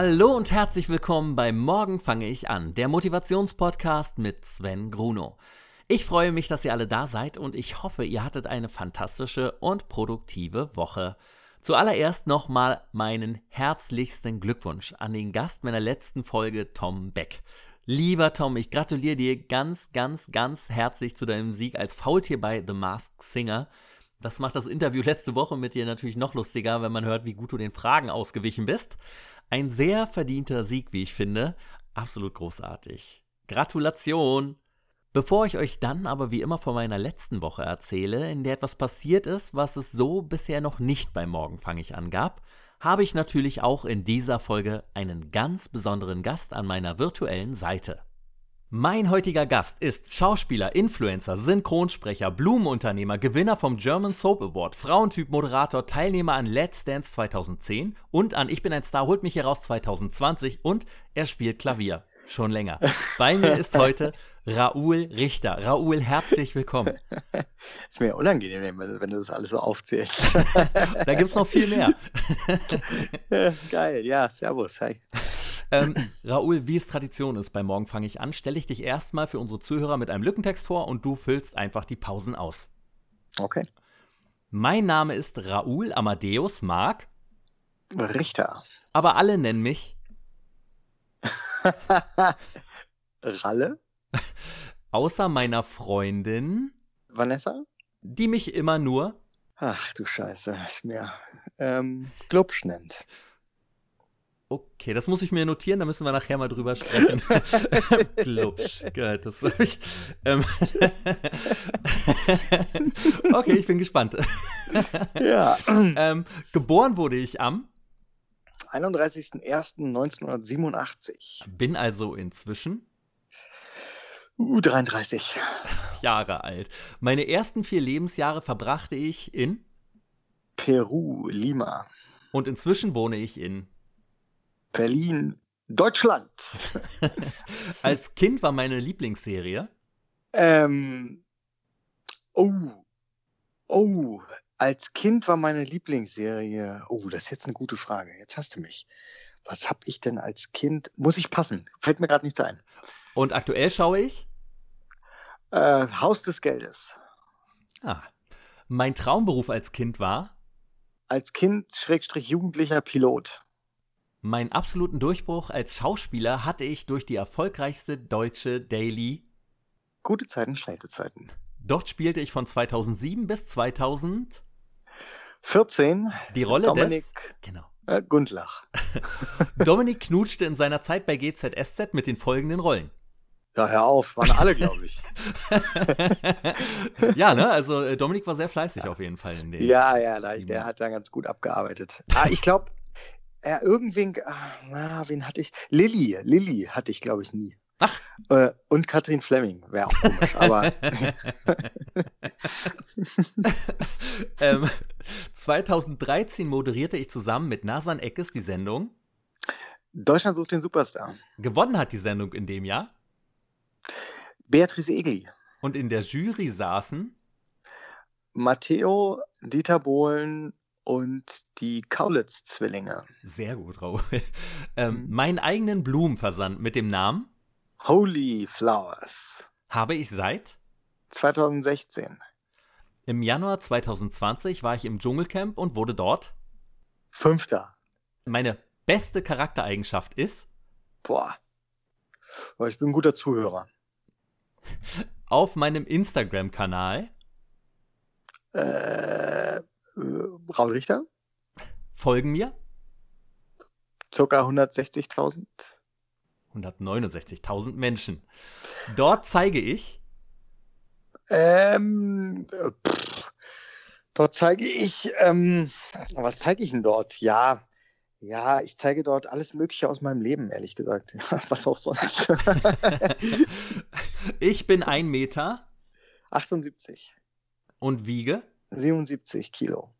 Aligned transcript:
Hallo 0.00 0.36
und 0.36 0.52
herzlich 0.52 0.88
willkommen 0.88 1.34
bei 1.34 1.50
Morgen 1.50 1.98
fange 1.98 2.28
ich 2.28 2.48
an, 2.48 2.72
der 2.72 2.86
Motivationspodcast 2.86 4.18
mit 4.18 4.44
Sven 4.44 4.92
Gruno. 4.92 5.38
Ich 5.88 6.04
freue 6.04 6.30
mich, 6.30 6.46
dass 6.46 6.64
ihr 6.64 6.70
alle 6.70 6.86
da 6.86 7.08
seid 7.08 7.36
und 7.36 7.56
ich 7.56 7.82
hoffe, 7.82 8.04
ihr 8.04 8.22
hattet 8.22 8.46
eine 8.46 8.68
fantastische 8.68 9.50
und 9.58 9.88
produktive 9.88 10.70
Woche. 10.76 11.16
Zuallererst 11.62 12.28
nochmal 12.28 12.82
meinen 12.92 13.40
herzlichsten 13.48 14.38
Glückwunsch 14.38 14.94
an 15.00 15.14
den 15.14 15.32
Gast 15.32 15.64
meiner 15.64 15.80
letzten 15.80 16.22
Folge, 16.22 16.72
Tom 16.72 17.10
Beck. 17.10 17.42
Lieber 17.84 18.32
Tom, 18.32 18.56
ich 18.56 18.70
gratuliere 18.70 19.16
dir 19.16 19.48
ganz, 19.48 19.90
ganz, 19.92 20.30
ganz 20.30 20.70
herzlich 20.70 21.16
zu 21.16 21.26
deinem 21.26 21.52
Sieg 21.52 21.76
als 21.76 21.96
Faultier 21.96 22.40
bei 22.40 22.62
The 22.64 22.72
Masked 22.72 23.20
Singer. 23.20 23.66
Das 24.20 24.40
macht 24.40 24.56
das 24.56 24.66
Interview 24.66 25.02
letzte 25.02 25.36
Woche 25.36 25.56
mit 25.56 25.74
dir 25.74 25.86
natürlich 25.86 26.16
noch 26.16 26.34
lustiger, 26.34 26.82
wenn 26.82 26.90
man 26.90 27.04
hört, 27.04 27.24
wie 27.24 27.34
gut 27.34 27.52
du 27.52 27.56
den 27.56 27.72
Fragen 27.72 28.10
ausgewichen 28.10 28.66
bist. 28.66 28.96
Ein 29.50 29.70
sehr 29.70 30.06
verdienter 30.06 30.64
Sieg, 30.64 30.92
wie 30.92 31.02
ich 31.02 31.14
finde. 31.14 31.56
Absolut 31.94 32.34
großartig. 32.34 33.22
Gratulation! 33.46 34.56
Bevor 35.14 35.46
ich 35.46 35.56
euch 35.56 35.80
dann 35.80 36.06
aber 36.06 36.30
wie 36.30 36.42
immer 36.42 36.58
von 36.58 36.74
meiner 36.74 36.98
letzten 36.98 37.40
Woche 37.40 37.62
erzähle, 37.62 38.30
in 38.30 38.44
der 38.44 38.52
etwas 38.54 38.74
passiert 38.74 39.26
ist, 39.26 39.54
was 39.54 39.76
es 39.76 39.90
so 39.90 40.20
bisher 40.20 40.60
noch 40.60 40.80
nicht 40.80 41.14
bei 41.14 41.26
Morgen 41.26 41.58
fange 41.60 41.80
ich 41.80 41.96
an 41.96 42.10
gab, 42.10 42.42
habe 42.78 43.02
ich 43.02 43.14
natürlich 43.14 43.62
auch 43.62 43.86
in 43.86 44.04
dieser 44.04 44.38
Folge 44.38 44.84
einen 44.92 45.30
ganz 45.30 45.70
besonderen 45.70 46.22
Gast 46.22 46.52
an 46.52 46.66
meiner 46.66 46.98
virtuellen 46.98 47.54
Seite. 47.54 48.02
Mein 48.70 49.08
heutiger 49.08 49.46
Gast 49.46 49.78
ist 49.80 50.12
Schauspieler, 50.12 50.74
Influencer, 50.74 51.38
Synchronsprecher, 51.38 52.30
Blumenunternehmer, 52.30 53.16
Gewinner 53.16 53.56
vom 53.56 53.78
German 53.78 54.12
Soap 54.12 54.42
Award, 54.42 54.76
Frauentyp, 54.76 55.30
Moderator, 55.30 55.86
Teilnehmer 55.86 56.34
an 56.34 56.44
Let's 56.44 56.84
Dance 56.84 57.10
2010 57.12 57.96
und 58.10 58.34
an 58.34 58.50
Ich 58.50 58.62
bin 58.62 58.74
ein 58.74 58.82
Star, 58.82 59.06
holt 59.06 59.22
mich 59.22 59.36
heraus 59.36 59.62
2020 59.62 60.58
und 60.66 60.84
er 61.14 61.24
spielt 61.24 61.60
Klavier. 61.60 62.04
Schon 62.26 62.50
länger. 62.50 62.78
Bei 63.16 63.38
mir 63.38 63.54
ist 63.54 63.74
heute 63.74 64.12
Raoul 64.46 65.08
Richter. 65.12 65.64
Raoul, 65.64 66.02
herzlich 66.02 66.54
willkommen. 66.54 66.92
Ist 67.88 68.00
mir 68.00 68.14
unangenehm, 68.16 68.78
wenn 68.78 69.10
du 69.10 69.16
das 69.16 69.30
alles 69.30 69.50
so 69.50 69.58
aufzählst. 69.60 70.34
da 71.06 71.14
gibt 71.14 71.30
es 71.30 71.34
noch 71.34 71.46
viel 71.46 71.68
mehr. 71.68 71.94
Geil, 73.70 74.04
ja, 74.04 74.28
servus, 74.28 74.78
hi. 74.82 75.00
Ähm, 75.70 75.94
Raoul, 76.24 76.66
wie 76.66 76.76
es 76.76 76.86
Tradition 76.86 77.36
ist, 77.36 77.50
bei 77.50 77.62
Morgen 77.62 77.86
fange 77.86 78.06
ich 78.06 78.20
an, 78.20 78.32
stelle 78.32 78.58
ich 78.58 78.66
dich 78.66 78.82
erstmal 78.82 79.26
für 79.26 79.38
unsere 79.38 79.60
Zuhörer 79.60 79.96
mit 79.96 80.10
einem 80.10 80.22
Lückentext 80.22 80.66
vor 80.66 80.88
und 80.88 81.04
du 81.04 81.14
füllst 81.14 81.56
einfach 81.56 81.84
die 81.84 81.96
Pausen 81.96 82.34
aus. 82.34 82.70
Okay. 83.38 83.66
Mein 84.50 84.86
Name 84.86 85.14
ist 85.14 85.38
Raoul 85.38 85.92
Amadeus 85.92 86.62
Mark. 86.62 87.06
Richter. 87.94 88.64
Aber 88.92 89.16
alle 89.16 89.36
nennen 89.36 89.62
mich 89.62 89.98
Ralle. 93.22 93.78
Außer 94.90 95.28
meiner 95.28 95.62
Freundin. 95.62 96.72
Vanessa? 97.08 97.64
Die 98.00 98.28
mich 98.28 98.54
immer 98.54 98.78
nur. 98.78 99.20
Ach 99.56 99.92
du 99.94 100.06
Scheiße, 100.06 100.56
ist 100.66 100.84
mir 100.84 101.12
ähm, 101.58 102.10
Glubsch 102.28 102.64
nennt. 102.64 103.06
Okay, 104.50 104.94
das 104.94 105.08
muss 105.08 105.20
ich 105.20 105.30
mir 105.30 105.44
notieren, 105.44 105.78
da 105.78 105.84
müssen 105.84 106.06
wir 106.06 106.12
nachher 106.12 106.38
mal 106.38 106.48
drüber 106.48 106.74
sprechen. 106.74 107.20
Glubsch, 108.16 108.82
geil, 108.94 109.18
das 109.18 109.42
habe 109.42 109.62
ich. 109.62 109.78
Ähm 110.24 110.42
okay, 113.34 113.58
ich 113.58 113.66
bin 113.66 113.76
gespannt. 113.76 114.16
ja. 115.20 115.58
Ähm, 115.68 116.24
geboren 116.52 116.96
wurde 116.96 117.16
ich 117.16 117.42
am 117.42 117.68
31.01.1987. 118.72 121.46
Bin 121.46 121.76
also 121.76 122.14
inzwischen 122.14 122.86
Uh, 124.40 124.60
33. 124.60 125.36
Jahre 126.00 126.44
alt. 126.44 126.70
Meine 127.00 127.28
ersten 127.28 127.64
vier 127.64 127.80
Lebensjahre 127.80 128.40
verbrachte 128.40 128.94
ich 128.94 129.34
in 129.34 129.64
Peru, 130.56 131.28
Lima. 131.28 131.88
Und 132.30 132.46
inzwischen 132.46 132.94
wohne 132.94 133.16
ich 133.16 133.40
in 133.40 133.66
Berlin, 134.72 135.40
Deutschland. 135.68 136.30
Als 137.82 138.14
Kind 138.14 138.42
war 138.42 138.52
meine 138.52 138.78
Lieblingsserie. 138.78 139.68
Ähm, 140.32 141.24
oh, 142.32 142.52
oh, 143.66 144.20
als 144.58 144.92
Kind 144.92 145.28
war 145.28 145.36
meine 145.36 145.64
Lieblingsserie. 145.64 146.84
Oh, 146.88 147.08
das 147.08 147.24
ist 147.24 147.30
jetzt 147.30 147.44
eine 147.44 147.54
gute 147.54 147.76
Frage. 147.76 148.12
Jetzt 148.18 148.36
hast 148.36 148.56
du 148.56 148.60
mich. 148.60 148.86
Was 149.44 149.70
habe 149.70 149.80
ich 149.84 150.00
denn 150.00 150.18
als 150.18 150.52
Kind? 150.52 150.90
Muss 150.96 151.16
ich 151.16 151.30
passen? 151.30 151.70
Fällt 151.80 152.00
mir 152.00 152.08
gerade 152.08 152.26
nichts 152.26 152.40
ein. 152.40 152.60
Und 153.14 153.32
aktuell 153.32 153.70
schaue 153.70 154.00
ich? 154.00 154.28
Äh, 155.50 155.86
Haus 155.88 156.22
des 156.22 156.42
Geldes. 156.42 156.94
Ah. 157.82 158.02
Mein 158.66 158.94
Traumberuf 158.94 159.48
als 159.48 159.72
Kind 159.72 159.98
war? 159.98 160.36
Als 161.08 161.32
Kind, 161.32 161.72
Schrägstrich, 161.72 162.28
jugendlicher 162.28 162.82
Pilot. 162.82 163.46
Meinen 164.28 164.52
absoluten 164.52 165.00
Durchbruch 165.00 165.48
als 165.48 165.76
Schauspieler 165.76 166.44
hatte 166.44 166.62
ich 166.62 166.84
durch 166.84 167.06
die 167.06 167.16
erfolgreichste 167.16 167.96
deutsche 167.96 168.60
Daily. 168.60 169.26
Gute 170.02 170.26
Zeiten, 170.26 170.54
schlechte 170.54 170.86
Zeiten. 170.86 171.32
Dort 171.60 171.88
spielte 171.88 172.20
ich 172.20 172.30
von 172.30 172.46
2007 172.46 173.26
bis 173.26 173.46
2014 173.46 176.12
die 176.34 176.42
Rolle 176.42 176.66
Dominik 176.66 177.06
des 177.14 177.34
genau. 177.40 177.64
äh, 177.86 178.02
Gundlach. 178.02 178.66
Dominik 179.56 180.00
knutschte 180.00 180.44
in 180.44 180.56
seiner 180.56 180.82
Zeit 180.82 181.06
bei 181.06 181.16
GZSZ 181.16 181.94
mit 181.94 182.06
den 182.06 182.18
folgenden 182.18 182.60
Rollen. 182.60 182.90
Ja, 183.56 183.66
hör 183.66 183.84
auf, 183.84 184.18
waren 184.18 184.30
alle, 184.32 184.54
glaube 184.54 184.84
ich. 184.84 185.02
ja, 187.16 187.34
ne? 187.34 187.50
Also 187.50 187.82
äh, 187.82 187.96
Dominik 187.96 188.26
war 188.26 188.36
sehr 188.36 188.50
fleißig 188.50 188.86
auf 188.86 189.00
jeden 189.00 189.16
Fall. 189.16 189.36
Ja, 189.54 189.96
ja, 189.96 190.20
da, 190.20 190.36
der 190.36 190.66
hat 190.66 190.80
da 190.80 190.90
ganz 190.90 191.10
gut 191.10 191.26
abgearbeitet. 191.26 192.04
Ah, 192.14 192.26
ich 192.28 192.42
glaube, 192.42 192.66
er 193.40 193.62
irgendwen, 193.62 194.14
ah, 194.24 195.04
wen 195.08 195.26
hatte 195.26 195.40
ich? 195.40 195.52
Lilly, 195.70 196.18
Lilly 196.22 196.68
hatte 196.70 196.90
ich, 196.90 197.00
glaube 197.00 197.22
ich, 197.22 197.32
nie. 197.32 197.56
Ach. 197.78 198.00
Äh, 198.28 198.50
und 198.68 198.88
Katrin 198.88 199.20
Fleming, 199.20 199.64
wäre 199.68 199.86
auch 199.86 199.94
komisch, 200.00 200.34
aber. 200.34 200.72
ähm, 204.40 204.68
2013 205.34 206.46
moderierte 206.46 206.96
ich 206.96 207.08
zusammen 207.08 207.48
mit 207.48 207.64
Nasan 207.64 208.00
Eckes 208.00 208.28
die 208.32 208.40
Sendung. 208.40 208.90
Deutschland 209.92 210.36
sucht 210.36 210.52
den 210.52 210.60
Superstar. 210.60 211.14
Gewonnen 211.38 211.78
hat 211.78 211.92
die 211.92 211.98
Sendung 211.98 212.32
in 212.32 212.46
dem 212.46 212.64
Jahr. 212.64 212.92
Beatrice 214.48 214.92
Egli. 214.92 215.28
Und 215.60 215.76
in 215.76 215.88
der 215.88 216.00
Jury 216.00 216.50
saßen 216.50 217.14
Matteo, 218.32 219.20
Dieter 219.42 219.80
Bohlen 219.80 220.52
und 220.88 221.60
die 221.60 221.82
Kaulitz-Zwillinge. 221.82 223.04
Sehr 223.22 223.56
gut, 223.56 223.82
Raoul. 223.82 224.02
Ähm, 224.76 225.02
mhm. 225.02 225.10
Meinen 225.10 225.38
eigenen 225.38 225.82
Blumenversand 225.82 226.60
mit 226.60 226.76
dem 226.76 226.88
Namen 226.88 227.28
Holy 227.82 228.46
Flowers 228.46 229.44
habe 229.68 229.94
ich 229.94 230.08
seit 230.08 230.56
2016. 231.10 232.18
Im 233.06 233.22
Januar 233.22 233.60
2020 233.60 234.62
war 234.62 234.76
ich 234.76 234.84
im 234.84 234.98
Dschungelcamp 234.98 235.58
und 235.58 235.74
wurde 235.74 235.94
dort 235.94 236.34
Fünfter. 237.10 237.76
Meine 238.24 238.56
beste 238.86 239.20
Charaktereigenschaft 239.20 240.14
ist? 240.14 240.46
Boah. 241.02 241.36
Ich 242.66 242.78
bin 242.78 242.88
ein 242.88 242.92
guter 242.92 243.14
Zuhörer. 243.14 243.66
Auf 245.26 245.56
meinem 245.56 245.84
Instagram-Kanal. 245.84 247.10
Äh, 248.52 249.60
Raul 249.98 250.72
Richter. 250.72 251.02
Folgen 251.94 252.30
mir. 252.30 252.56
Circa 254.14 254.42
160.000. 254.42 255.46
169.000 256.54 257.72
Menschen. 257.74 258.22
Dort 258.96 259.26
zeige 259.26 259.60
ich. 259.60 260.00
Ähm, 261.30 262.46
pff, 262.86 263.32
dort 264.14 264.34
zeige 264.34 264.66
ich, 264.66 265.12
ähm, 265.18 265.70
was 266.14 266.38
zeige 266.38 266.62
ich 266.62 266.70
denn 266.70 266.82
dort? 266.82 267.20
Ja, 267.20 267.68
ja, 268.20 268.60
ich 268.60 268.78
zeige 268.78 269.02
dort 269.02 269.28
alles 269.28 269.54
Mögliche 269.54 269.88
aus 269.88 270.00
meinem 270.00 270.22
Leben, 270.22 270.50
ehrlich 270.50 270.74
gesagt. 270.74 271.16
was 271.50 271.66
auch 271.66 271.76
sonst. 271.76 272.32
ich 274.40 274.66
bin 274.66 274.82
ein 274.82 275.06
Meter. 275.06 275.68
78. 276.30 277.14
Und 277.78 278.06
wiege? 278.06 278.42
77 278.70 279.52
Kilo. 279.52 279.90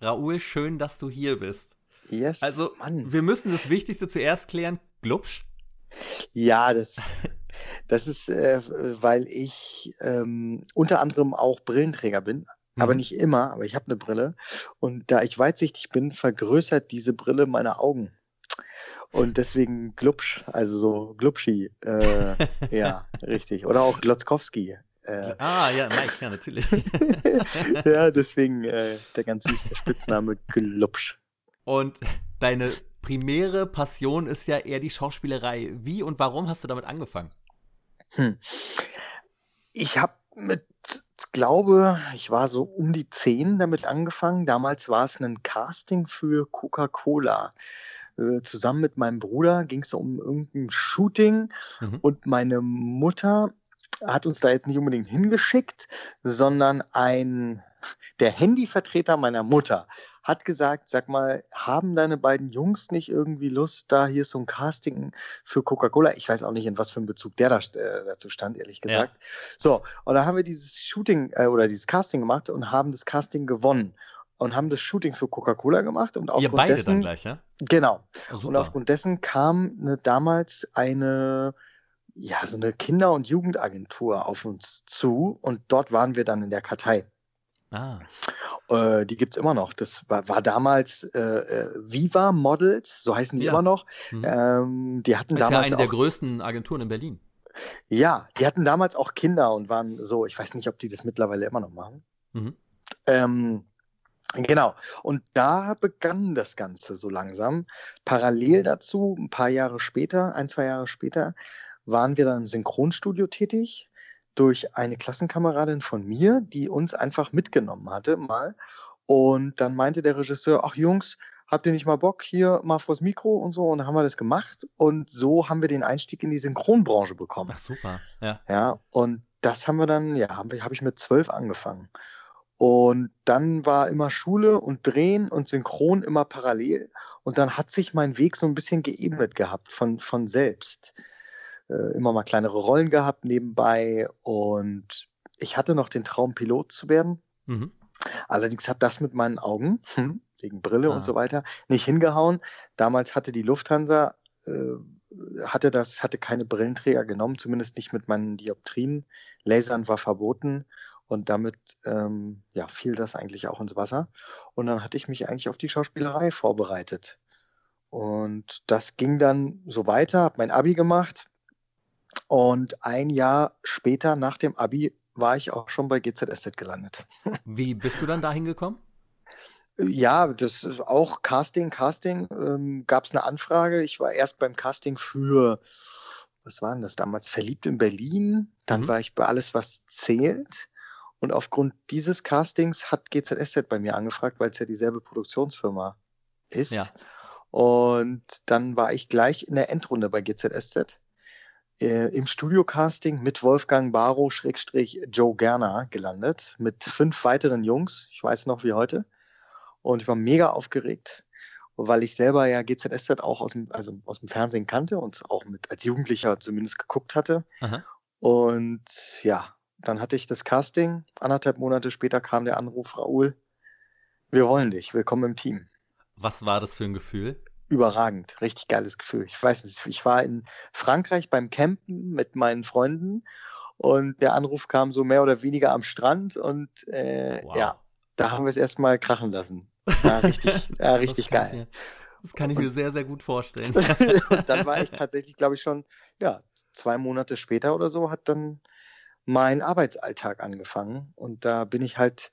Raoul, 0.00 0.40
schön, 0.40 0.78
dass 0.78 0.98
du 0.98 1.10
hier 1.10 1.38
bist. 1.38 1.76
Yes, 2.08 2.42
also, 2.42 2.72
Mann. 2.78 3.12
wir 3.12 3.22
müssen 3.22 3.52
das 3.52 3.68
Wichtigste 3.68 4.08
zuerst 4.08 4.48
klären. 4.48 4.80
Glubsch? 5.02 5.44
Ja, 6.32 6.72
das, 6.74 6.96
das 7.88 8.06
ist, 8.06 8.28
äh, 8.28 8.60
weil 9.02 9.26
ich 9.28 9.94
ähm, 10.00 10.64
unter 10.74 11.00
anderem 11.00 11.34
auch 11.34 11.60
Brillenträger 11.60 12.20
bin. 12.20 12.46
Mhm. 12.76 12.82
Aber 12.82 12.94
nicht 12.94 13.14
immer, 13.14 13.52
aber 13.52 13.64
ich 13.64 13.74
habe 13.74 13.86
eine 13.86 13.96
Brille. 13.96 14.34
Und 14.78 15.10
da 15.10 15.22
ich 15.22 15.38
weitsichtig 15.38 15.90
bin, 15.90 16.12
vergrößert 16.12 16.90
diese 16.90 17.12
Brille 17.12 17.46
meine 17.46 17.78
Augen. 17.78 18.12
Und 19.12 19.38
deswegen 19.38 19.94
Glubsch, 19.96 20.44
also 20.46 20.78
so 20.78 21.14
Glubschi. 21.14 21.70
Äh, 21.80 22.36
ja, 22.70 23.08
richtig. 23.22 23.66
Oder 23.66 23.82
auch 23.82 24.00
Glotzkowski. 24.00 24.78
Äh, 25.04 25.34
ah, 25.38 25.70
ja, 25.70 25.88
Mike, 25.88 26.12
ja, 26.20 26.30
natürlich. 26.30 26.66
ja, 27.84 28.10
deswegen 28.10 28.64
äh, 28.64 28.98
der 29.16 29.24
ganz 29.24 29.44
süße 29.44 29.74
Spitzname 29.74 30.36
Glubsch. 30.48 31.18
Und 31.64 31.98
deine 32.38 32.70
primäre 33.02 33.66
Passion 33.66 34.26
ist 34.26 34.46
ja 34.46 34.58
eher 34.58 34.80
die 34.80 34.90
Schauspielerei. 34.90 35.70
Wie 35.74 36.02
und 36.02 36.18
warum 36.18 36.48
hast 36.48 36.64
du 36.64 36.68
damit 36.68 36.84
angefangen? 36.84 37.30
Hm. 38.10 38.38
Ich 39.72 39.98
habe 39.98 40.14
mit, 40.34 40.66
glaube, 41.32 41.98
ich 42.14 42.30
war 42.30 42.48
so 42.48 42.62
um 42.62 42.92
die 42.92 43.08
zehn 43.08 43.58
damit 43.58 43.86
angefangen. 43.86 44.46
Damals 44.46 44.88
war 44.88 45.04
es 45.04 45.20
ein 45.20 45.42
Casting 45.42 46.06
für 46.06 46.46
Coca-Cola. 46.50 47.54
Äh, 48.18 48.42
zusammen 48.42 48.80
mit 48.80 48.98
meinem 48.98 49.18
Bruder 49.18 49.64
ging 49.64 49.82
es 49.82 49.94
um 49.94 50.18
irgendein 50.18 50.70
Shooting 50.70 51.52
mhm. 51.80 51.98
und 52.02 52.26
meine 52.26 52.60
Mutter 52.60 53.50
hat 54.06 54.26
uns 54.26 54.40
da 54.40 54.50
jetzt 54.50 54.66
nicht 54.66 54.78
unbedingt 54.78 55.08
hingeschickt, 55.08 55.88
sondern 56.22 56.82
ein 56.92 57.62
der 58.18 58.30
Handyvertreter 58.30 59.16
meiner 59.16 59.42
Mutter 59.42 59.86
hat 60.22 60.44
gesagt, 60.44 60.88
sag 60.88 61.08
mal, 61.08 61.44
haben 61.54 61.96
deine 61.96 62.18
beiden 62.18 62.50
Jungs 62.50 62.90
nicht 62.90 63.08
irgendwie 63.08 63.48
Lust, 63.48 63.90
da 63.90 64.06
hier 64.06 64.24
so 64.24 64.38
ein 64.38 64.46
Casting 64.46 65.12
für 65.44 65.62
Coca-Cola? 65.62 66.12
Ich 66.14 66.28
weiß 66.28 66.42
auch 66.42 66.52
nicht, 66.52 66.66
in 66.66 66.76
was 66.76 66.90
für 66.90 66.98
einem 66.98 67.06
Bezug 67.06 67.36
der 67.36 67.48
da, 67.48 67.56
äh, 67.58 68.04
dazu 68.06 68.28
stand, 68.28 68.58
ehrlich 68.58 68.80
gesagt. 68.80 69.16
Ja. 69.16 69.28
So, 69.58 69.82
und 70.04 70.14
da 70.14 70.26
haben 70.26 70.36
wir 70.36 70.42
dieses 70.42 70.76
Shooting 70.78 71.30
äh, 71.32 71.46
oder 71.46 71.68
dieses 71.68 71.86
Casting 71.86 72.20
gemacht 72.20 72.50
und 72.50 72.70
haben 72.70 72.92
das 72.92 73.06
Casting 73.06 73.46
gewonnen 73.46 73.94
und 74.36 74.54
haben 74.54 74.68
das 74.68 74.80
Shooting 74.80 75.14
für 75.14 75.26
Coca-Cola 75.26 75.80
gemacht 75.80 76.16
und 76.16 76.30
aufgrund 76.30 76.44
Ihr 76.44 76.56
beide 76.56 76.74
dessen, 76.74 76.90
dann 76.90 77.00
gleich, 77.00 77.24
ja? 77.24 77.38
Genau. 77.58 78.00
Oh, 78.32 78.46
und 78.46 78.56
aufgrund 78.56 78.88
dessen 78.88 79.20
kam 79.20 79.78
eine, 79.80 79.96
damals 79.96 80.68
eine 80.74 81.54
ja, 82.14 82.44
so 82.46 82.56
eine 82.56 82.72
Kinder- 82.72 83.12
und 83.12 83.28
Jugendagentur 83.28 84.26
auf 84.26 84.44
uns 84.44 84.84
zu 84.86 85.38
und 85.40 85.60
dort 85.68 85.92
waren 85.92 86.16
wir 86.16 86.24
dann 86.24 86.42
in 86.42 86.50
der 86.50 86.60
Kartei. 86.60 87.06
Ah. 87.70 88.00
Äh, 88.68 89.06
die 89.06 89.16
gibt 89.16 89.36
es 89.36 89.40
immer 89.40 89.54
noch. 89.54 89.72
Das 89.72 90.04
war, 90.08 90.28
war 90.28 90.42
damals 90.42 91.04
äh, 91.04 91.20
äh, 91.20 91.72
Viva 91.76 92.32
Models, 92.32 93.02
so 93.02 93.14
heißen 93.14 93.38
die 93.38 93.46
ja. 93.46 93.52
immer 93.52 93.62
noch. 93.62 93.86
Mhm. 94.10 94.24
Ähm, 94.24 95.02
die 95.04 95.16
hatten 95.16 95.36
das 95.36 95.44
ist 95.44 95.50
damals 95.50 95.70
ja 95.70 95.76
eine 95.76 95.86
der 95.86 95.96
größten 95.96 96.40
Agenturen 96.40 96.80
in 96.80 96.88
Berlin. 96.88 97.20
Ja, 97.88 98.28
die 98.38 98.46
hatten 98.46 98.64
damals 98.64 98.96
auch 98.96 99.14
Kinder 99.14 99.54
und 99.54 99.68
waren 99.68 100.04
so, 100.04 100.26
ich 100.26 100.38
weiß 100.38 100.54
nicht, 100.54 100.68
ob 100.68 100.78
die 100.78 100.88
das 100.88 101.04
mittlerweile 101.04 101.46
immer 101.46 101.60
noch 101.60 101.70
machen. 101.70 102.02
Mhm. 102.32 102.56
Ähm, 103.06 103.64
Genau. 104.34 104.74
Und 105.02 105.22
da 105.34 105.74
begann 105.80 106.34
das 106.34 106.54
Ganze 106.54 106.96
so 106.96 107.10
langsam. 107.10 107.66
Parallel 108.04 108.62
dazu, 108.62 109.16
ein 109.18 109.28
paar 109.28 109.48
Jahre 109.48 109.80
später, 109.80 110.34
ein, 110.34 110.48
zwei 110.48 110.66
Jahre 110.66 110.86
später, 110.86 111.34
waren 111.90 112.16
wir 112.16 112.24
dann 112.24 112.42
im 112.42 112.46
Synchronstudio 112.46 113.26
tätig 113.26 113.90
durch 114.34 114.76
eine 114.76 114.96
Klassenkameradin 114.96 115.80
von 115.80 116.04
mir, 116.06 116.40
die 116.42 116.68
uns 116.68 116.94
einfach 116.94 117.32
mitgenommen 117.32 117.90
hatte 117.90 118.16
mal. 118.16 118.54
Und 119.06 119.60
dann 119.60 119.74
meinte 119.74 120.02
der 120.02 120.16
Regisseur, 120.16 120.64
ach 120.64 120.76
Jungs, 120.76 121.18
habt 121.48 121.66
ihr 121.66 121.72
nicht 121.72 121.86
mal 121.86 121.96
Bock 121.96 122.22
hier 122.22 122.60
mal 122.62 122.78
vors 122.78 123.00
Mikro 123.00 123.36
und 123.36 123.52
so? 123.52 123.64
Und 123.64 123.78
dann 123.78 123.86
haben 123.86 123.96
wir 123.96 124.04
das 124.04 124.16
gemacht. 124.16 124.68
Und 124.76 125.10
so 125.10 125.48
haben 125.48 125.60
wir 125.60 125.68
den 125.68 125.82
Einstieg 125.82 126.22
in 126.22 126.30
die 126.30 126.38
Synchronbranche 126.38 127.14
bekommen. 127.16 127.50
Ach 127.52 127.58
super, 127.58 128.00
ja. 128.20 128.40
Ja, 128.48 128.78
und 128.90 129.22
das 129.40 129.66
haben 129.66 129.76
wir 129.76 129.86
dann, 129.86 130.16
ja, 130.16 130.36
habe 130.36 130.62
hab 130.62 130.72
ich 130.72 130.82
mit 130.82 130.98
zwölf 130.98 131.28
angefangen. 131.28 131.88
Und 132.56 133.10
dann 133.24 133.64
war 133.64 133.88
immer 133.88 134.10
Schule 134.10 134.60
und 134.60 134.86
Drehen 134.86 135.28
und 135.28 135.48
Synchron 135.48 136.02
immer 136.02 136.26
parallel. 136.26 136.92
Und 137.22 137.38
dann 137.38 137.56
hat 137.56 137.70
sich 137.70 137.94
mein 137.94 138.18
Weg 138.18 138.36
so 138.36 138.46
ein 138.46 138.54
bisschen 138.54 138.82
geebnet 138.82 139.34
gehabt 139.34 139.72
von, 139.72 139.98
von 139.98 140.28
selbst 140.28 140.94
äh, 141.70 141.92
immer 141.94 142.12
mal 142.12 142.24
kleinere 142.24 142.58
Rollen 142.58 142.90
gehabt 142.90 143.24
nebenbei 143.24 144.08
und 144.22 145.08
ich 145.38 145.56
hatte 145.56 145.74
noch 145.74 145.88
den 145.88 146.04
Traum, 146.04 146.34
Pilot 146.34 146.72
zu 146.72 146.88
werden. 146.88 147.22
Mhm. 147.46 147.72
Allerdings 148.28 148.68
hat 148.68 148.82
das 148.82 149.00
mit 149.00 149.14
meinen 149.14 149.38
Augen, 149.38 149.80
hm, 149.94 150.20
wegen 150.40 150.62
Brille 150.62 150.90
ah. 150.90 150.94
und 150.94 151.04
so 151.04 151.14
weiter, 151.14 151.42
nicht 151.68 151.84
hingehauen. 151.84 152.40
Damals 152.76 153.14
hatte 153.14 153.32
die 153.32 153.42
Lufthansa 153.42 154.14
äh, 154.46 154.76
hatte 155.44 155.70
das, 155.70 156.02
hatte 156.02 156.18
keine 156.18 156.44
Brillenträger 156.44 157.04
genommen, 157.04 157.38
zumindest 157.38 157.76
nicht 157.76 157.92
mit 157.92 158.08
meinen 158.08 158.36
Dioptrien. 158.36 159.06
Lasern 159.44 159.88
war 159.88 159.98
verboten 159.98 160.66
und 161.06 161.28
damit 161.28 161.58
ähm, 161.84 162.42
ja, 162.52 162.68
fiel 162.68 162.94
das 162.94 163.16
eigentlich 163.16 163.48
auch 163.48 163.60
ins 163.60 163.74
Wasser. 163.76 164.08
Und 164.54 164.66
dann 164.66 164.84
hatte 164.84 164.96
ich 164.96 165.08
mich 165.08 165.28
eigentlich 165.28 165.48
auf 165.48 165.58
die 165.58 165.68
Schauspielerei 165.68 166.30
vorbereitet. 166.30 167.18
Und 167.90 168.62
das 168.70 168.96
ging 168.96 169.18
dann 169.18 169.62
so 169.66 169.88
weiter, 169.88 170.20
habe 170.20 170.36
mein 170.38 170.52
Abi 170.52 170.74
gemacht, 170.74 171.29
und 172.30 172.84
ein 172.84 173.10
Jahr 173.10 173.56
später, 173.64 174.14
nach 174.14 174.38
dem 174.38 174.56
Abi, 174.56 174.96
war 175.14 175.36
ich 175.36 175.52
auch 175.52 175.68
schon 175.68 175.88
bei 175.88 175.98
GZSZ 175.98 176.56
gelandet. 176.56 177.04
Wie 177.44 177.74
bist 177.74 178.00
du 178.00 178.06
dann 178.06 178.22
dahin 178.22 178.44
gekommen? 178.44 178.78
Ja, 179.76 180.28
das 180.28 180.62
ist 180.62 180.80
auch 180.80 181.22
Casting, 181.22 181.70
Casting. 181.70 182.28
Ähm, 182.30 182.84
Gab 182.86 183.06
es 183.06 183.10
eine 183.10 183.24
Anfrage. 183.24 183.82
Ich 183.82 183.98
war 183.98 184.12
erst 184.12 184.38
beim 184.38 184.54
Casting 184.54 184.96
für, 184.96 185.58
was 186.44 186.62
war 186.62 186.72
denn 186.72 186.82
das 186.82 186.94
damals? 186.94 187.28
Verliebt 187.28 187.66
in 187.66 187.78
Berlin. 187.78 188.52
Dann 188.64 188.82
mhm. 188.82 188.88
war 188.88 189.00
ich 189.00 189.16
bei 189.16 189.24
Alles, 189.24 189.52
was 189.52 189.84
zählt. 189.86 190.68
Und 191.18 191.32
aufgrund 191.32 191.74
dieses 191.90 192.22
Castings 192.22 192.92
hat 192.92 193.10
GZSZ 193.10 193.68
bei 193.68 193.80
mir 193.80 193.96
angefragt, 193.96 194.38
weil 194.38 194.50
es 194.50 194.58
ja 194.60 194.66
dieselbe 194.66 195.00
Produktionsfirma 195.00 195.96
ist. 196.50 196.70
Ja. 196.70 196.86
Und 197.50 198.22
dann 198.46 198.76
war 198.76 198.92
ich 198.92 199.08
gleich 199.08 199.48
in 199.48 199.56
der 199.56 199.70
Endrunde 199.70 200.08
bei 200.10 200.20
GZSZ 200.20 201.00
äh, 201.80 202.08
im 202.08 202.26
Studio-Casting 202.26 203.22
mit 203.22 203.42
Wolfgang 203.42 203.92
Barrow 203.92 204.32
Schrägstrich 204.32 205.00
Joe 205.10 205.34
Gerner 205.34 205.86
gelandet, 205.90 206.56
mit 206.58 206.84
fünf 206.84 207.24
weiteren 207.24 207.64
Jungs, 207.64 208.08
ich 208.12 208.22
weiß 208.22 208.46
noch 208.46 208.64
wie 208.64 208.72
heute. 208.72 209.04
Und 209.82 210.02
ich 210.02 210.08
war 210.08 210.14
mega 210.14 210.50
aufgeregt, 210.50 211.24
weil 211.76 212.02
ich 212.02 212.14
selber 212.14 212.46
ja 212.46 212.62
GZSZ 212.62 213.20
auch 213.20 213.40
aus 213.40 213.52
dem, 213.52 213.66
also 213.70 213.98
aus 214.04 214.20
dem 214.20 214.28
Fernsehen 214.28 214.66
kannte 214.66 214.98
und 214.98 215.22
auch 215.30 215.44
mit 215.46 215.70
als 215.70 215.84
Jugendlicher 215.84 216.38
zumindest 216.38 216.78
geguckt 216.78 217.14
hatte. 217.14 217.44
Aha. 217.60 217.82
Und 218.18 219.20
ja, 219.22 219.54
dann 219.78 220.00
hatte 220.00 220.16
ich 220.16 220.26
das 220.26 220.44
Casting. 220.44 221.04
Anderthalb 221.18 221.56
Monate 221.56 221.90
später 221.90 222.20
kam 222.20 222.44
der 222.44 222.58
Anruf, 222.58 222.98
Raoul, 222.98 223.34
wir 224.30 224.46
wollen 224.46 224.70
dich, 224.70 224.92
willkommen 224.92 225.24
im 225.24 225.36
Team. 225.36 225.68
Was 226.16 226.44
war 226.44 226.60
das 226.60 226.74
für 226.74 226.84
ein 226.84 226.92
Gefühl? 226.92 227.42
Überragend. 227.70 228.40
Richtig 228.40 228.68
geiles 228.68 228.98
Gefühl. 228.98 229.24
Ich 229.26 229.42
weiß 229.42 229.64
nicht, 229.64 229.80
ich 229.86 230.04
war 230.04 230.22
in 230.22 230.44
Frankreich 230.72 231.30
beim 231.30 231.50
Campen 231.50 232.10
mit 232.10 232.36
meinen 232.36 232.64
Freunden 232.64 233.24
und 233.76 234.20
der 234.20 234.34
Anruf 234.34 234.68
kam 234.68 234.92
so 234.92 235.04
mehr 235.04 235.22
oder 235.22 235.42
weniger 235.42 235.72
am 235.72 235.82
Strand 235.82 236.36
und 236.36 236.86
äh, 236.88 237.40
wow. 237.44 237.56
ja, 237.56 237.80
da 238.16 238.32
haben 238.32 238.44
wir 238.44 238.50
es 238.50 238.56
erstmal 238.56 238.98
krachen 238.98 239.32
lassen. 239.32 239.70
Ja, 240.02 240.18
richtig, 240.18 240.68
ja, 240.78 240.94
richtig 240.96 241.30
geil. 241.30 241.50
Mir, 241.54 241.68
das 242.22 242.34
kann 242.34 242.50
ich 242.50 242.58
und, 242.58 242.64
mir 242.64 242.70
sehr, 242.70 242.92
sehr 242.92 243.04
gut 243.04 243.22
vorstellen. 243.22 243.74
und 244.28 244.48
dann 244.48 244.66
war 244.66 244.82
ich 244.82 244.90
tatsächlich, 244.90 245.36
glaube 245.36 245.54
ich, 245.54 245.62
schon, 245.62 245.84
ja, 246.20 246.42
zwei 246.72 246.98
Monate 246.98 247.36
später 247.36 247.74
oder 247.74 247.88
so 247.88 248.10
hat 248.10 248.28
dann 248.28 248.60
mein 249.24 249.62
Arbeitsalltag 249.62 250.42
angefangen 250.42 251.12
und 251.14 251.44
da 251.44 251.64
bin 251.64 251.82
ich 251.82 251.98
halt 251.98 252.32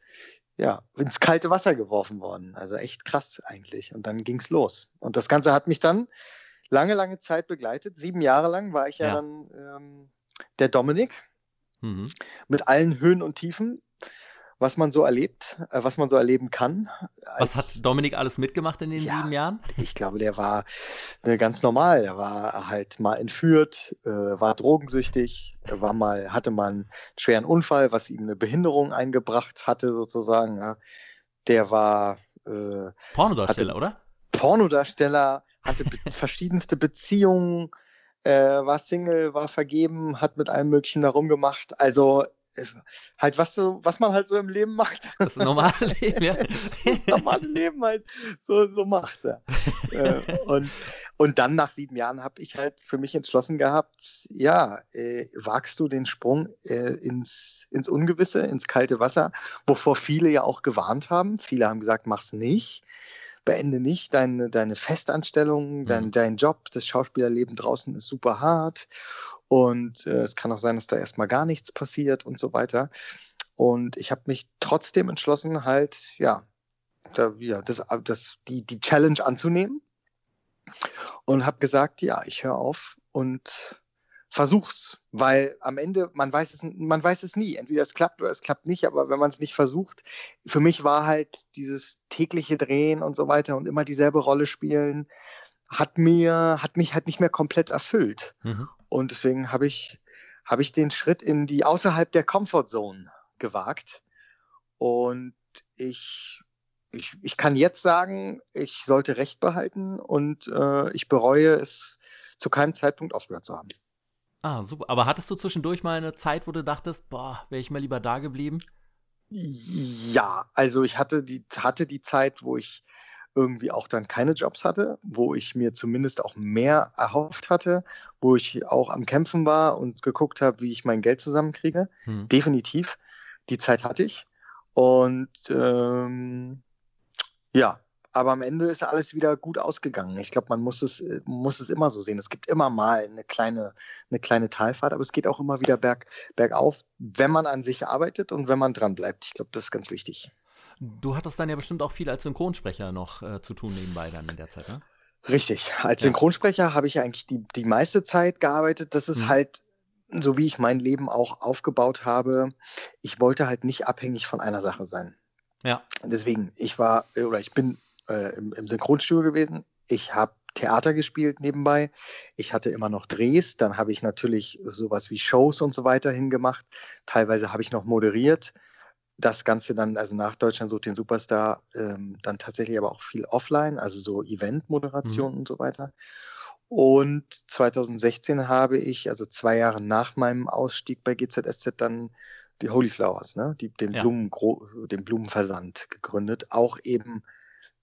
ja, 0.58 0.82
ins 0.98 1.20
kalte 1.20 1.50
Wasser 1.50 1.76
geworfen 1.76 2.20
worden. 2.20 2.56
Also 2.56 2.76
echt 2.76 3.06
krass 3.06 3.42
eigentlich. 3.46 3.94
Und 3.94 4.08
dann 4.08 4.18
ging 4.18 4.40
es 4.40 4.50
los. 4.50 4.90
Und 5.00 5.16
das 5.16 5.30
Ganze 5.30 5.54
hat 5.54 5.68
mich 5.68 5.80
dann 5.80 6.08
lange, 6.70 6.96
lange 6.96 7.20
Zeit 7.20 7.48
begleitet. 7.48 8.00
Sieben 8.00 8.22
Jahre 8.22 8.50
lang 8.50 8.74
war 8.74 8.88
ich 8.88 8.98
ja, 8.98 9.08
ja 9.08 9.14
dann 9.14 9.50
ähm, 9.54 10.10
der 10.60 10.70
Dominik 10.70 11.30
mhm. 11.82 12.10
mit 12.48 12.68
allen 12.68 13.00
Höhen 13.00 13.22
und 13.22 13.36
Tiefen 13.36 13.82
was 14.60 14.78
man 14.78 14.92
so 14.92 15.04
erlebt, 15.04 15.60
äh, 15.72 15.84
was 15.84 15.98
man 15.98 16.10
so 16.10 16.16
erleben 16.16 16.50
kann. 16.50 16.90
Was 17.38 17.56
hat 17.56 17.86
Dominik 17.86 18.16
alles 18.16 18.38
mitgemacht 18.38 18.82
in 18.82 18.90
den 18.90 19.04
ja, 19.04 19.18
sieben 19.18 19.32
Jahren? 19.32 19.60
Ich 19.78 19.96
glaube, 19.96 20.18
der 20.18 20.38
war 20.38 20.66
äh, 21.24 21.38
ganz 21.38 21.62
normal. 21.62 22.02
Der 22.02 22.18
war 22.18 22.70
halt 22.70 23.00
mal 23.00 23.16
entführt, 23.16 23.96
äh, 24.04 24.10
war 24.10 24.56
drogensüchtig, 24.56 25.56
war 25.70 25.94
mal, 25.94 26.34
hatte 26.34 26.52
mal 26.52 26.70
einen 26.72 26.90
schweren 27.18 27.46
Unfall, 27.46 27.92
was 27.92 28.10
ihm 28.10 28.22
eine 28.22 28.36
Behinderung 28.36 28.94
eingebracht 28.94 29.68
hatte, 29.68 29.94
sozusagen. 29.94 30.58
Ja. 30.58 30.78
Der 31.48 31.70
war 31.70 32.18
äh, 32.46 32.92
Pornodarsteller, 33.14 33.74
hatte, 33.74 33.78
oder? 33.78 34.02
Pornodarsteller, 34.32 35.44
hatte 35.64 35.84
be 35.84 35.98
verschiedenste 36.10 36.78
Beziehungen, 36.78 37.70
äh, 38.24 38.32
war 38.32 38.80
Single, 38.80 39.34
war 39.34 39.48
vergeben, 39.48 40.20
hat 40.20 40.38
mit 40.38 40.50
allem 40.50 40.70
Möglichen 40.70 41.04
darum 41.04 41.28
gemacht. 41.28 41.80
Also 41.80 42.26
halt 43.18 43.38
was 43.38 43.56
so, 43.56 43.80
was 43.84 44.00
man 44.00 44.14
halt 44.14 44.28
so 44.28 44.38
im 44.38 44.50
Leben 44.50 44.76
macht. 44.76 45.16
Das 45.28 45.36
normale 45.36 45.74
Leben, 46.02 46.24
ja. 46.24 46.36
das 46.36 47.08
normale 47.08 47.46
Leben 47.46 47.84
halt 47.84 48.06
so, 48.42 48.68
so 48.74 48.86
macht. 48.86 49.24
Ja. 49.24 49.42
Äh, 49.92 50.22
und, 50.46 50.70
und 51.18 51.40
dann 51.40 51.56
nach 51.56 51.70
sieben 51.70 51.96
Jahren 51.96 52.24
habe 52.24 52.42
ich 52.42 52.56
halt 52.56 52.76
für 52.80 52.98
mich 52.98 53.16
entschlossen 53.16 53.58
gehabt, 53.58 54.28
ja, 54.30 54.82
äh, 54.94 55.28
wagst 55.36 55.80
du 55.80 55.88
den 55.88 56.06
Sprung 56.06 56.50
äh, 56.64 56.94
ins, 56.94 57.68
ins 57.72 57.90
Ungewisse, 57.90 58.42
ins 58.42 58.68
kalte 58.68 59.00
Wasser, 59.00 59.32
wovor 59.66 59.96
viele 59.96 60.30
ja 60.30 60.44
auch 60.44 60.62
gewarnt 60.62 61.10
haben. 61.10 61.38
Viele 61.38 61.68
haben 61.68 61.80
gesagt, 61.80 62.08
mach's 62.08 62.32
nicht 62.32 62.84
beende 63.48 63.80
nicht 63.80 64.14
deine, 64.14 64.50
deine 64.50 64.76
Festanstellung, 64.76 65.86
dein, 65.86 66.06
mhm. 66.06 66.12
dein 66.12 66.36
Job, 66.36 66.70
das 66.74 66.86
Schauspielerleben 66.86 67.56
draußen 67.56 67.96
ist 67.96 68.08
super 68.08 68.42
hart 68.42 68.90
und 69.48 70.06
äh, 70.06 70.24
es 70.24 70.36
kann 70.36 70.52
auch 70.52 70.58
sein, 70.58 70.76
dass 70.76 70.88
da 70.88 70.98
erstmal 70.98 71.30
gar 71.30 71.46
nichts 71.46 71.72
passiert 71.72 72.26
und 72.26 72.38
so 72.38 72.52
weiter. 72.52 72.90
Und 73.56 73.96
ich 73.96 74.12
habe 74.12 74.24
mich 74.26 74.50
trotzdem 74.60 75.08
entschlossen, 75.08 75.64
halt, 75.64 76.12
ja, 76.18 76.46
da, 77.14 77.34
ja 77.40 77.62
das, 77.62 77.82
das, 78.04 78.40
die, 78.50 78.66
die 78.66 78.82
Challenge 78.82 79.26
anzunehmen 79.26 79.82
und 81.24 81.46
habe 81.46 81.60
gesagt, 81.60 82.02
ja, 82.02 82.24
ich 82.26 82.44
höre 82.44 82.58
auf 82.58 82.98
und 83.14 83.82
versuch's, 84.30 85.00
weil 85.20 85.56
am 85.62 85.78
Ende 85.78 86.10
man 86.14 86.32
weiß 86.32 86.54
es 86.54 86.64
man 86.64 87.04
weiß 87.04 87.24
es 87.24 87.36
nie, 87.36 87.56
entweder 87.56 87.82
es 87.82 87.94
klappt 87.94 88.22
oder 88.22 88.32
es 88.32 88.42
klappt 88.42 88.66
nicht, 88.66 88.86
aber 88.86 89.10
wenn 89.10 89.20
man 89.20 89.30
es 89.30 89.40
nicht 89.40 89.54
versucht, 89.54 90.04
für 90.46 90.60
mich 90.60 90.84
war 90.84 91.06
halt 91.06 91.46
dieses 91.56 92.02
tägliche 92.10 92.58
Drehen 92.58 93.04
und 93.04 93.16
so 93.16 93.28
weiter 93.28 93.58
und 93.58 93.68
immer 93.68 93.86
dieselbe 93.86 94.20
Rolle 94.20 94.46
spielen 94.46 95.08
hat 95.70 95.98
mir 95.98 96.58
hat 96.62 96.78
mich 96.78 96.94
halt 96.94 97.08
nicht 97.08 97.20
mehr 97.20 97.30
komplett 97.30 97.70
erfüllt. 97.70 98.36
Mhm. 98.44 98.70
Und 98.90 99.12
deswegen 99.12 99.52
habe 99.52 99.68
ich 99.68 100.00
habe 100.46 100.62
ich 100.62 100.72
den 100.72 100.92
Schritt 100.92 101.22
in 101.22 101.46
die 101.46 101.66
außerhalb 101.66 102.12
der 102.12 102.24
Comfortzone 102.24 103.12
gewagt 103.38 104.04
und 104.78 105.34
ich 105.76 106.42
ich, 106.94 107.18
ich 107.22 107.36
kann 107.36 107.56
jetzt 107.56 107.82
sagen, 107.82 108.42
ich 108.54 108.84
sollte 108.86 109.18
Recht 109.18 109.40
behalten 109.42 110.00
und 110.00 110.48
äh, 110.48 110.92
ich 110.94 111.10
bereue 111.10 111.56
es 111.56 112.00
zu 112.38 112.50
keinem 112.50 112.74
Zeitpunkt 112.74 113.14
aufgehört 113.14 113.46
zu 113.46 113.58
haben. 113.58 113.68
Ah, 114.42 114.64
super. 114.64 114.86
Aber 114.90 115.06
hattest 115.06 115.30
du 115.30 115.36
zwischendurch 115.36 115.84
mal 115.84 115.98
eine 115.98 116.16
Zeit, 116.16 116.48
wo 116.48 116.52
du 116.52 116.64
dachtest, 116.64 117.10
boah, 117.10 117.46
wäre 117.50 117.60
ich 117.60 117.72
mal 117.72 117.80
lieber 117.80 118.00
da 118.00 118.20
geblieben? 118.20 118.60
Ja, 119.30 120.50
also 120.54 120.84
ich 120.84 120.98
hatte 120.98 121.24
die, 121.24 121.44
hatte 121.58 121.86
die 121.86 122.02
Zeit, 122.02 122.44
wo 122.44 122.58
ich 122.58 122.84
irgendwie 123.36 123.72
auch 123.72 123.88
dann 123.88 124.08
keine 124.08 124.32
Jobs 124.32 124.66
hatte, 124.66 124.98
wo 125.04 125.36
ich 125.36 125.54
mir 125.54 125.74
zumindest 125.74 126.24
auch 126.24 126.36
mehr 126.36 126.92
erhofft 126.98 127.50
hatte, 127.50 127.84
wo 128.20 128.36
ich 128.36 128.66
auch 128.66 128.90
am 128.90 129.06
Kämpfen 129.06 129.46
war 129.46 129.78
und 129.78 130.02
geguckt 130.02 130.42
habe, 130.42 130.62
wie 130.62 130.72
ich 130.72 130.86
mein 130.86 131.02
Geld 131.02 131.22
zusammenkriege. 131.22 131.90
Hm. 132.06 132.28
Definitiv. 132.30 132.98
Die 133.50 133.60
Zeit 133.60 133.84
hatte 133.84 134.04
ich. 134.04 134.26
Und 134.74 135.30
ähm, 135.50 136.64
ja, 137.54 137.80
aber 138.18 138.32
am 138.32 138.42
Ende 138.42 138.66
ist 138.66 138.84
alles 138.84 139.14
wieder 139.14 139.38
gut 139.38 139.58
ausgegangen. 139.58 140.18
Ich 140.18 140.32
glaube, 140.32 140.48
man 140.50 140.62
muss 140.62 140.82
es, 140.82 141.00
äh, 141.00 141.22
muss 141.26 141.60
es 141.60 141.70
immer 141.70 141.90
so 141.90 142.02
sehen. 142.02 142.18
Es 142.18 142.30
gibt 142.30 142.50
immer 142.50 142.70
mal 142.70 143.08
eine 143.10 143.24
kleine, 143.24 143.74
eine 144.10 144.20
kleine 144.20 144.50
Talfahrt, 144.50 144.94
aber 144.94 145.02
es 145.02 145.12
geht 145.12 145.28
auch 145.28 145.40
immer 145.40 145.60
wieder 145.60 145.78
berg, 145.78 146.08
bergauf, 146.36 146.82
wenn 146.98 147.32
man 147.32 147.46
an 147.46 147.64
sich 147.64 147.88
arbeitet 147.88 148.32
und 148.32 148.48
wenn 148.48 148.60
man 148.60 148.74
dran 148.74 148.96
bleibt. 148.96 149.26
Ich 149.26 149.34
glaube, 149.34 149.50
das 149.52 149.66
ist 149.66 149.72
ganz 149.72 149.92
wichtig. 149.92 150.32
Du 150.80 151.16
hattest 151.16 151.40
dann 151.40 151.50
ja 151.50 151.56
bestimmt 151.56 151.82
auch 151.82 151.92
viel 151.92 152.10
als 152.10 152.24
Synchronsprecher 152.24 152.92
noch 152.92 153.24
äh, 153.24 153.42
zu 153.42 153.54
tun 153.54 153.74
nebenbei 153.74 154.10
dann 154.12 154.28
in 154.30 154.36
der 154.36 154.50
Zeit, 154.50 154.68
ne? 154.68 154.82
Richtig. 155.28 155.72
Als 155.82 156.02
ja. 156.02 156.08
Synchronsprecher 156.08 156.74
habe 156.74 156.88
ich 156.88 157.00
eigentlich 157.00 157.28
die, 157.28 157.46
die 157.56 157.66
meiste 157.66 158.04
Zeit 158.04 158.40
gearbeitet. 158.40 158.96
Das 158.96 159.10
ist 159.10 159.24
mhm. 159.24 159.30
halt 159.30 159.62
so, 160.12 160.38
wie 160.38 160.46
ich 160.46 160.60
mein 160.60 160.80
Leben 160.80 161.10
auch 161.10 161.42
aufgebaut 161.42 162.06
habe. 162.06 162.50
Ich 163.02 163.20
wollte 163.20 163.48
halt 163.48 163.64
nicht 163.64 163.88
abhängig 163.88 164.26
von 164.26 164.40
einer 164.40 164.62
Sache 164.62 164.86
sein. 164.86 165.16
Ja. 165.64 165.84
Deswegen, 166.04 166.52
ich 166.56 166.80
war 166.80 167.08
oder 167.16 167.40
ich 167.40 167.52
bin 167.52 167.78
äh, 168.10 168.36
im, 168.36 168.54
im 168.54 168.68
Synchronstudio 168.68 169.24
gewesen. 169.24 169.66
Ich 169.88 170.14
habe 170.14 170.34
Theater 170.54 170.94
gespielt 170.94 171.40
nebenbei. 171.40 171.92
Ich 172.36 172.54
hatte 172.54 172.70
immer 172.70 172.90
noch 172.90 173.06
Drehs. 173.06 173.58
Dann 173.58 173.78
habe 173.78 173.92
ich 173.92 174.02
natürlich 174.02 174.60
sowas 174.66 175.12
wie 175.12 175.20
Shows 175.20 175.62
und 175.62 175.74
so 175.74 175.84
weiter 175.84 176.12
hingemacht. 176.12 176.66
Teilweise 177.06 177.54
habe 177.54 177.62
ich 177.62 177.72
noch 177.72 177.84
moderiert. 177.84 178.54
Das 179.20 179.46
Ganze 179.46 179.76
dann, 179.76 179.98
also 179.98 180.16
nach 180.16 180.36
Deutschland 180.36 180.70
sucht 180.70 180.86
den 180.86 180.96
Superstar, 180.96 181.64
ähm, 181.76 182.18
dann 182.22 182.38
tatsächlich 182.38 182.78
aber 182.78 182.92
auch 182.92 183.02
viel 183.02 183.26
offline, 183.26 183.80
also 183.80 184.00
so 184.00 184.24
Event-Moderation 184.24 185.32
mhm. 185.32 185.38
und 185.40 185.48
so 185.48 185.58
weiter. 185.58 185.92
Und 186.70 187.26
2016 187.32 188.48
habe 188.48 188.78
ich, 188.78 189.10
also 189.10 189.26
zwei 189.26 189.58
Jahre 189.58 189.82
nach 189.82 190.16
meinem 190.18 190.48
Ausstieg 190.48 191.04
bei 191.04 191.16
GZSZ, 191.16 191.74
dann 191.78 192.10
die 192.62 192.70
Holy 192.70 192.90
Flowers, 192.90 193.36
ne? 193.36 193.56
die, 193.60 193.70
den, 193.70 193.94
ja. 193.94 194.02
Blumen, 194.02 194.30
den 194.88 195.04
Blumenversand 195.04 195.88
gegründet. 195.90 196.48
Auch 196.50 196.78
eben 196.84 197.24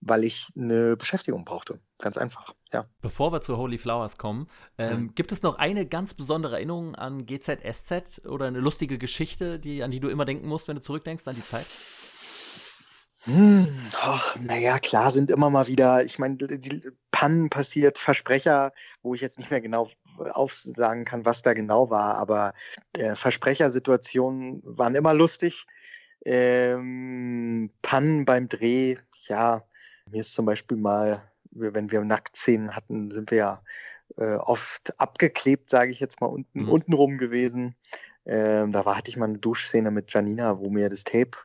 weil 0.07 0.25
ich 0.25 0.49
eine 0.57 0.97
Beschäftigung 0.97 1.45
brauchte. 1.45 1.81
Ganz 1.99 2.17
einfach, 2.19 2.55
ja. 2.73 2.85
Bevor 3.01 3.33
wir 3.33 3.41
zu 3.41 3.57
Holy 3.57 3.79
Flowers 3.79 4.19
kommen, 4.19 4.49
ähm, 4.79 5.01
mhm. 5.01 5.15
gibt 5.15 5.33
es 5.33 5.43
noch 5.43 5.57
eine 5.57 5.87
ganz 5.87 6.15
besondere 6.15 6.57
Erinnerung 6.57 6.95
an 6.95 7.25
GZSZ 7.27 8.23
oder 8.27 8.47
eine 8.47 8.61
lustige 8.61 8.99
Geschichte, 8.99 9.59
die, 9.59 9.83
an 9.83 9.91
die 9.91 10.01
du 10.01 10.09
immer 10.09 10.25
denken 10.25 10.47
musst, 10.47 10.69
wenn 10.69 10.77
du 10.77 10.83
zurückdenkst 10.83 11.27
an 11.27 11.37
die 11.37 11.45
Zeit? 11.45 11.67
Hm, 13.25 13.69
ach, 14.03 14.37
naja, 14.39 14.79
klar 14.79 15.11
sind 15.11 15.31
immer 15.31 15.49
mal 15.49 15.67
wieder, 15.67 16.05
ich 16.05 16.19
meine, 16.19 16.37
die 16.37 16.83
Pannen 17.11 17.49
passiert, 17.49 17.99
Versprecher, 17.99 18.73
wo 19.03 19.15
ich 19.15 19.23
jetzt 19.23 19.39
nicht 19.39 19.51
mehr 19.51 19.63
genau 19.63 19.89
aufsagen 20.19 21.07
kann, 21.07 21.25
was 21.25 21.41
da 21.41 21.55
genau 21.55 21.89
war, 21.89 22.17
aber 22.17 22.53
äh, 22.93 23.15
Versprechersituationen 23.15 24.61
waren 24.65 24.95
immer 24.95 25.15
lustig. 25.15 25.67
Ähm, 26.27 27.71
Pannen 27.81 28.27
beim 28.27 28.49
Dreh, 28.49 28.97
ja, 29.27 29.63
mir 30.11 30.21
ist 30.21 30.35
zum 30.35 30.47
Beispiel 30.47 30.77
mal, 30.77 31.23
wenn 31.51 31.91
wir 31.91 32.03
Nacktszenen 32.03 32.75
hatten, 32.75 33.11
sind 33.11 33.31
wir 33.31 33.39
ja 33.39 33.63
äh, 34.17 34.37
oft 34.37 34.99
abgeklebt, 35.01 35.71
sage 35.71 35.91
ich 35.91 36.01
jetzt 36.01 36.21
mal, 36.21 36.27
unten, 36.27 36.63
mhm. 36.63 36.69
unten 36.69 36.93
rum 36.93 37.19
gewesen. 37.19 37.77
Ähm, 38.27 38.73
da 38.73 38.85
war, 38.85 38.97
hatte 38.97 39.11
ich 39.11 39.17
mal 39.17 39.27
eine 39.27 39.39
Duschszene 39.39 39.91
mit 39.91 40.13
Janina, 40.13 40.59
wo 40.59 40.71
mir 40.71 40.89
das 40.89 41.05
Tape 41.05 41.39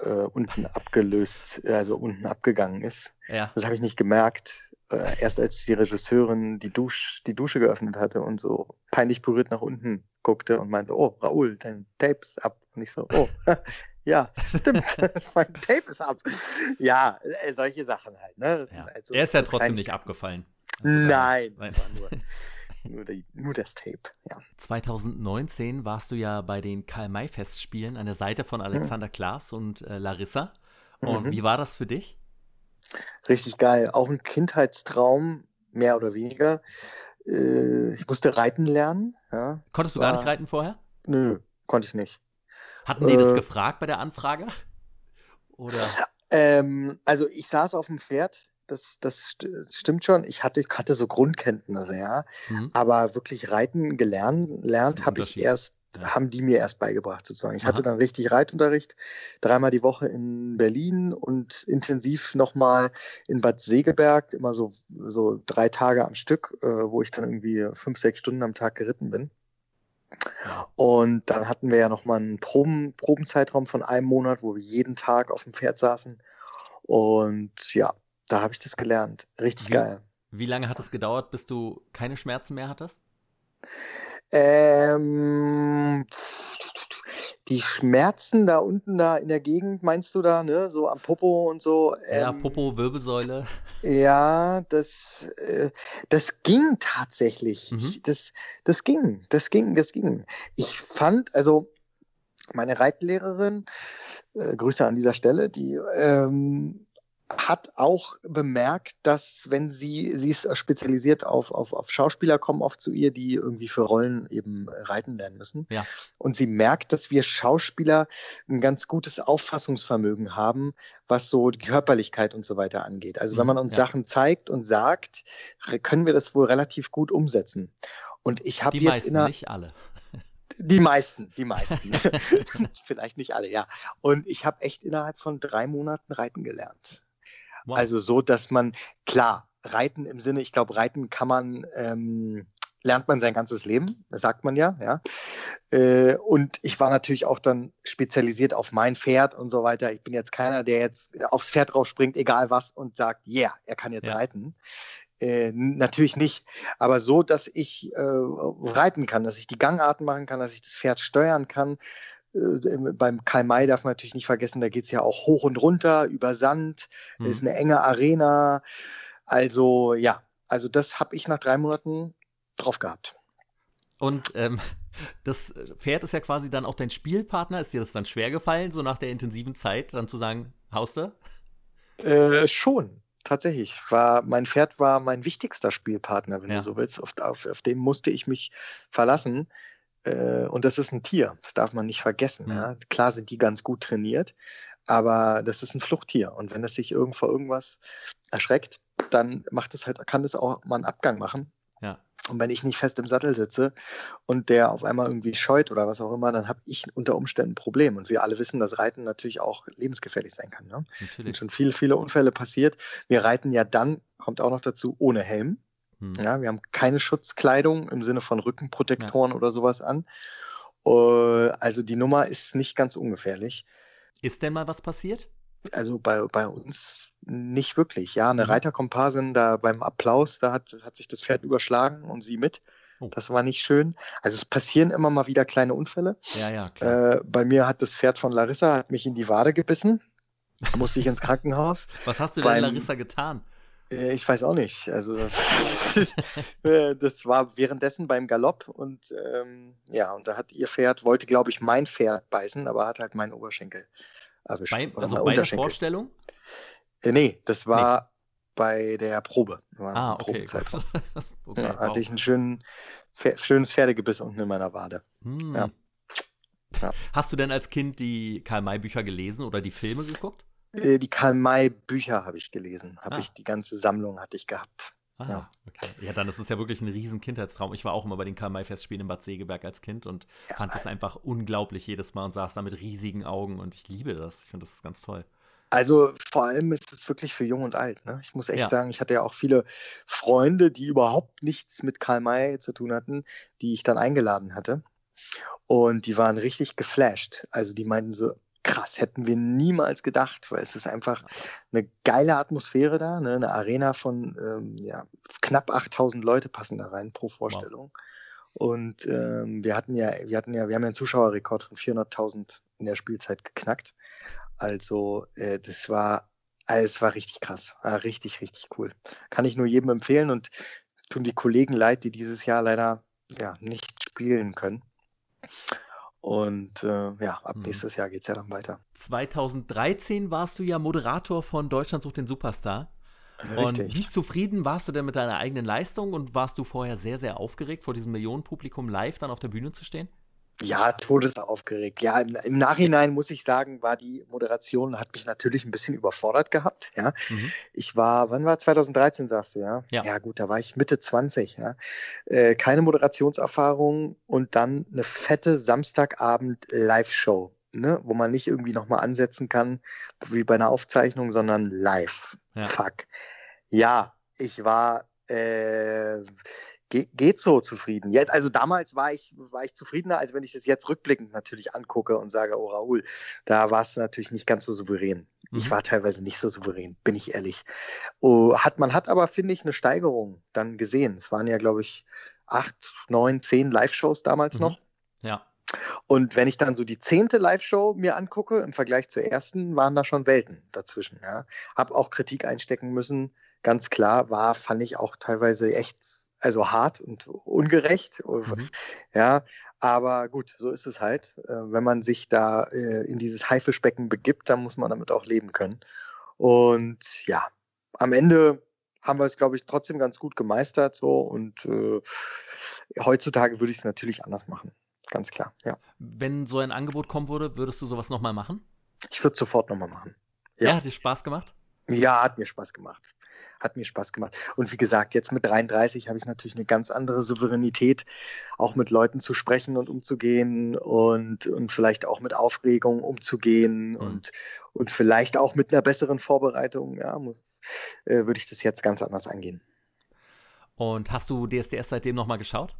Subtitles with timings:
[0.00, 3.14] äh, unten abgelöst, also unten abgegangen ist.
[3.28, 3.52] Ja.
[3.54, 4.73] Das habe ich nicht gemerkt.
[4.92, 9.50] Äh, erst als die Regisseurin die, Dusch, die Dusche geöffnet hatte und so peinlich berührt
[9.50, 12.58] nach unten guckte und meinte, oh, Raoul, dein Tape ist ab.
[12.74, 13.28] Und ich so, oh,
[14.04, 14.84] ja, stimmt,
[15.34, 16.18] mein Tape ist ab.
[16.78, 18.36] Ja, äh, solche Sachen halt.
[18.36, 18.66] Ne?
[18.72, 18.86] Ja.
[18.92, 20.44] Halt so, er ist ja so trotzdem nicht abgefallen.
[20.82, 22.10] Also Nein, das war nur,
[22.84, 24.36] nur, die, nur, das Tape, ja.
[24.58, 29.12] 2019 warst du ja bei den Karl-May-Festspielen an der Seite von Alexander mhm.
[29.12, 30.52] Klaas und äh, Larissa.
[31.00, 31.30] Und mhm.
[31.30, 32.18] wie war das für dich?
[33.28, 33.90] Richtig geil.
[33.92, 36.62] Auch ein Kindheitstraum, mehr oder weniger.
[37.26, 39.16] Äh, ich musste reiten lernen.
[39.32, 39.62] Ja.
[39.72, 40.78] Konntest du war, gar nicht reiten vorher?
[41.06, 42.20] Nö, konnte ich nicht.
[42.84, 44.46] Hatten die äh, das gefragt bei der Anfrage?
[45.56, 45.78] Oder?
[46.30, 50.24] Ähm, also ich saß auf dem Pferd, das, das st stimmt schon.
[50.24, 52.24] Ich hatte, hatte so Grundkenntnisse, ja.
[52.48, 52.70] Mhm.
[52.72, 55.76] Aber wirklich reiten gelernt, lernt habe ich erst.
[56.02, 57.56] Haben die mir erst beigebracht sozusagen.
[57.56, 57.68] Ich Aha.
[57.68, 58.96] hatte dann richtig Reitunterricht,
[59.40, 62.90] dreimal die Woche in Berlin und intensiv nochmal
[63.28, 64.70] in Bad Segeberg, immer so,
[65.06, 68.74] so drei Tage am Stück, äh, wo ich dann irgendwie fünf, sechs Stunden am Tag
[68.74, 69.30] geritten bin.
[70.76, 74.96] Und dann hatten wir ja nochmal einen Proben, Probenzeitraum von einem Monat, wo wir jeden
[74.96, 76.20] Tag auf dem Pferd saßen.
[76.82, 77.92] Und ja,
[78.28, 79.26] da habe ich das gelernt.
[79.40, 80.00] Richtig wie, geil.
[80.30, 83.00] Wie lange hat es gedauert, bis du keine Schmerzen mehr hattest?
[84.36, 86.06] Ähm,
[87.48, 90.70] die Schmerzen da unten da in der Gegend, meinst du da, ne?
[90.70, 91.94] So am Popo und so.
[92.08, 93.46] Ähm, ja, Popo, Wirbelsäule.
[93.82, 95.70] Ja, das, äh,
[96.08, 97.70] das ging tatsächlich.
[97.70, 98.00] Mhm.
[98.04, 98.32] Das,
[98.64, 100.24] das ging, das ging, das ging.
[100.56, 101.70] Ich fand, also
[102.54, 103.66] meine Reitlehrerin,
[104.32, 106.83] äh, Grüße an dieser Stelle, die ähm,
[107.30, 112.80] hat auch bemerkt, dass wenn sie, sie ist spezialisiert auf, auf, auf Schauspieler, kommen oft
[112.80, 115.66] zu ihr, die irgendwie für Rollen eben reiten lernen müssen.
[115.70, 115.86] Ja.
[116.18, 118.08] Und sie merkt, dass wir Schauspieler
[118.48, 120.74] ein ganz gutes Auffassungsvermögen haben,
[121.08, 123.20] was so die Körperlichkeit und so weiter angeht.
[123.20, 123.86] Also wenn Mhm, man uns ja.
[123.86, 125.24] Sachen zeigt und sagt,
[125.82, 127.72] können wir das wohl relativ gut umsetzen.
[128.22, 129.72] Und ich habe jetzt meisten, in einer, nicht alle.
[130.58, 131.90] die meisten, die meisten.
[132.84, 133.66] Vielleicht nicht alle, ja.
[134.02, 137.02] Und ich habe echt innerhalb von drei Monaten reiten gelernt.
[137.64, 137.76] Wow.
[137.78, 138.72] Also so, dass man,
[139.06, 142.46] klar, reiten im Sinne, ich glaube, reiten kann man, ähm,
[142.82, 145.00] lernt man sein ganzes Leben, das sagt man ja, ja.
[145.70, 149.90] Äh, und ich war natürlich auch dann spezialisiert auf mein Pferd und so weiter.
[149.92, 153.54] Ich bin jetzt keiner, der jetzt aufs Pferd drauf springt, egal was, und sagt, yeah,
[153.64, 154.14] er kann jetzt Ja.
[154.14, 154.54] reiten.
[155.20, 156.44] Äh, natürlich nicht,
[156.78, 160.60] aber so, dass ich äh, reiten kann, dass ich die Gangarten machen kann, dass ich
[160.60, 161.78] das Pferd steuern kann.
[162.34, 165.26] Äh, im- beim Karl May darf man natürlich nicht vergessen, da geht es ja auch
[165.26, 166.88] hoch und runter über Sand.
[167.18, 167.26] Mhm.
[167.26, 168.62] ist eine enge Arena.
[169.24, 172.14] Also ja, also das habe ich nach drei Monaten
[172.56, 173.16] drauf gehabt.
[173.98, 174.60] Und ähm,
[175.24, 177.60] das Pferd ist ja quasi dann auch dein Spielpartner.
[177.60, 181.12] Ist dir das dann schwer gefallen, so nach der intensiven Zeit, dann zu sagen, Hauste?
[181.98, 183.74] Äh, schon, tatsächlich.
[183.90, 186.58] War, mein Pferd war mein wichtigster Spielpartner, wenn Ja.
[186.58, 187.00] du so willst.
[187.02, 188.50] Auf, auf, auf den musste ich mich
[188.90, 189.48] verlassen.
[190.04, 192.46] Äh, und das ist ein Tier, das darf man nicht vergessen.
[192.46, 192.52] Mhm.
[192.52, 192.76] Ja.
[192.88, 194.34] Klar sind die ganz gut trainiert,
[194.86, 196.32] aber das ist ein Fluchttier.
[196.34, 197.78] Und wenn es sich irgend vor irgendwas
[198.30, 198.80] erschreckt,
[199.10, 201.52] dann macht es halt, kann es auch mal einen Abgang machen.
[201.80, 201.98] Ja.
[202.30, 203.74] Und wenn ich nicht fest im Sattel sitze
[204.24, 207.52] und der auf einmal irgendwie scheut oder was auch immer, dann habe ich unter Umständen
[207.52, 207.96] ein Problem.
[207.96, 210.66] Und wir alle wissen, dass Reiten natürlich auch lebensgefährlich sein kann.
[210.66, 210.86] Ne?
[210.98, 211.36] sind Natürlich.
[211.36, 212.78] schon viele, viele Unfälle passiert.
[213.08, 215.58] Wir reiten ja dann, kommt auch noch dazu, ohne Helm.
[216.16, 216.24] Hm.
[216.24, 220.04] Ja, wir haben keine Schutzkleidung im Sinne von Rückenprotektoren oder sowas an.
[220.84, 220.90] Äh,
[221.60, 223.64] Also die Nummer ist nicht ganz ungefährlich.
[224.22, 225.28] Ist denn mal was passiert?
[225.72, 228.14] Also bei, bei uns nicht wirklich.
[228.14, 228.50] Ja, eine Mhm.
[228.50, 232.60] Reiterkomparsin, da beim Applaus, da hat, hat sich das Pferd überschlagen und sie mit.
[233.00, 233.08] Oh.
[233.08, 233.94] Das war nicht schön.
[234.22, 236.16] Also es passieren immer mal wieder kleine Unfälle.
[236.38, 237.14] Ja, ja, klar.
[237.16, 240.02] Äh, bei mir hat das Pferd von Larissa hat mich in die Wade gebissen.
[240.76, 241.88] Musste ich ins Krankenhaus.
[242.04, 243.42] was hast du denn, beim- Larissa, getan?
[243.90, 244.88] Äh, Ich weiß auch nicht.
[244.88, 245.16] Also
[246.62, 251.26] äh, das war währenddessen beim Galopp und ähm, ja, und da hat ihr Pferd, wollte
[251.26, 253.86] glaube ich mein Pferd beißen, aber hat halt meinen Oberschenkel
[254.44, 254.72] erwischt.
[254.72, 255.44] Bei, also bei der.
[255.44, 256.10] Vorstellung?
[257.02, 258.12] Äh, nee, das war
[258.54, 259.62] bei der Probe.
[259.78, 260.46] Ah, okay.
[261.46, 261.80] Okay, ja, wow.
[261.80, 262.64] hatte ich ein schön,
[263.36, 265.02] schönes Pferdegebiss unten in meiner Wade.
[265.22, 265.54] Hm.
[265.54, 265.68] ja.
[266.80, 266.92] Ja.
[267.12, 270.44] Hast du denn als Kind die Karl-May-Bücher gelesen oder die Filme geguckt?
[270.74, 272.98] Äh, Die Karl-May-Bücher habe ich gelesen.
[273.00, 273.18] Habe Ah.
[273.20, 274.94] ich die ganze Sammlung hatte ich gehabt.
[275.18, 275.50] Ah, Ja.
[275.68, 275.88] okay.
[276.00, 277.72] Ja, dann ist es ja wirklich ein riesen Kindheitstraum.
[277.74, 280.74] Ich war auch immer bei den Karl-May-Festspielen in Bad Segeberg als Kind und Ja, fand
[280.74, 284.42] das einfach unglaublich jedes Mal und saß da mit riesigen Augen und ich liebe das.
[284.42, 285.24] Ich finde das ist ganz toll.
[285.70, 288.04] Also vor allem ist es wirklich für jung und alt.
[288.06, 288.20] Ne?
[288.22, 288.68] Ich muss echt Ja.
[288.68, 289.64] sagen, ich hatte ja auch viele
[290.06, 293.24] Freunde, die überhaupt nichts mit Karl May zu tun hatten,
[293.60, 294.82] die ich dann eingeladen hatte.
[295.66, 297.46] Und die waren richtig geflasht.
[297.50, 298.34] Also die meinten so,
[298.64, 301.24] krass, hätten wir niemals gedacht, weil es ist einfach
[301.72, 303.36] eine geile Atmosphäre da, ne?
[303.36, 305.04] eine Arena von ähm, ja,
[305.40, 307.92] knapp 8000 Leute passen da rein pro Vorstellung.
[308.54, 312.60] Und ähm, wir hatten ja, wir hatten ja, wir haben ja einen Zuschauerrekord von 400.000
[312.78, 313.94] in der Spielzeit geknackt.
[314.58, 316.30] Also äh, das war,
[316.66, 318.92] also, es war richtig krass, war richtig, richtig cool.
[319.30, 320.50] Kann ich nur jedem empfehlen und
[321.10, 323.02] tun die Kollegen leid, die dieses Jahr leider
[323.38, 324.82] ja nicht spielen können.
[326.24, 327.64] Und äh, ja, ab Mhm.
[327.66, 328.80] nächstes Jahr geht es ja dann weiter.
[328.94, 332.90] 2013 warst du ja Moderator von Deutschland sucht den Superstar.
[333.52, 334.08] Und wie Richtig.
[334.08, 337.84] zufrieden warst du denn mit deiner eigenen Leistung und warst du vorher sehr, sehr aufgeregt,
[337.84, 340.08] vor diesem Millionenpublikum live dann auf der Bühne zu stehen?
[340.62, 342.00] Ja, todesaufgeregt.
[342.00, 345.94] Ja, im, im Nachhinein muss ich sagen, war die Moderation, hat mich natürlich ein bisschen
[345.94, 346.92] überfordert gehabt.
[346.96, 347.50] Ja, Mhm.
[347.72, 349.82] ich war, wann war 2013, sagst du, ja?
[349.90, 350.18] Ja.
[350.18, 351.74] gut, da war ich Mitte 20, ja.
[352.26, 358.00] Äh, keine Moderationserfahrung und dann eine fette Samstagabend Live-Show, ne?
[358.04, 359.80] wo man nicht irgendwie nochmal ansetzen kann,
[360.28, 362.36] wie bei einer Aufzeichnung, sondern live.
[362.54, 362.62] Ja.
[362.64, 363.06] Fuck.
[363.70, 366.18] Ja, ich war, äh,
[366.94, 368.12] ge geht so zufrieden.
[368.12, 371.74] Jetzt, also damals war ich, war ich zufriedener, als wenn ich es jetzt rückblickend natürlich
[371.74, 373.02] angucke und sage, oh Raoul,
[373.44, 375.26] da warst du natürlich nicht ganz so souverän.
[375.52, 375.70] Ich Mhm.
[375.72, 377.64] war teilweise nicht so souverän, bin ich ehrlich.
[378.20, 381.16] Oh, hat, man hat aber, finde ich, eine Steigerung dann gesehen.
[381.16, 382.04] Es waren ja, glaube ich,
[382.46, 382.76] acht,
[383.08, 384.60] neun, zehn Live-Shows damals Mhm.
[384.60, 384.78] noch.
[385.22, 385.46] Ja.
[386.06, 389.96] Und wenn ich dann so die zehnte Live-Show mir angucke, im Vergleich zur ersten, waren
[389.96, 391.18] da schon Welten dazwischen.
[391.22, 391.46] Ja.
[391.74, 395.98] Hab auch Kritik einstecken müssen, ganz klar, war, fand ich auch teilweise echt,
[396.44, 398.22] also hart und ungerecht.
[398.26, 398.68] Mhm.
[399.14, 399.44] Ja,
[399.80, 401.36] aber gut, so ist es halt.
[401.48, 405.24] Äh, wenn man sich da äh, in dieses Haifischbecken begibt, dann muss man damit auch
[405.24, 405.80] leben können.
[406.36, 407.46] Und ja,
[407.94, 408.62] am Ende
[409.00, 410.96] haben wir es, glaube ich, trotzdem ganz gut gemeistert.
[410.96, 412.00] So und äh,
[413.00, 414.72] heutzutage würde ich es natürlich anders machen.
[415.10, 415.76] Ganz klar, ja.
[415.98, 418.66] Wenn so ein Angebot kommen würde, würdest du sowas nochmal machen?
[419.10, 420.14] Ich würde es sofort nochmal machen.
[420.58, 420.70] Ja.
[420.70, 421.54] ja, hat dir Spaß gemacht?
[421.88, 423.02] Ja, hat mir Spaß gemacht
[423.60, 424.36] hat mir Spaß gemacht.
[424.56, 428.04] Und wie gesagt, jetzt mit 33 habe ich natürlich eine ganz andere Souveränität,
[428.58, 433.96] auch mit Leuten zu sprechen und umzugehen und, und vielleicht auch mit Aufregung umzugehen mhm.
[433.96, 434.32] und,
[434.72, 437.38] und vielleicht auch mit einer besseren Vorbereitung, ja, muss,
[438.04, 439.62] äh, würde ich das jetzt ganz anders angehen.
[440.76, 442.74] Und hast du DSDS seitdem nochmal geschaut?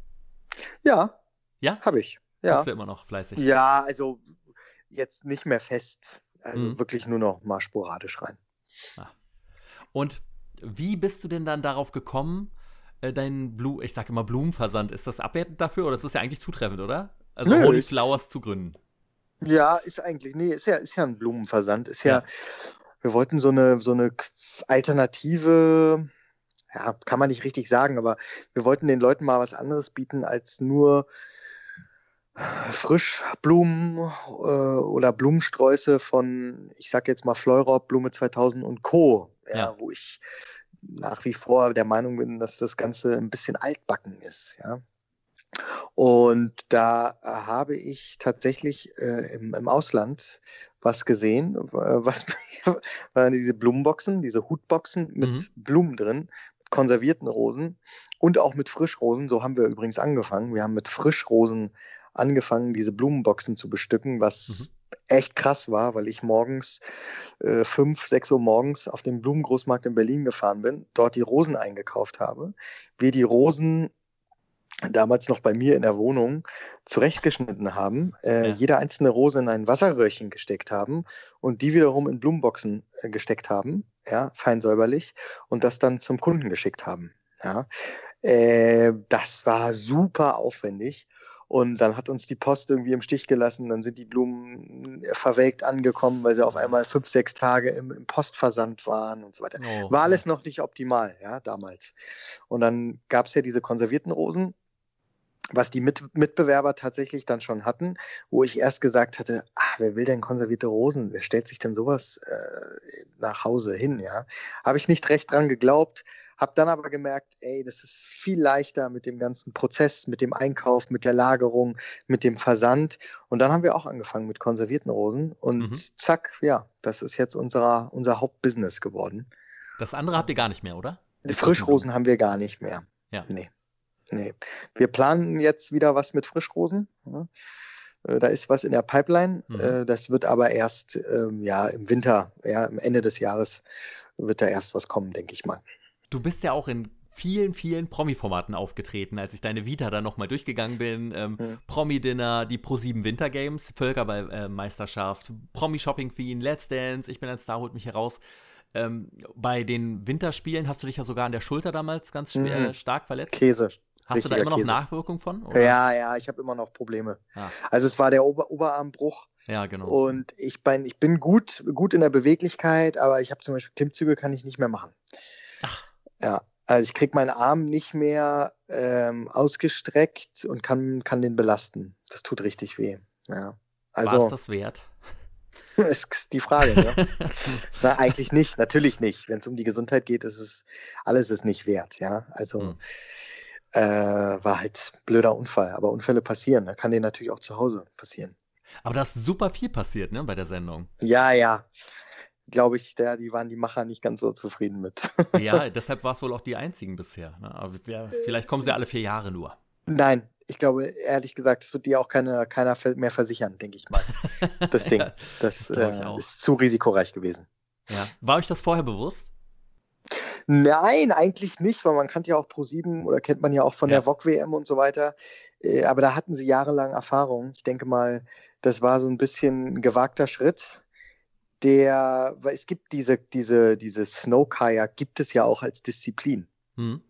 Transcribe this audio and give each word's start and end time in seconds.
Ja. 0.83 1.19
Ja? 1.59 1.79
Habe 1.81 1.99
ich. 1.99 2.19
Ja. 2.41 2.57
Bist 2.57 2.67
du 2.67 2.71
immer 2.71 2.85
noch 2.85 3.05
fleißig? 3.05 3.37
Ja, 3.37 3.83
also 3.83 4.19
jetzt 4.89 5.25
nicht 5.25 5.45
mehr 5.45 5.59
fest. 5.59 6.21
Also 6.41 6.65
mhm. 6.65 6.79
wirklich 6.79 7.07
nur 7.07 7.19
noch 7.19 7.43
mal 7.43 7.59
sporadisch 7.59 8.21
rein. 8.21 8.37
Ah. 8.97 9.09
Und 9.93 10.21
wie 10.61 10.95
bist 10.95 11.23
du 11.23 11.27
denn 11.27 11.45
dann 11.45 11.61
darauf 11.61 11.91
gekommen, 11.91 12.51
äh, 13.01 13.13
deinen 13.13 13.55
Blue, 13.57 13.83
ich 13.83 13.93
sage 13.93 14.09
immer 14.09 14.23
Blumenversand, 14.23 14.91
ist 14.91 15.07
das 15.07 15.19
abwertend 15.19 15.61
dafür 15.61 15.85
oder 15.85 15.95
ist 15.95 16.03
das 16.03 16.13
ja 16.13 16.21
eigentlich 16.21 16.41
zutreffend, 16.41 16.79
oder? 16.79 17.15
Also 17.35 17.51
Nö, 17.51 17.63
Holy 17.63 17.81
Flowers 17.81 18.29
zu 18.29 18.39
gründen. 18.39 18.73
Ja, 19.41 19.77
ist 19.77 19.99
eigentlich, 19.99 20.35
nee, 20.35 20.53
ist 20.53 20.65
ja, 20.65 20.77
ist 20.77 20.95
ja 20.95 21.03
ein 21.03 21.17
Blumenversand. 21.17 21.87
Ist 21.87 22.03
ja, 22.03 22.19
ja 22.19 22.23
wir 23.01 23.13
wollten 23.13 23.37
so 23.37 23.49
eine, 23.49 23.77
so 23.77 23.91
eine 23.91 24.11
Alternative, 24.67 26.09
ja, 26.73 26.93
kann 27.05 27.19
man 27.19 27.29
nicht 27.29 27.43
richtig 27.43 27.69
sagen, 27.69 27.97
aber 27.97 28.17
wir 28.53 28.65
wollten 28.65 28.87
den 28.87 28.99
Leuten 28.99 29.25
mal 29.25 29.39
was 29.39 29.53
anderes 29.53 29.89
bieten 29.89 30.25
als 30.25 30.61
nur 30.61 31.05
Frischblumen 32.35 33.97
äh, 33.97 34.31
oder 34.31 35.13
Blumensträuße 35.13 35.99
von, 35.99 36.71
ich 36.77 36.89
sag 36.89 37.07
jetzt 37.07 37.25
mal 37.25 37.35
Fleurop, 37.35 37.87
Blume 37.87 38.11
2000 38.11 38.63
und 38.63 38.81
Co 38.81 39.35
ja, 39.47 39.57
ja. 39.57 39.75
wo 39.77 39.91
ich 39.91 40.19
nach 40.81 41.25
wie 41.25 41.33
vor 41.33 41.73
der 41.73 41.85
Meinung 41.85 42.17
bin, 42.17 42.39
dass 42.39 42.57
das 42.57 42.77
Ganze 42.77 43.17
ein 43.17 43.29
bisschen 43.29 43.55
altbacken 43.55 44.19
ist, 44.21 44.57
ja. 44.63 44.81
Und 45.93 46.53
da 46.67 47.15
habe 47.23 47.77
ich 47.77 48.17
tatsächlich 48.19 48.91
äh, 48.97 49.35
im, 49.35 49.53
im, 49.53 49.69
Ausland 49.69 50.41
was 50.81 51.05
gesehen, 51.05 51.55
was 51.71 52.25
waren 53.13 53.31
diese 53.31 53.53
Blumenboxen, 53.53 54.21
diese 54.21 54.49
Hutboxen 54.49 55.11
mit 55.13 55.29
mhm. 55.29 55.47
Blumen 55.55 55.95
drin, 55.95 56.29
mit 56.59 56.71
konservierten 56.71 57.29
Rosen 57.29 57.79
und 58.19 58.37
auch 58.37 58.53
mit 58.53 58.67
Frischrosen. 58.67 59.29
So 59.29 59.43
haben 59.43 59.55
wir 59.55 59.67
übrigens 59.67 59.97
angefangen. 59.97 60.53
Wir 60.53 60.63
haben 60.63 60.73
mit 60.73 60.89
Frischrosen 60.89 61.71
angefangen, 62.15 62.73
diese 62.73 62.91
Blumenboxen 62.91 63.55
zu 63.55 63.69
bestücken, 63.69 64.19
was 64.19 64.69
mhm 64.69 64.75
echt 65.07 65.35
krass 65.35 65.69
war, 65.69 65.95
weil 65.95 66.07
ich 66.07 66.23
morgens 66.23 66.79
äh, 67.39 67.63
fünf, 67.63 68.05
sechs 68.05 68.31
Uhr 68.31 68.39
morgens 68.39 68.87
auf 68.87 69.01
dem 69.01 69.21
Blumengroßmarkt 69.21 69.85
in 69.85 69.95
Berlin 69.95 70.25
gefahren 70.25 70.61
bin, 70.61 70.85
dort 70.93 71.15
die 71.15 71.21
Rosen 71.21 71.55
eingekauft 71.55 72.19
habe, 72.19 72.53
wir 72.97 73.11
die 73.11 73.23
Rosen 73.23 73.89
damals 74.91 75.29
noch 75.29 75.39
bei 75.39 75.53
mir 75.53 75.75
in 75.75 75.83
der 75.83 75.97
Wohnung 75.97 76.45
zurechtgeschnitten 76.83 77.75
haben, 77.75 78.13
äh, 78.23 78.49
ja. 78.49 78.53
jede 78.55 78.77
einzelne 78.77 79.09
Rose 79.09 79.39
in 79.39 79.47
ein 79.47 79.67
Wasserröhrchen 79.67 80.29
gesteckt 80.29 80.71
haben 80.71 81.05
und 81.39 81.61
die 81.61 81.73
wiederum 81.73 82.09
in 82.09 82.19
Blumenboxen 82.19 82.83
äh, 83.01 83.09
gesteckt 83.09 83.49
haben, 83.49 83.85
ja, 84.09 84.31
fein 84.35 84.59
säuberlich, 84.59 85.15
und 85.47 85.63
das 85.63 85.79
dann 85.79 85.99
zum 85.99 86.19
Kunden 86.19 86.49
geschickt 86.49 86.85
haben. 86.85 87.13
Ja. 87.41 87.67
Äh, 88.21 88.93
das 89.07 89.45
war 89.45 89.73
super 89.73 90.37
aufwendig 90.37 91.07
und 91.47 91.79
dann 91.79 91.95
hat 91.95 92.09
uns 92.09 92.25
die 92.25 92.35
Post 92.35 92.71
irgendwie 92.71 92.93
im 92.93 93.01
Stich 93.01 93.27
gelassen. 93.27 93.69
Dann 93.69 93.83
sind 93.83 93.97
die 93.97 94.05
Blumen 94.05 95.03
verwelkt 95.13 95.63
angekommen, 95.63 96.23
weil 96.23 96.33
sie 96.33 96.45
auf 96.45 96.55
einmal 96.55 96.85
fünf, 96.85 97.07
sechs 97.07 97.35
Tage 97.35 97.69
im, 97.69 97.91
im 97.91 98.05
Postversand 98.05 98.87
waren 98.87 99.23
und 99.23 99.35
so 99.35 99.43
weiter. 99.43 99.59
Oh, 99.63 99.91
War 99.91 100.03
alles 100.03 100.25
noch 100.25 100.43
nicht 100.43 100.61
optimal, 100.61 101.15
ja, 101.21 101.39
damals. 101.39 101.93
Und 102.47 102.61
dann 102.61 102.99
gab 103.09 103.27
es 103.27 103.35
ja 103.35 103.41
diese 103.43 103.61
konservierten 103.61 104.11
Rosen, 104.11 104.55
was 105.51 105.69
die 105.69 105.81
Mit 105.81 106.03
Mitbewerber 106.15 106.73
tatsächlich 106.73 107.27
dann 107.27 107.41
schon 107.41 107.65
hatten, 107.65 107.95
wo 108.31 108.43
ich 108.43 108.57
erst 108.57 108.81
gesagt 108.81 109.19
hatte, 109.19 109.43
ach, 109.53 109.79
wer 109.79 109.95
will 109.95 110.05
denn 110.05 110.21
konservierte 110.21 110.65
Rosen? 110.65 111.13
Wer 111.13 111.21
stellt 111.21 111.47
sich 111.47 111.59
denn 111.59 111.75
sowas 111.75 112.17
äh, 112.25 113.05
nach 113.19 113.43
Hause 113.43 113.75
hin? 113.75 113.99
Ja, 113.99 114.25
habe 114.63 114.79
ich 114.79 114.87
nicht 114.87 115.07
recht 115.09 115.31
dran 115.31 115.47
geglaubt. 115.47 116.03
Habe 116.37 116.51
dann 116.55 116.69
aber 116.69 116.89
gemerkt, 116.89 117.35
ey, 117.39 117.63
das 117.63 117.83
ist 117.83 117.97
viel 117.97 118.41
leichter 118.41 118.89
mit 118.89 119.05
dem 119.05 119.17
ganzen 119.19 119.53
Prozess, 119.53 120.07
mit 120.07 120.21
dem 120.21 120.33
Einkauf, 120.33 120.89
mit 120.89 121.05
der 121.05 121.13
Lagerung, 121.13 121.77
mit 122.07 122.23
dem 122.23 122.37
Versand. 122.37 122.99
Und 123.29 123.39
dann 123.39 123.51
haben 123.51 123.63
wir 123.63 123.75
auch 123.75 123.85
angefangen 123.85 124.27
mit 124.27 124.39
konservierten 124.39 124.91
Rosen. 124.91 125.33
Und 125.33 125.69
mhm. 125.69 125.75
zack, 125.95 126.31
ja, 126.41 126.69
das 126.81 127.01
ist 127.01 127.17
jetzt 127.17 127.35
unser, 127.35 127.93
unser 127.93 128.19
Hauptbusiness 128.19 128.81
geworden. 128.81 129.27
Das 129.79 129.93
andere 129.93 130.17
habt 130.17 130.29
ihr 130.29 130.35
gar 130.35 130.49
nicht 130.49 130.63
mehr, 130.63 130.75
oder? 130.75 130.99
Die 131.23 131.33
Frischrosen 131.33 131.93
haben 131.93 132.05
wir 132.05 132.17
gar 132.17 132.37
nicht 132.37 132.61
mehr. 132.61 132.83
Ja. 133.11 133.25
Nee. 133.29 133.49
Nee. 134.11 134.33
Wir 134.75 134.87
planen 134.87 135.39
jetzt 135.39 135.71
wieder 135.71 135.95
was 135.95 136.13
mit 136.13 136.25
Frischrosen. 136.25 136.87
Äh, 138.03 138.19
da 138.19 138.27
ist 138.27 138.49
was 138.49 138.63
in 138.63 138.71
der 138.71 138.81
Pipeline. 138.81 139.43
Mhm. 139.47 139.59
Äh, 139.59 139.85
das 139.85 140.09
wird 140.09 140.25
aber 140.25 140.51
erst 140.51 140.95
ähm, 140.95 141.43
ja, 141.43 141.67
im 141.67 141.89
Winter, 141.89 142.31
ja, 142.43 142.65
am 142.65 142.77
Ende 142.77 143.01
des 143.01 143.19
Jahres 143.19 143.63
wird 144.17 144.41
da 144.41 144.47
erst 144.47 144.73
was 144.75 144.87
kommen, 144.87 145.11
denke 145.11 145.33
ich 145.33 145.45
mal. 145.45 145.61
Du 146.09 146.19
bist 146.19 146.43
ja 146.43 146.51
auch 146.51 146.67
in 146.67 146.89
vielen, 147.15 147.53
vielen 147.53 147.89
Promi-Formaten 147.89 148.53
aufgetreten, 148.53 149.17
als 149.19 149.33
ich 149.33 149.39
deine 149.39 149.65
Vita 149.65 149.89
da 149.89 150.01
nochmal 150.01 150.27
durchgegangen 150.27 150.77
bin. 150.77 151.13
Ähm, 151.15 151.37
mhm. 151.39 151.57
Promi-Dinner, 151.65 152.45
die 152.45 152.57
Pro7 152.57 153.05
Winter 153.05 153.29
Games, 153.29 153.71
Völkerball-Meisterschaft, 153.75 155.31
Promi-Shopping 155.53 156.13
Queen, 156.13 156.41
Let's 156.41 156.67
Dance, 156.67 157.09
Ich 157.09 157.19
bin 157.21 157.29
ein 157.29 157.39
Star, 157.39 157.59
holt 157.59 157.73
mich 157.73 157.85
heraus. 157.85 158.19
Ähm, 158.73 159.09
bei 159.33 159.63
den 159.63 160.05
Winterspielen 160.05 160.67
hast 160.67 160.83
du 160.83 160.87
dich 160.87 160.97
ja 160.97 161.05
sogar 161.05 161.25
an 161.25 161.31
der 161.31 161.39
Schulter 161.39 161.71
damals 161.71 162.11
ganz 162.11 162.33
schwer, 162.33 162.59
mhm. 162.59 162.73
stark 162.73 163.07
verletzt. 163.07 163.31
Käse. 163.31 163.69
Hast 164.07 164.25
du 164.25 164.29
da 164.29 164.35
immer 164.35 164.51
noch 164.51 164.57
Käse. 164.57 164.67
Nachwirkungen 164.67 165.19
von? 165.19 165.43
Oder? 165.43 165.61
Ja, 165.61 165.93
ja, 165.93 166.17
ich 166.17 166.27
habe 166.27 166.41
immer 166.41 166.53
noch 166.53 166.73
Probleme. 166.73 167.17
Ah. 167.33 167.49
Also 167.71 167.87
es 167.87 167.97
war 167.97 168.11
der 168.11 168.25
Ober 168.25 168.51
Oberarmbruch. 168.51 169.27
Ja, 169.47 169.65
genau. 169.65 169.87
Und 169.87 170.33
ich 170.37 170.61
bin, 170.63 170.83
ich 170.83 170.99
bin 170.99 171.19
gut, 171.19 171.63
gut 171.73 171.93
in 171.93 172.01
der 172.01 172.09
Beweglichkeit, 172.09 172.97
aber 172.97 173.21
ich 173.21 173.31
habe 173.31 173.39
zum 173.39 173.53
Beispiel 173.53 173.73
Klimmzüge 173.75 174.15
kann 174.15 174.33
ich 174.33 174.43
nicht 174.43 174.59
mehr 174.59 174.67
machen. 174.67 174.91
Ja, 176.21 176.41
also 176.67 176.83
ich 176.83 176.93
kriege 176.93 177.15
meinen 177.15 177.29
Arm 177.29 177.65
nicht 177.65 177.93
mehr 177.93 178.53
ähm, 178.69 179.27
ausgestreckt 179.27 180.45
und 180.45 180.63
kann, 180.63 181.03
kann 181.03 181.21
den 181.21 181.35
belasten. 181.35 181.95
Das 182.09 182.23
tut 182.23 182.41
richtig 182.41 182.77
weh. 182.77 182.97
Ja. 183.27 183.57
Also, 183.93 184.17
War 184.17 184.25
es 184.25 184.31
das 184.31 184.49
wert? 184.49 184.81
ist 185.77 186.33
die 186.33 186.39
Frage. 186.39 186.73
Ne? 186.73 187.07
Na, 187.81 187.99
eigentlich 187.99 188.31
nicht, 188.31 188.57
natürlich 188.57 188.99
nicht. 188.99 189.29
Wenn 189.29 189.39
es 189.39 189.47
um 189.47 189.55
die 189.55 189.63
Gesundheit 189.63 190.05
geht, 190.05 190.23
ist 190.23 190.39
es 190.39 190.65
alles 191.03 191.29
ist 191.29 191.45
nicht 191.45 191.67
wert. 191.67 191.99
Ja, 191.99 192.25
also 192.31 192.61
hm. 192.61 192.77
äh, 193.71 193.81
war 193.81 194.59
halt 194.59 194.93
blöder 195.05 195.35
Unfall. 195.35 195.71
Aber 195.71 195.91
Unfälle 195.91 196.21
passieren. 196.21 196.65
Da 196.65 196.73
kann 196.73 196.91
dir 196.91 197.01
natürlich 197.01 197.31
auch 197.31 197.39
zu 197.39 197.57
Hause 197.57 197.85
passieren. 197.95 198.35
Aber 198.83 198.95
da 198.95 199.03
ist 199.03 199.13
super 199.13 199.49
viel 199.49 199.69
passiert, 199.69 200.11
ne, 200.11 200.23
bei 200.23 200.35
der 200.35 200.45
Sendung. 200.45 200.89
Ja, 200.99 201.31
ja 201.31 201.65
glaube 202.49 202.75
ich, 202.75 202.95
der, 202.95 203.17
die 203.17 203.31
waren 203.31 203.49
die 203.49 203.55
Macher 203.55 203.85
nicht 203.85 204.01
ganz 204.01 204.19
so 204.19 204.31
zufrieden 204.31 204.81
mit. 204.81 205.11
ja, 205.39 205.69
deshalb 205.69 206.03
war 206.03 206.13
es 206.13 206.21
wohl 206.21 206.33
auch 206.33 206.41
die 206.41 206.55
einzigen 206.55 206.95
bisher. 206.95 207.37
Ne? 207.39 207.53
Aber 207.53 207.73
wir, 207.85 208.09
vielleicht 208.25 208.47
kommen 208.47 208.63
sie 208.63 208.73
alle 208.73 208.85
vier 208.85 209.01
Jahre 209.01 209.31
nur. 209.31 209.57
Nein, 209.87 210.27
ich 210.47 210.57
glaube, 210.57 210.85
ehrlich 211.05 211.35
gesagt, 211.35 211.63
es 211.63 211.73
wird 211.73 211.85
dir 211.85 211.99
auch 211.99 212.07
keine, 212.07 212.45
keiner 212.47 212.75
mehr 212.95 213.11
versichern, 213.11 213.57
denke 213.57 213.77
ich 213.77 213.89
mal. 213.89 214.01
Das 214.71 214.85
Ding. 214.85 214.99
Das, 215.39 215.67
das 215.67 215.99
äh, 215.99 216.17
ist 216.17 216.41
zu 216.41 216.53
risikoreich 216.53 217.13
gewesen. 217.13 217.47
Ja. 217.89 218.05
War 218.21 218.37
euch 218.37 218.47
das 218.47 218.61
vorher 218.61 218.83
bewusst? 218.83 219.31
Nein, 220.47 221.11
eigentlich 221.11 221.59
nicht, 221.59 221.83
weil 221.85 221.95
man 221.95 222.07
kannte 222.07 222.31
ja 222.31 222.37
auch 222.37 222.47
Pro7 222.47 223.05
oder 223.05 223.19
kennt 223.19 223.41
man 223.41 223.53
ja 223.53 223.63
auch 223.63 223.73
von 223.73 223.89
ja. 223.89 223.95
der 223.95 224.03
VOG-WM 224.03 224.53
und 224.53 224.67
so 224.67 224.77
weiter. 224.77 225.15
Äh, 225.61 225.85
aber 225.85 226.01
da 226.01 226.15
hatten 226.15 226.35
sie 226.35 226.45
jahrelang 226.45 226.91
Erfahrung. 226.91 227.53
Ich 227.55 227.63
denke 227.63 227.85
mal, 227.85 228.23
das 228.61 228.81
war 228.81 228.99
so 228.99 229.07
ein 229.07 229.17
bisschen 229.17 229.67
ein 229.67 229.81
gewagter 229.81 230.27
Schritt 230.27 230.84
der, 231.63 232.35
weil 232.39 232.53
es 232.53 232.67
gibt 232.67 232.91
diese, 232.91 233.17
diese, 233.17 233.77
diese 233.77 234.05
Snowkajak 234.05 234.95
gibt 234.95 235.19
es 235.19 235.33
ja 235.33 235.43
auch 235.43 235.63
als 235.63 235.81
Disziplin. 235.81 236.47
Mhm. 236.75 237.01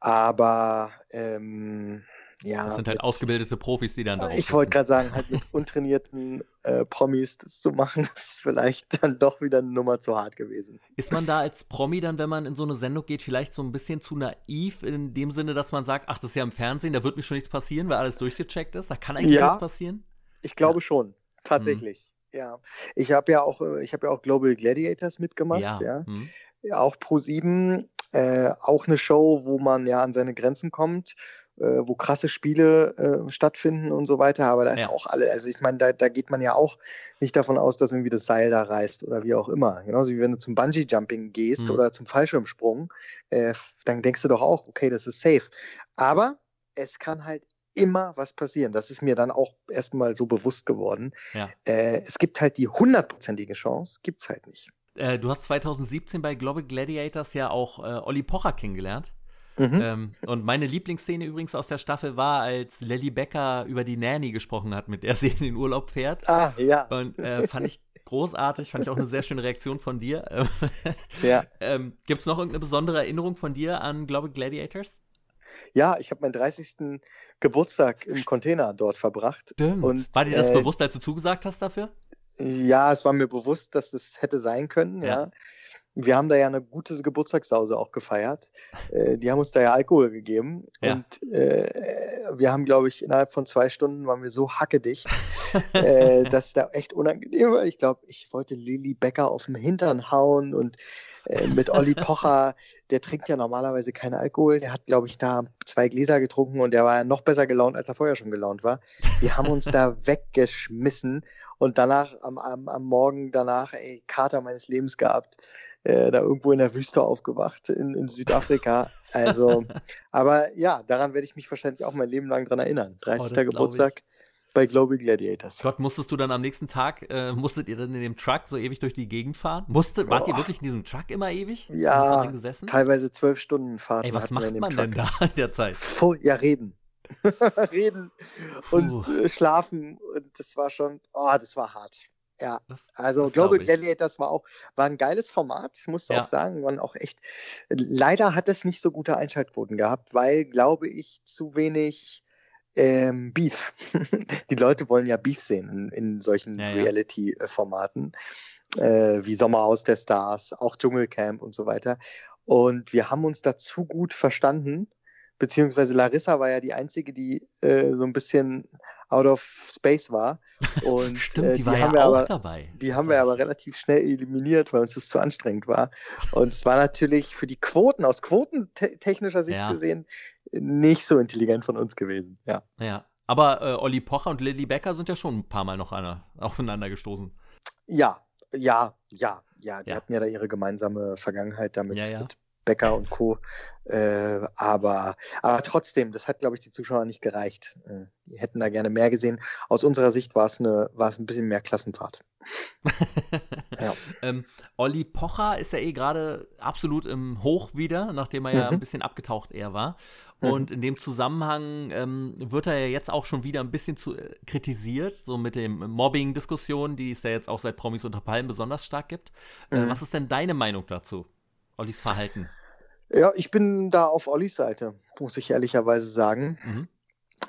Aber 0.00 0.92
ähm, 1.10 2.04
ja. 2.42 2.66
Das 2.66 2.76
sind 2.76 2.86
halt 2.86 2.98
mit, 2.98 3.04
ausgebildete 3.04 3.56
Profis, 3.56 3.94
die 3.94 4.04
dann 4.04 4.18
da 4.18 4.30
Ich 4.30 4.52
wollte 4.52 4.70
gerade 4.70 4.88
sagen, 4.88 5.12
halt 5.12 5.30
mit 5.30 5.42
untrainierten 5.52 6.44
äh, 6.64 6.84
Promis 6.84 7.38
das 7.38 7.60
zu 7.60 7.72
machen, 7.72 8.02
ist 8.14 8.40
vielleicht 8.42 9.02
dann 9.02 9.18
doch 9.18 9.40
wieder 9.40 9.58
eine 9.58 9.70
Nummer 9.70 10.00
zu 10.00 10.16
hart 10.16 10.36
gewesen. 10.36 10.78
Ist 10.96 11.12
man 11.12 11.24
da 11.24 11.40
als 11.40 11.64
Promi 11.64 12.00
dann, 12.00 12.18
wenn 12.18 12.28
man 12.28 12.44
in 12.44 12.54
so 12.54 12.64
eine 12.64 12.74
Sendung 12.74 13.06
geht, 13.06 13.22
vielleicht 13.22 13.54
so 13.54 13.62
ein 13.62 13.72
bisschen 13.72 14.00
zu 14.00 14.16
naiv, 14.16 14.82
in 14.82 15.14
dem 15.14 15.30
Sinne, 15.30 15.54
dass 15.54 15.72
man 15.72 15.84
sagt, 15.84 16.08
ach, 16.08 16.18
das 16.18 16.30
ist 16.30 16.36
ja 16.36 16.42
im 16.42 16.52
Fernsehen, 16.52 16.92
da 16.92 17.02
wird 17.02 17.16
mir 17.16 17.22
schon 17.22 17.36
nichts 17.36 17.50
passieren, 17.50 17.88
weil 17.88 17.96
alles 17.96 18.18
durchgecheckt 18.18 18.74
ist? 18.76 18.90
Da 18.90 18.96
kann 18.96 19.16
eigentlich 19.16 19.36
ja, 19.36 19.46
nichts 19.46 19.60
passieren? 19.60 20.04
Ich 20.42 20.54
glaube 20.56 20.76
ja. 20.76 20.82
schon, 20.82 21.14
tatsächlich. 21.42 22.06
Mhm. 22.06 22.15
Ja, 22.32 22.58
ich 22.94 23.12
habe 23.12 23.32
ja 23.32 23.42
auch, 23.42 23.60
äh, 23.60 23.82
ich 23.82 23.92
habe 23.92 24.06
ja 24.06 24.12
auch 24.12 24.22
Global 24.22 24.54
Gladiators 24.56 25.18
mitgemacht, 25.18 25.80
Ja. 25.80 25.80
ja. 25.80 26.06
Hm. 26.06 26.28
Ja, 26.62 26.80
auch 26.80 26.98
Pro 26.98 27.18
7, 27.18 27.88
äh, 28.12 28.50
auch 28.60 28.86
eine 28.86 28.98
Show, 28.98 29.42
wo 29.44 29.58
man 29.58 29.86
ja 29.86 30.02
an 30.02 30.12
seine 30.12 30.34
Grenzen 30.34 30.70
kommt, 30.70 31.14
äh, 31.58 31.64
wo 31.64 31.94
krasse 31.94 32.28
Spiele 32.28 32.94
äh, 33.26 33.30
stattfinden 33.30 33.92
und 33.92 34.06
so 34.06 34.18
weiter. 34.18 34.46
Aber 34.48 34.64
da 34.64 34.72
ist 34.74 34.80
Ja. 34.80 34.88
auch 34.88 35.06
alle, 35.06 35.30
also 35.30 35.48
ich 35.48 35.60
meine, 35.60 35.78
da, 35.78 35.92
da 35.92 36.08
geht 36.08 36.30
man 36.30 36.40
ja 36.40 36.54
auch 36.54 36.78
nicht 37.20 37.36
davon 37.36 37.56
aus, 37.58 37.76
dass 37.76 37.92
irgendwie 37.92 38.10
das 38.10 38.26
Seil 38.26 38.50
da 38.50 38.62
reißt 38.62 39.04
oder 39.04 39.22
wie 39.22 39.34
auch 39.34 39.48
immer. 39.48 39.82
Genauso 39.84 40.10
wie 40.10 40.18
wenn 40.18 40.32
du 40.32 40.38
zum 40.38 40.54
Bungee-Jumping 40.54 41.32
gehst 41.32 41.68
Mhm. 41.68 41.74
oder 41.74 41.92
zum 41.92 42.06
Fallschirmsprung, 42.06 42.92
äh, 43.30 43.54
dann 43.84 44.02
denkst 44.02 44.22
du 44.22 44.28
doch 44.28 44.42
auch, 44.42 44.66
okay, 44.66 44.90
das 44.90 45.06
ist 45.06 45.20
safe. 45.20 45.48
Aber 45.96 46.38
es 46.74 46.98
kann 46.98 47.24
halt 47.24 47.44
immer 47.76 48.12
was 48.16 48.32
passieren. 48.32 48.72
Das 48.72 48.90
ist 48.90 49.02
mir 49.02 49.14
dann 49.14 49.30
auch 49.30 49.54
erstmal 49.70 50.16
so 50.16 50.26
bewusst 50.26 50.66
geworden. 50.66 51.12
Ja. 51.34 51.48
Äh, 51.64 52.02
es 52.02 52.18
gibt 52.18 52.40
halt 52.40 52.58
die 52.58 52.66
hundertprozentige 52.66 53.52
Chance, 53.52 54.00
gibt 54.02 54.22
es 54.22 54.28
halt 54.28 54.46
nicht. 54.46 54.70
Äh, 54.96 55.18
du 55.18 55.30
hast 55.30 55.42
2017 55.44 56.22
bei 56.22 56.34
Global 56.34 56.62
Gladiators 56.62 57.34
ja 57.34 57.50
auch 57.50 57.78
äh, 57.78 58.00
Olli 58.04 58.22
Pocher 58.22 58.52
kennengelernt. 58.52 59.12
Mhm. 59.58 59.80
Ähm, 59.80 60.12
und 60.26 60.44
meine 60.44 60.66
Lieblingsszene 60.66 61.24
übrigens 61.24 61.54
aus 61.54 61.68
der 61.68 61.78
Staffel 61.78 62.16
war, 62.16 62.42
als 62.42 62.80
Lilly 62.80 63.10
Becker 63.10 63.64
über 63.66 63.84
die 63.84 63.96
Nanny 63.96 64.32
gesprochen 64.32 64.74
hat, 64.74 64.88
mit 64.88 65.02
der 65.02 65.14
sie 65.14 65.28
in 65.28 65.38
den 65.38 65.56
Urlaub 65.56 65.90
fährt. 65.90 66.28
Ah, 66.28 66.52
ja, 66.58 66.82
Und 66.84 67.18
äh, 67.18 67.46
fand 67.48 67.66
ich 67.66 67.80
großartig, 68.04 68.70
fand 68.70 68.84
ich 68.84 68.90
auch 68.90 68.96
eine 68.96 69.06
sehr 69.06 69.22
schöne 69.22 69.42
Reaktion 69.42 69.78
von 69.78 69.98
dir. 69.98 70.48
ja. 71.22 71.44
ähm, 71.60 71.94
Gibt 72.06 72.20
es 72.20 72.26
noch 72.26 72.38
irgendeine 72.38 72.60
besondere 72.60 72.98
Erinnerung 72.98 73.36
von 73.36 73.54
dir 73.54 73.80
an 73.80 74.06
Global 74.06 74.30
Gladiators? 74.30 74.98
Ja, 75.72 75.96
ich 75.98 76.10
habe 76.10 76.22
meinen 76.22 76.32
30. 76.32 77.00
Geburtstag 77.40 78.06
im 78.06 78.24
Container 78.24 78.72
dort 78.72 78.96
verbracht. 78.96 79.50
Stimmt. 79.52 79.84
Und, 79.84 80.08
war 80.14 80.24
dir 80.24 80.36
das 80.36 80.48
äh, 80.48 80.54
bewusst, 80.54 80.80
als 80.80 80.92
du 80.92 80.98
zugesagt 80.98 81.44
hast 81.44 81.60
dafür? 81.60 81.90
Ja, 82.38 82.92
es 82.92 83.04
war 83.04 83.12
mir 83.12 83.28
bewusst, 83.28 83.74
dass 83.74 83.90
das 83.90 84.20
hätte 84.20 84.40
sein 84.40 84.68
können, 84.68 85.02
ja. 85.02 85.22
Ja. 85.22 85.30
Wir 85.98 86.14
haben 86.14 86.28
da 86.28 86.36
ja 86.36 86.46
eine 86.46 86.60
gute 86.60 86.94
Geburtstagssause 87.00 87.78
auch 87.78 87.90
gefeiert. 87.90 88.50
Äh, 88.92 89.16
die 89.16 89.30
haben 89.30 89.38
uns 89.38 89.50
da 89.50 89.62
ja 89.62 89.72
Alkohol 89.72 90.10
gegeben. 90.10 90.66
Ja. 90.82 90.92
Und 90.92 91.22
äh, 91.32 91.70
wir 92.36 92.52
haben, 92.52 92.66
glaube 92.66 92.88
ich, 92.88 93.02
innerhalb 93.02 93.32
von 93.32 93.46
zwei 93.46 93.70
Stunden 93.70 94.06
waren 94.06 94.22
wir 94.22 94.30
so 94.30 94.50
hackedicht, 94.50 95.06
äh, 95.72 96.24
dass 96.24 96.52
da 96.52 96.68
echt 96.72 96.92
unangenehm 96.92 97.52
war. 97.52 97.64
Ich 97.64 97.78
glaube, 97.78 98.02
ich 98.08 98.30
wollte 98.30 98.54
Lilly 98.56 98.92
Becker 98.92 99.30
auf 99.30 99.46
den 99.46 99.54
Hintern 99.54 100.10
hauen 100.10 100.54
und 100.54 100.76
äh, 101.26 101.46
mit 101.48 101.70
Olli 101.70 101.94
Pocher, 101.94 102.54
der 102.90 103.00
trinkt 103.00 103.28
ja 103.28 103.36
normalerweise 103.36 103.92
keinen 103.92 104.14
Alkohol. 104.14 104.60
Der 104.60 104.72
hat, 104.72 104.86
glaube 104.86 105.06
ich, 105.06 105.18
da 105.18 105.44
zwei 105.64 105.88
Gläser 105.88 106.20
getrunken 106.20 106.60
und 106.60 106.72
der 106.72 106.84
war 106.84 106.96
ja 106.96 107.04
noch 107.04 107.20
besser 107.20 107.46
gelaunt, 107.46 107.76
als 107.76 107.88
er 107.88 107.94
vorher 107.94 108.16
schon 108.16 108.30
gelaunt 108.30 108.64
war. 108.64 108.80
Wir 109.20 109.36
haben 109.36 109.48
uns 109.48 109.64
da 109.64 109.96
weggeschmissen 110.04 111.24
und 111.58 111.78
danach, 111.78 112.14
am, 112.22 112.38
am, 112.38 112.68
am 112.68 112.84
Morgen 112.84 113.30
danach, 113.30 113.72
ey, 113.72 114.02
Kater 114.06 114.40
meines 114.40 114.68
Lebens 114.68 114.96
gehabt. 114.96 115.36
Äh, 115.84 116.10
da 116.10 116.20
irgendwo 116.20 116.50
in 116.50 116.58
der 116.58 116.74
Wüste 116.74 117.00
aufgewacht 117.00 117.68
in, 117.70 117.94
in 117.94 118.08
Südafrika. 118.08 118.90
Also, 119.12 119.64
aber 120.10 120.52
ja, 120.56 120.82
daran 120.84 121.14
werde 121.14 121.24
ich 121.24 121.36
mich 121.36 121.48
wahrscheinlich 121.48 121.84
auch 121.84 121.92
mein 121.92 122.08
Leben 122.08 122.26
lang 122.26 122.44
dran 122.44 122.58
erinnern. 122.58 122.98
30. 123.02 123.38
Oh, 123.38 123.44
Geburtstag 123.44 124.02
bei 124.56 124.64
Global 124.66 124.96
Gladiators. 124.96 125.58
Gott, 125.62 125.78
musstest 125.78 126.10
du 126.10 126.16
dann 126.16 126.30
am 126.30 126.40
nächsten 126.40 126.66
Tag, 126.66 127.04
äh, 127.10 127.32
musstet 127.32 127.68
ihr 127.68 127.76
dann 127.76 127.94
in 127.94 128.00
dem 128.00 128.16
Truck 128.16 128.44
so 128.48 128.56
ewig 128.56 128.78
durch 128.78 128.94
die 128.94 129.06
Gegend 129.06 129.36
fahren? 129.36 129.66
Musstet, 129.68 130.08
wart 130.08 130.26
ihr 130.26 130.32
Boah. 130.32 130.38
wirklich 130.40 130.62
in 130.62 130.64
diesem 130.64 130.82
Truck 130.82 131.10
immer 131.10 131.30
ewig? 131.30 131.68
Ja, 131.68 132.24
ihr? 132.24 132.52
Teilweise 132.66 133.12
zwölf 133.12 133.38
Stunden 133.38 133.78
Fahrt. 133.78 134.06
Ey, 134.06 134.14
was 134.14 134.30
macht 134.30 134.58
man 134.58 134.70
denn 134.74 134.92
da 134.92 135.08
in 135.20 135.34
der 135.36 135.52
Zeit? 135.52 135.76
Voll, 135.76 136.18
ja, 136.22 136.36
reden. 136.36 136.74
reden 137.70 138.10
und 138.70 139.06
äh, 139.08 139.28
schlafen. 139.28 139.98
Und 140.14 140.38
das 140.38 140.56
war 140.56 140.70
schon, 140.70 141.00
oh, 141.12 141.30
das 141.38 141.54
war 141.54 141.74
hart. 141.74 141.98
Ja, 142.40 142.60
Das, 142.66 142.80
also 142.94 143.24
das 143.24 143.32
Global. 143.34 143.58
Gladiators 143.58 144.18
war 144.18 144.30
auch, 144.30 144.44
war 144.74 144.86
ein 144.86 144.96
geiles 144.96 145.30
Format, 145.30 145.84
musst 145.86 146.08
du 146.08 146.14
Ja. 146.14 146.20
auch 146.20 146.24
sagen. 146.24 146.62
Waren 146.64 146.78
auch 146.78 146.94
echt, 146.94 147.18
leider 147.68 148.34
hat 148.34 148.48
es 148.48 148.64
nicht 148.64 148.80
so 148.80 148.90
gute 148.90 149.18
Einschaltquoten 149.18 149.76
gehabt, 149.76 150.14
weil, 150.14 150.46
glaube 150.46 150.88
ich, 150.88 151.20
zu 151.24 151.54
wenig 151.54 152.22
ähm, 152.76 153.32
Beef. 153.32 153.74
Die 154.50 154.54
Leute 154.56 154.88
wollen 154.88 155.06
ja 155.06 155.16
Beef 155.16 155.40
sehen 155.40 155.68
in, 155.68 155.88
in 155.90 156.20
solchen 156.20 156.58
Ja. 156.58 156.66
Reality-Formaten, 156.66 158.12
äh, 158.78 159.20
wie 159.24 159.34
Sommerhaus 159.36 159.84
der 159.84 159.96
Stars, 159.96 160.52
auch 160.52 160.76
Dschungelcamp 160.76 161.42
und 161.42 161.54
so 161.54 161.66
weiter. 161.66 161.98
Und 162.44 162.92
wir 162.92 163.10
haben 163.10 163.24
uns 163.24 163.42
da 163.42 163.56
zu 163.56 163.84
gut 163.84 164.14
verstanden, 164.14 164.88
beziehungsweise 165.38 165.94
Larissa 165.94 166.38
war 166.38 166.50
ja 166.50 166.60
die 166.60 166.74
Einzige, 166.74 167.12
die 167.12 167.46
äh, 167.60 167.92
so 167.92 168.04
ein 168.04 168.12
bisschen 168.12 168.68
out 169.08 169.26
of 169.26 169.40
space 169.70 170.10
war. 170.10 170.40
Und 170.84 171.16
Stimmt, 171.18 171.46
äh, 171.46 171.56
die, 171.56 171.66
war 171.66 171.74
haben 171.78 171.94
ja 171.94 172.00
wir 172.00 172.06
auch 172.06 172.16
aber, 172.16 172.24
dabei. 172.24 172.68
die 172.74 172.94
haben 172.94 173.08
wir 173.08 173.20
aber 173.20 173.38
relativ 173.38 173.76
schnell 173.76 174.02
eliminiert, 174.02 174.72
weil 174.72 174.80
uns 174.80 174.94
das 174.94 175.08
zu 175.08 175.20
anstrengend 175.20 175.68
war. 175.68 175.90
Und 176.32 176.52
es 176.52 176.64
war 176.64 176.76
natürlich 176.76 177.34
für 177.36 177.46
die 177.46 177.56
Quoten, 177.56 178.04
aus 178.04 178.20
quotentechnischer 178.22 179.44
Sicht 179.44 179.58
Ja. 179.60 179.72
gesehen, 179.72 180.06
nicht 180.52 181.04
so 181.06 181.18
intelligent 181.18 181.64
von 181.64 181.76
uns 181.76 181.96
gewesen. 181.96 182.38
Ja. 182.46 182.62
Ja. 182.78 183.04
Aber 183.26 183.60
äh, 183.62 183.74
Olli 183.74 184.00
Pocher 184.00 184.30
und 184.30 184.40
Lilly 184.40 184.66
Becker 184.66 184.94
sind 184.94 185.08
ja 185.08 185.16
schon 185.16 185.38
ein 185.38 185.48
paar 185.48 185.64
Mal 185.64 185.76
noch 185.76 185.92
einer, 185.92 186.24
aufeinander 186.38 186.88
gestoßen. 186.88 187.32
Ja, 187.86 188.20
ja, 188.54 188.94
ja, 189.10 189.42
ja. 189.60 189.82
Die 189.82 189.90
Ja. 189.90 189.96
hatten 189.96 190.12
ja 190.12 190.20
da 190.20 190.26
ihre 190.26 190.46
gemeinsame 190.48 191.16
Vergangenheit 191.16 191.76
damit 191.76 191.96
Ja, 191.98 192.06
ja. 192.08 192.20
mit 192.20 192.36
Becker 192.64 192.96
und 192.96 193.10
Co. 193.10 193.38
Äh, 193.84 194.40
aber, 194.56 195.14
aber 195.42 195.62
trotzdem, 195.62 196.10
das 196.10 196.26
hat, 196.26 196.40
glaube 196.40 196.56
ich, 196.56 196.60
die 196.60 196.72
Zuschauer 196.72 197.04
nicht 197.04 197.22
gereicht. 197.22 197.76
Äh, 197.86 198.06
die 198.26 198.38
hätten 198.38 198.58
da 198.58 198.68
gerne 198.68 198.90
mehr 198.90 199.08
gesehen. 199.10 199.40
Aus 199.68 199.84
unserer 199.84 200.10
Sicht 200.10 200.34
war 200.34 200.46
es 200.46 200.58
eine, 200.60 200.90
war 200.94 201.08
es 201.08 201.18
ein 201.18 201.26
bisschen 201.26 201.46
mehr 201.48 201.60
Klassenfahrt. 201.60 202.24
Ja. 203.78 203.94
ähm, 204.22 204.44
Olli 204.76 205.04
Pocher 205.04 205.58
ist 205.58 205.72
ja 205.72 205.78
eh 205.78 205.92
gerade 205.92 206.48
absolut 206.58 207.04
im 207.04 207.42
Hoch 207.42 207.74
wieder, 207.74 208.12
nachdem 208.12 208.46
er 208.46 208.54
ja 208.54 208.66
Mhm. 208.68 208.74
ein 208.74 208.80
bisschen 208.80 209.02
abgetaucht 209.02 209.52
er 209.52 209.72
war. 209.74 209.96
Und 210.40 210.70
in 210.70 210.82
dem 210.82 210.98
Zusammenhang 210.98 211.90
ähm, 211.92 212.34
wird 212.36 212.66
er 212.66 212.78
ja 212.78 212.86
jetzt 212.86 213.10
auch 213.10 213.24
schon 213.24 213.42
wieder 213.42 213.60
ein 213.60 213.70
bisschen 213.70 213.96
zu, 213.96 214.14
äh, 214.16 214.34
kritisiert, 214.46 215.16
so 215.16 215.38
mit 215.38 215.54
dem 215.54 215.78
Mobbing-Diskussion, 215.78 216.94
die 216.96 217.12
es 217.12 217.22
ja 217.22 217.30
jetzt 217.30 217.48
auch 217.48 217.58
seit 217.58 217.76
Promis 217.76 218.04
unter 218.04 218.20
Palmen 218.20 218.46
besonders 218.46 218.84
stark 218.84 219.08
gibt. 219.08 219.32
Äh, 219.70 219.78
Mhm. 219.80 219.88
was 219.88 220.02
ist 220.02 220.12
denn 220.12 220.28
deine 220.28 220.52
Meinung 220.54 220.84
dazu? 220.86 221.26
Ollis 221.78 222.00
Verhalten? 222.00 222.48
Ja, 223.10 223.32
ich 223.34 223.50
bin 223.50 223.90
da 223.90 224.06
auf 224.06 224.26
Ollis 224.26 224.56
Seite, 224.56 224.94
muss 225.18 225.36
ich 225.36 225.50
ehrlicherweise 225.50 226.06
sagen. 226.06 226.58
Mhm. 226.64 226.88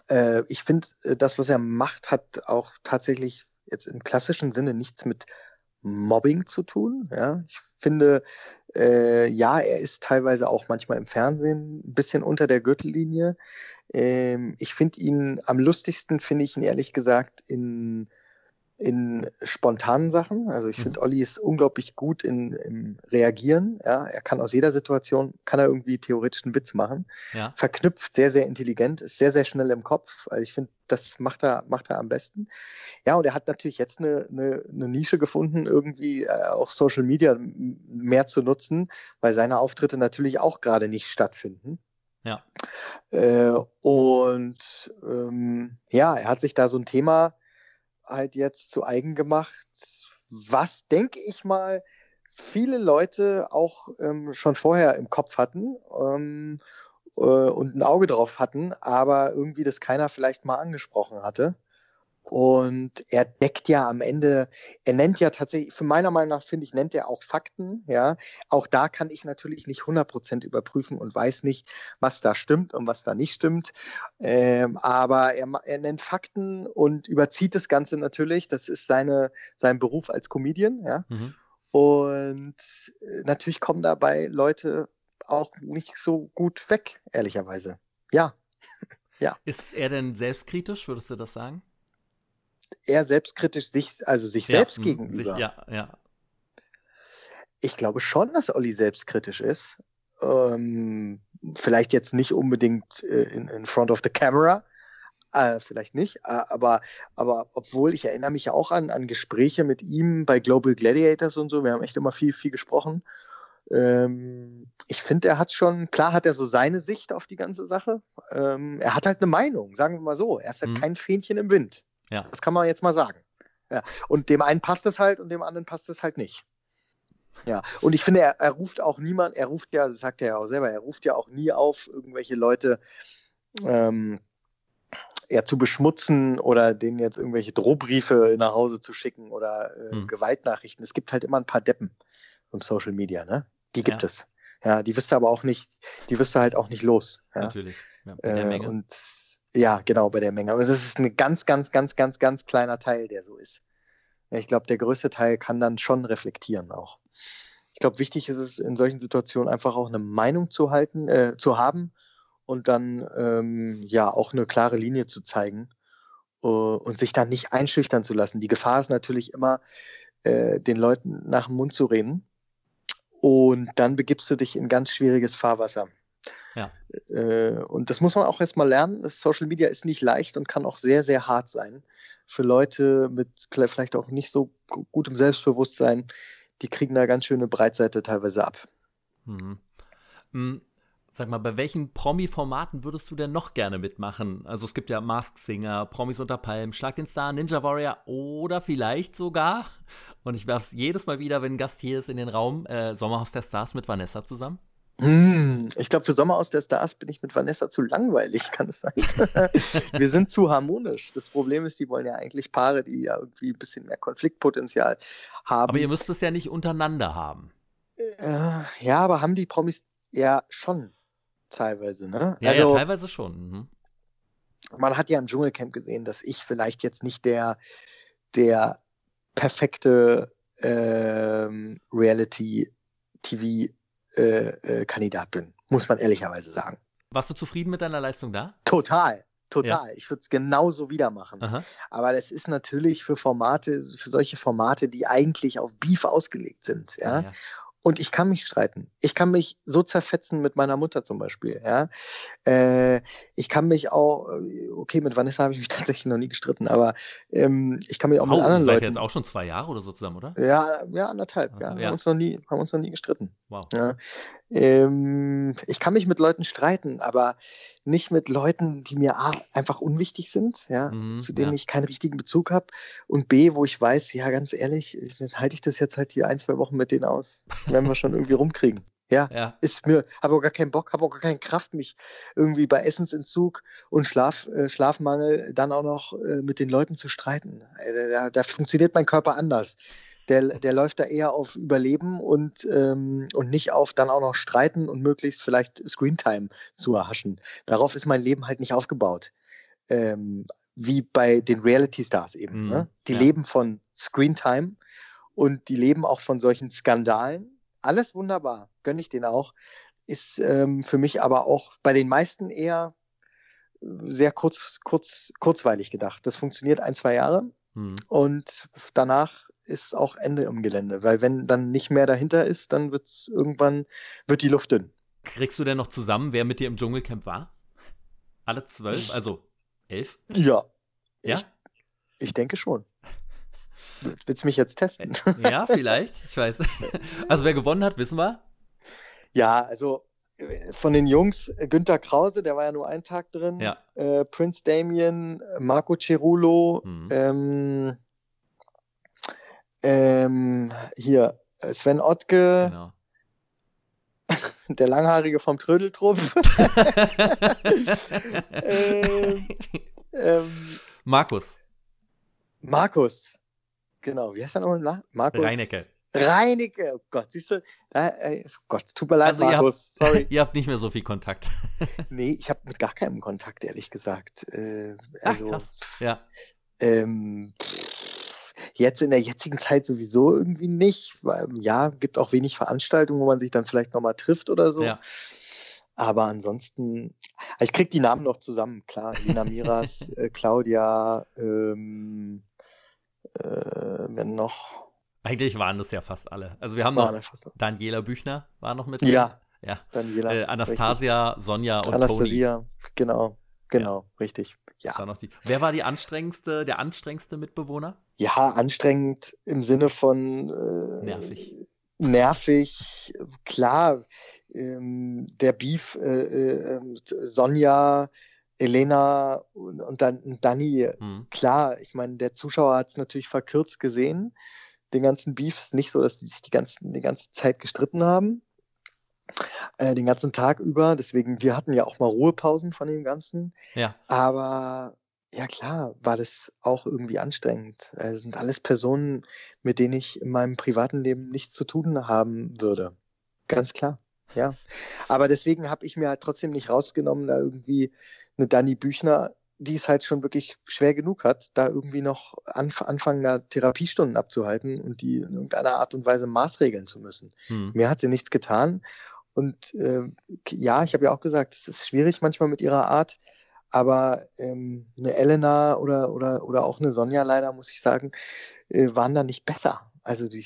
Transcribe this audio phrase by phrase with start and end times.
[0.10, 4.74] Äh, ich finde, äh, das, was er macht, hat auch tatsächlich jetzt im klassischen Sinne
[4.74, 5.26] nichts mit
[5.82, 7.10] Mobbing zu tun.
[7.14, 8.24] Ja, ich finde,
[8.76, 13.38] äh, ja, er ist teilweise auch manchmal im Fernsehen ein bisschen unter der Gürtellinie.
[13.94, 18.10] Ähm, ich finde ihn am lustigsten, finde ich ihn ehrlich gesagt in,
[18.78, 20.50] in spontanen Sachen.
[20.50, 20.84] Also ich Mhm.
[20.84, 23.80] finde, Olli ist unglaublich gut in, im Reagieren.
[23.84, 27.54] Ja, er kann aus jeder Situation, kann er irgendwie theoretisch einen Witz machen Ja.
[27.56, 30.28] verknüpft sehr, sehr intelligent, ist sehr, sehr schnell im Kopf.
[30.30, 32.48] Also ich finde, das macht er, macht er am besten.
[33.06, 37.04] Ja, und er hat natürlich jetzt eine, eine, eine Nische gefunden, irgendwie äh, auch Social
[37.04, 41.80] Media mehr zu nutzen, weil seine Auftritte natürlich auch gerade nicht stattfinden.
[42.24, 42.44] Ja.
[43.10, 47.34] Äh, und ähm, ja, er hat sich da so ein Thema
[48.08, 49.68] halt jetzt zu eigen gemacht,
[50.30, 51.84] was, denke ich mal,
[52.28, 56.58] viele Leute auch ähm, schon vorher im Kopf hatten ähm,
[57.18, 61.56] äh, und ein Auge drauf hatten, aber irgendwie das keiner vielleicht mal angesprochen hatte.
[62.30, 64.50] Und er deckt ja am Ende,
[64.84, 68.18] er nennt ja tatsächlich, für meiner Meinung nach, finde ich, nennt er auch Fakten, ja.
[68.50, 72.86] Auch da kann ich natürlich nicht 100% überprüfen und weiß nicht, was da stimmt und
[72.86, 73.72] was da nicht stimmt.
[74.20, 78.50] Ähm, aber er, er nennt Fakten und überzieht das Ganze natürlich.
[78.50, 81.06] Das ist seine, sein Beruf als Comedian, ja.
[81.08, 81.34] Mhm.
[81.72, 82.56] Und
[83.02, 84.90] äh, natürlich kommen dabei Leute
[85.26, 87.80] auch nicht so gut weg, ehrlicherweise.
[88.12, 88.36] Ja,
[89.46, 91.64] Ist er denn selbstkritisch, würdest du das sagen?
[92.86, 95.32] Eher selbstkritisch sich, also sich Ja, selbst gegenüber.
[95.32, 95.98] Sich, ja, ja.
[97.62, 99.78] Ich glaube schon, dass Olli selbstkritisch ist.
[100.22, 101.22] Ähm,
[101.56, 104.64] vielleicht jetzt nicht unbedingt äh, in, in front of the camera,
[105.32, 106.82] äh, vielleicht nicht, äh, aber,
[107.16, 111.38] aber obwohl ich erinnere mich ja auch an, an Gespräche mit ihm bei Global Gladiators
[111.38, 113.04] und so, wir haben echt immer viel, viel gesprochen.
[113.70, 117.68] Ähm, ich finde, er hat schon, klar hat er so seine Sicht auf die ganze
[117.68, 118.02] Sache.
[118.32, 120.40] Ähm, er hat halt eine Meinung, sagen wir mal so.
[120.40, 120.82] Er ist halt Mhm.
[120.82, 121.84] kein Fähnchen im Wind.
[122.10, 122.24] Ja.
[122.30, 123.20] Das kann man jetzt mal sagen.
[123.72, 123.84] Ja.
[124.08, 126.46] Und dem einen passt es halt und dem anderen passt es halt nicht.
[127.46, 130.28] Ja, und ich finde, er, er ruft auch niemand, er ruft ja, das sagt er
[130.30, 132.80] ja auch selber, er ruft ja auch nie auf, irgendwelche Leute
[133.64, 134.20] ähm,
[135.30, 140.08] ja, zu beschmutzen oder denen jetzt irgendwelche Drohbriefe nach Hause zu schicken oder äh, Hm.
[140.08, 140.84] Gewaltnachrichten.
[140.84, 141.96] Es gibt halt immer ein paar Deppen
[142.52, 143.46] im Social Media, ne?
[143.76, 144.08] Die gibt Ja.
[144.08, 144.26] es.
[144.64, 145.70] Ja, die wirst du aber auch nicht,
[146.10, 147.22] die wirst du halt auch nicht los.
[147.36, 147.42] Ja?
[147.42, 147.76] Natürlich.
[148.06, 148.68] Ja, Äh, Menge.
[148.68, 148.86] Und
[149.58, 150.54] ja, genau, bei der Menge.
[150.54, 153.62] Aber das ist ein ganz, ganz, ganz, ganz, ganz kleiner Teil, der so ist.
[154.30, 157.00] Ich glaube, der größte Teil kann dann schon reflektieren auch.
[157.74, 161.38] Ich glaube, wichtig ist es in solchen Situationen einfach auch eine Meinung zu halten, äh,
[161.38, 161.94] zu haben
[162.46, 165.70] und dann ähm, ja auch eine klare Linie zu zeigen
[166.44, 168.42] äh, und sich dann nicht einschüchtern zu lassen.
[168.42, 169.62] Die Gefahr ist natürlich immer,
[170.24, 172.28] äh, den Leuten nach dem Mund zu reden.
[173.22, 175.88] Und dann begibst du dich in ganz schwieriges Fahrwasser.
[176.58, 176.72] Ja.
[177.10, 179.04] Äh, und das muss man auch erstmal lernen.
[179.04, 181.84] Das Social Media ist nicht leicht und kann auch sehr, sehr hart sein.
[182.26, 186.08] Für Leute mit vielleicht auch nicht so gu- gutem Selbstbewusstsein,
[186.64, 188.68] die kriegen da ganz schöne Breitseite teilweise ab.
[189.26, 189.60] Mhm.
[190.32, 190.58] Mm,
[191.12, 194.46] Sag mal, bei welchen Promi-Formaten würdest du denn noch gerne mitmachen?
[194.46, 198.62] Also es gibt ja Mask Singer, Promis unter Palmen, Schlag den Star, Ninja Warrior oder
[198.62, 199.66] vielleicht sogar,
[200.24, 202.68] und ich werfe es jedes Mal wieder, wenn ein Gast hier ist in den Raum,
[202.68, 204.60] äh, Sommerhaus der Stars mit Vanessa zusammen?
[205.00, 208.70] Hm, ich glaube, für Sommer aus der Stars bin ich mit Vanessa zu langweilig, kann
[208.70, 208.94] es sein.
[209.94, 211.12] Wir sind zu harmonisch.
[211.14, 214.98] Das Problem ist, die wollen ja eigentlich Paare, die ja irgendwie ein bisschen mehr Konfliktpotenzial
[215.46, 215.70] haben.
[215.70, 217.52] Aber ihr müsst es ja nicht untereinander haben.
[217.96, 220.92] Äh, ja, aber haben die Promis ja schon
[221.50, 222.36] teilweise, ne?
[222.40, 223.50] Ja, also, ja, teilweise schon.
[223.50, 223.68] Mhm.
[224.78, 227.58] man hat ja im Dschungelcamp gesehen, dass ich vielleicht jetzt nicht der,
[228.36, 228.82] der
[229.36, 231.80] perfekte ähm,
[234.18, 236.78] Reality-TV-Kandidat bin, muss man ehrlicherweise sagen.
[237.12, 238.56] Warst du zufrieden mit deiner Leistung da?
[238.66, 239.94] Total, total.
[239.96, 241.42] Ich würde es genauso wieder machen.
[241.42, 241.64] Aha.
[241.90, 246.98] Aber das ist natürlich für Formate, für solche Formate, die eigentlich auf Beef ausgelegt sind,
[246.98, 247.22] ja.
[247.22, 247.32] ja.
[247.88, 248.92] Und ich kann mich streiten.
[249.00, 251.62] Ich kann mich so zerfetzen mit meiner Mutter zum Beispiel.
[251.64, 251.88] Ja?
[252.46, 253.02] Äh,
[253.36, 256.68] ich kann mich auch, äh, okay, mit Vanessa habe ich mich tatsächlich noch nie gestritten,
[256.68, 256.96] aber
[257.32, 258.86] ähm, ich kann mich auch mit Au, anderen seid Leuten.
[258.86, 260.34] jetzt auch schon zwei Jahre oder so zusammen, oder?
[260.38, 261.54] Ja, ja, anderthalb.
[261.54, 261.78] Also, ja.
[261.80, 261.86] ja.
[261.86, 263.32] Haben, uns noch nie, haben uns noch nie gestritten.
[263.48, 263.64] Wow.
[263.74, 263.96] Ja.
[264.50, 267.36] Ähm, ich kann mich mit Leuten streiten, aber
[267.86, 271.56] nicht mit Leuten, die mir A, einfach unwichtig sind, ja, Mhm, zu denen ja.
[271.56, 272.68] ich keinen richtigen Bezug habe.
[273.08, 276.12] Und B, wo ich weiß, ja, ganz ehrlich, ich- dann halte ich das jetzt halt
[276.12, 277.44] hier ein, zwei Wochen mit denen aus.
[277.78, 278.84] Werden wir schon irgendwie rumkriegen.
[279.10, 279.58] Ja, Ja.
[279.62, 281.96] ist mir, habe auch gar keinen Bock, habe auch gar keine Kraft, mich
[282.36, 287.08] irgendwie bei Essensentzug und Schlaf, äh, Schlafmangel dann auch noch äh, mit den Leuten zu
[287.08, 287.62] streiten.
[287.78, 289.78] Äh, da, da funktioniert mein Körper anders.
[290.28, 294.36] Der, der läuft da eher auf Überleben und, ähm, und nicht auf dann auch noch
[294.36, 297.40] streiten und möglichst vielleicht Screentime zu erhaschen.
[297.66, 299.32] Darauf ist mein Leben halt nicht aufgebaut.
[299.88, 302.64] Ähm, wie bei den Reality-Stars eben.
[302.66, 302.88] Mhm, Ne?
[303.08, 303.20] Die ja.
[303.20, 304.74] leben von Screentime
[305.34, 307.57] und die leben auch von solchen Skandalen.
[307.88, 309.54] Alles wunderbar, gönne ich denen auch.
[310.08, 312.94] Ist ähm, für mich aber auch bei den meisten eher
[313.80, 316.28] sehr kurz, kurz, kurzweilig gedacht.
[316.28, 317.96] Das funktioniert ein, zwei Jahre Mhm.
[318.08, 322.92] und danach ist auch Ende im Gelände, weil wenn dann nicht mehr dahinter ist, dann
[322.92, 323.86] wird's irgendwann
[324.28, 324.92] wird die Luft dünn.
[325.24, 327.54] Kriegst du denn noch zusammen, wer mit dir im Dschungelcamp war?
[328.46, 329.12] Alle zwölf?
[329.14, 329.44] Also
[329.88, 330.20] elf?
[330.30, 330.66] Ja,
[331.24, 331.36] Ja?
[331.36, 331.46] ich,
[332.20, 332.84] ich denke schon.
[334.26, 335.14] Willst du mich jetzt testen?
[335.40, 336.16] Ja, vielleicht.
[336.26, 336.58] Ich weiß.
[337.30, 338.40] Also wer gewonnen hat, wissen wir.
[339.34, 340.06] Ja, also
[340.38, 343.78] äh, von den Jungs, äh, Günter Krause, der war ja nur einen Tag drin, Ja.
[343.96, 347.08] äh, Prince Damien, äh, Marco Cerulo, Mhm.
[347.12, 347.98] ähm,
[349.84, 352.94] ähm, hier äh, Sven Ottke, Genau.
[354.68, 356.18] der Langhaarige vom Trödeltrupp.
[358.52, 359.48] ähm,
[360.14, 361.56] ähm, Markus.
[362.62, 363.37] Markus.
[364.08, 365.04] Genau, wie heißt er nochmal?
[365.12, 365.44] Markus.
[365.44, 365.86] Reinecke.
[366.16, 367.62] Reinecke, oh Gott, siehst du?
[367.90, 369.92] Da, äh, oh Gott, tut mir leid, Also ihr Markus.
[369.96, 370.26] Sorry.
[370.30, 371.50] Ihr habt nicht mehr so viel Kontakt.
[372.10, 374.48] Nee, ich habe mit gar keinem Kontakt, ehrlich gesagt.
[374.54, 375.70] Äh, Ach, also, krass.
[376.00, 376.22] Ja.
[376.80, 377.54] ähm,
[378.76, 381.18] jetzt in der jetzigen Zeit sowieso irgendwie nicht.
[381.22, 384.84] Weil, ja, gibt auch wenig Veranstaltungen, wo man sich dann vielleicht nochmal trifft oder so.
[384.84, 385.02] Ja.
[385.98, 387.14] Aber ansonsten,
[387.60, 389.16] ich krieg die Namen noch zusammen, klar.
[389.26, 392.57] Lena Miras, äh, Claudia, ähm, äh,
[393.40, 394.88] wenn noch.
[395.24, 396.58] Eigentlich waren das ja fast alle.
[396.60, 397.14] Also wir haben noch
[397.56, 399.02] Daniela Büchner war noch mit.
[399.04, 399.80] Ja, Ja.
[399.92, 400.34] Daniela.
[400.34, 401.94] Äh, Anastasia, Sonja richtig.
[401.96, 402.14] und Toni.
[402.20, 402.66] Anastasia,
[402.96, 403.38] genau,
[403.70, 404.58] genau, richtig.
[404.82, 404.98] Ja.
[404.98, 405.18] War.
[405.44, 407.98] Wer war die anstrengendste, der anstrengendste Mitbewohner?
[408.18, 411.68] ja, anstrengend im Sinne von äh, Nervig.
[412.00, 413.14] Nervig,
[413.46, 414.06] klar.
[414.54, 416.82] Ähm, der Beef, äh, äh,
[417.24, 418.10] Sonja,
[418.60, 421.28] Elena und, und dann Dani, Hm.
[421.30, 424.36] klar, ich meine, der Zuschauer hat es natürlich verkürzt gesehen.
[424.94, 428.04] Den ganzen Beef ist nicht so, dass die sich die, ganzen, die ganze Zeit gestritten
[428.04, 428.42] haben.
[429.78, 430.96] Äh, den ganzen Tag über.
[430.96, 433.54] Deswegen, wir hatten ja auch mal Ruhepausen von dem Ganzen.
[433.76, 433.96] Ja.
[434.08, 434.96] Aber
[435.34, 437.92] ja klar, war das auch irgendwie anstrengend.
[437.98, 439.24] Äh, Das sind alles Personen,
[439.62, 442.96] mit denen ich in meinem privaten Leben nichts zu tun haben würde.
[443.50, 444.00] Ganz klar.
[444.36, 444.56] Ja.
[445.08, 447.92] Aber deswegen habe ich mir halt trotzdem nicht rausgenommen, da irgendwie
[448.38, 452.82] eine Dani Büchner, die es halt schon wirklich schwer genug hat, da irgendwie noch anf
[452.84, 457.32] anfangen, da Therapiestunden abzuhalten und die in irgendeiner Art und Weise maßregeln zu müssen.
[457.48, 457.72] Hm.
[457.74, 458.82] Mir hat sie nichts getan.
[459.34, 460.04] Und äh,
[460.50, 463.18] ja, ich habe ja auch gesagt, es ist schwierig manchmal mit ihrer Art.
[463.70, 468.12] Aber ähm, eine Elena oder, oder, oder auch eine Sonja leider, muss ich sagen,
[468.70, 469.87] äh, waren da nicht besser.
[470.08, 470.40] Also die,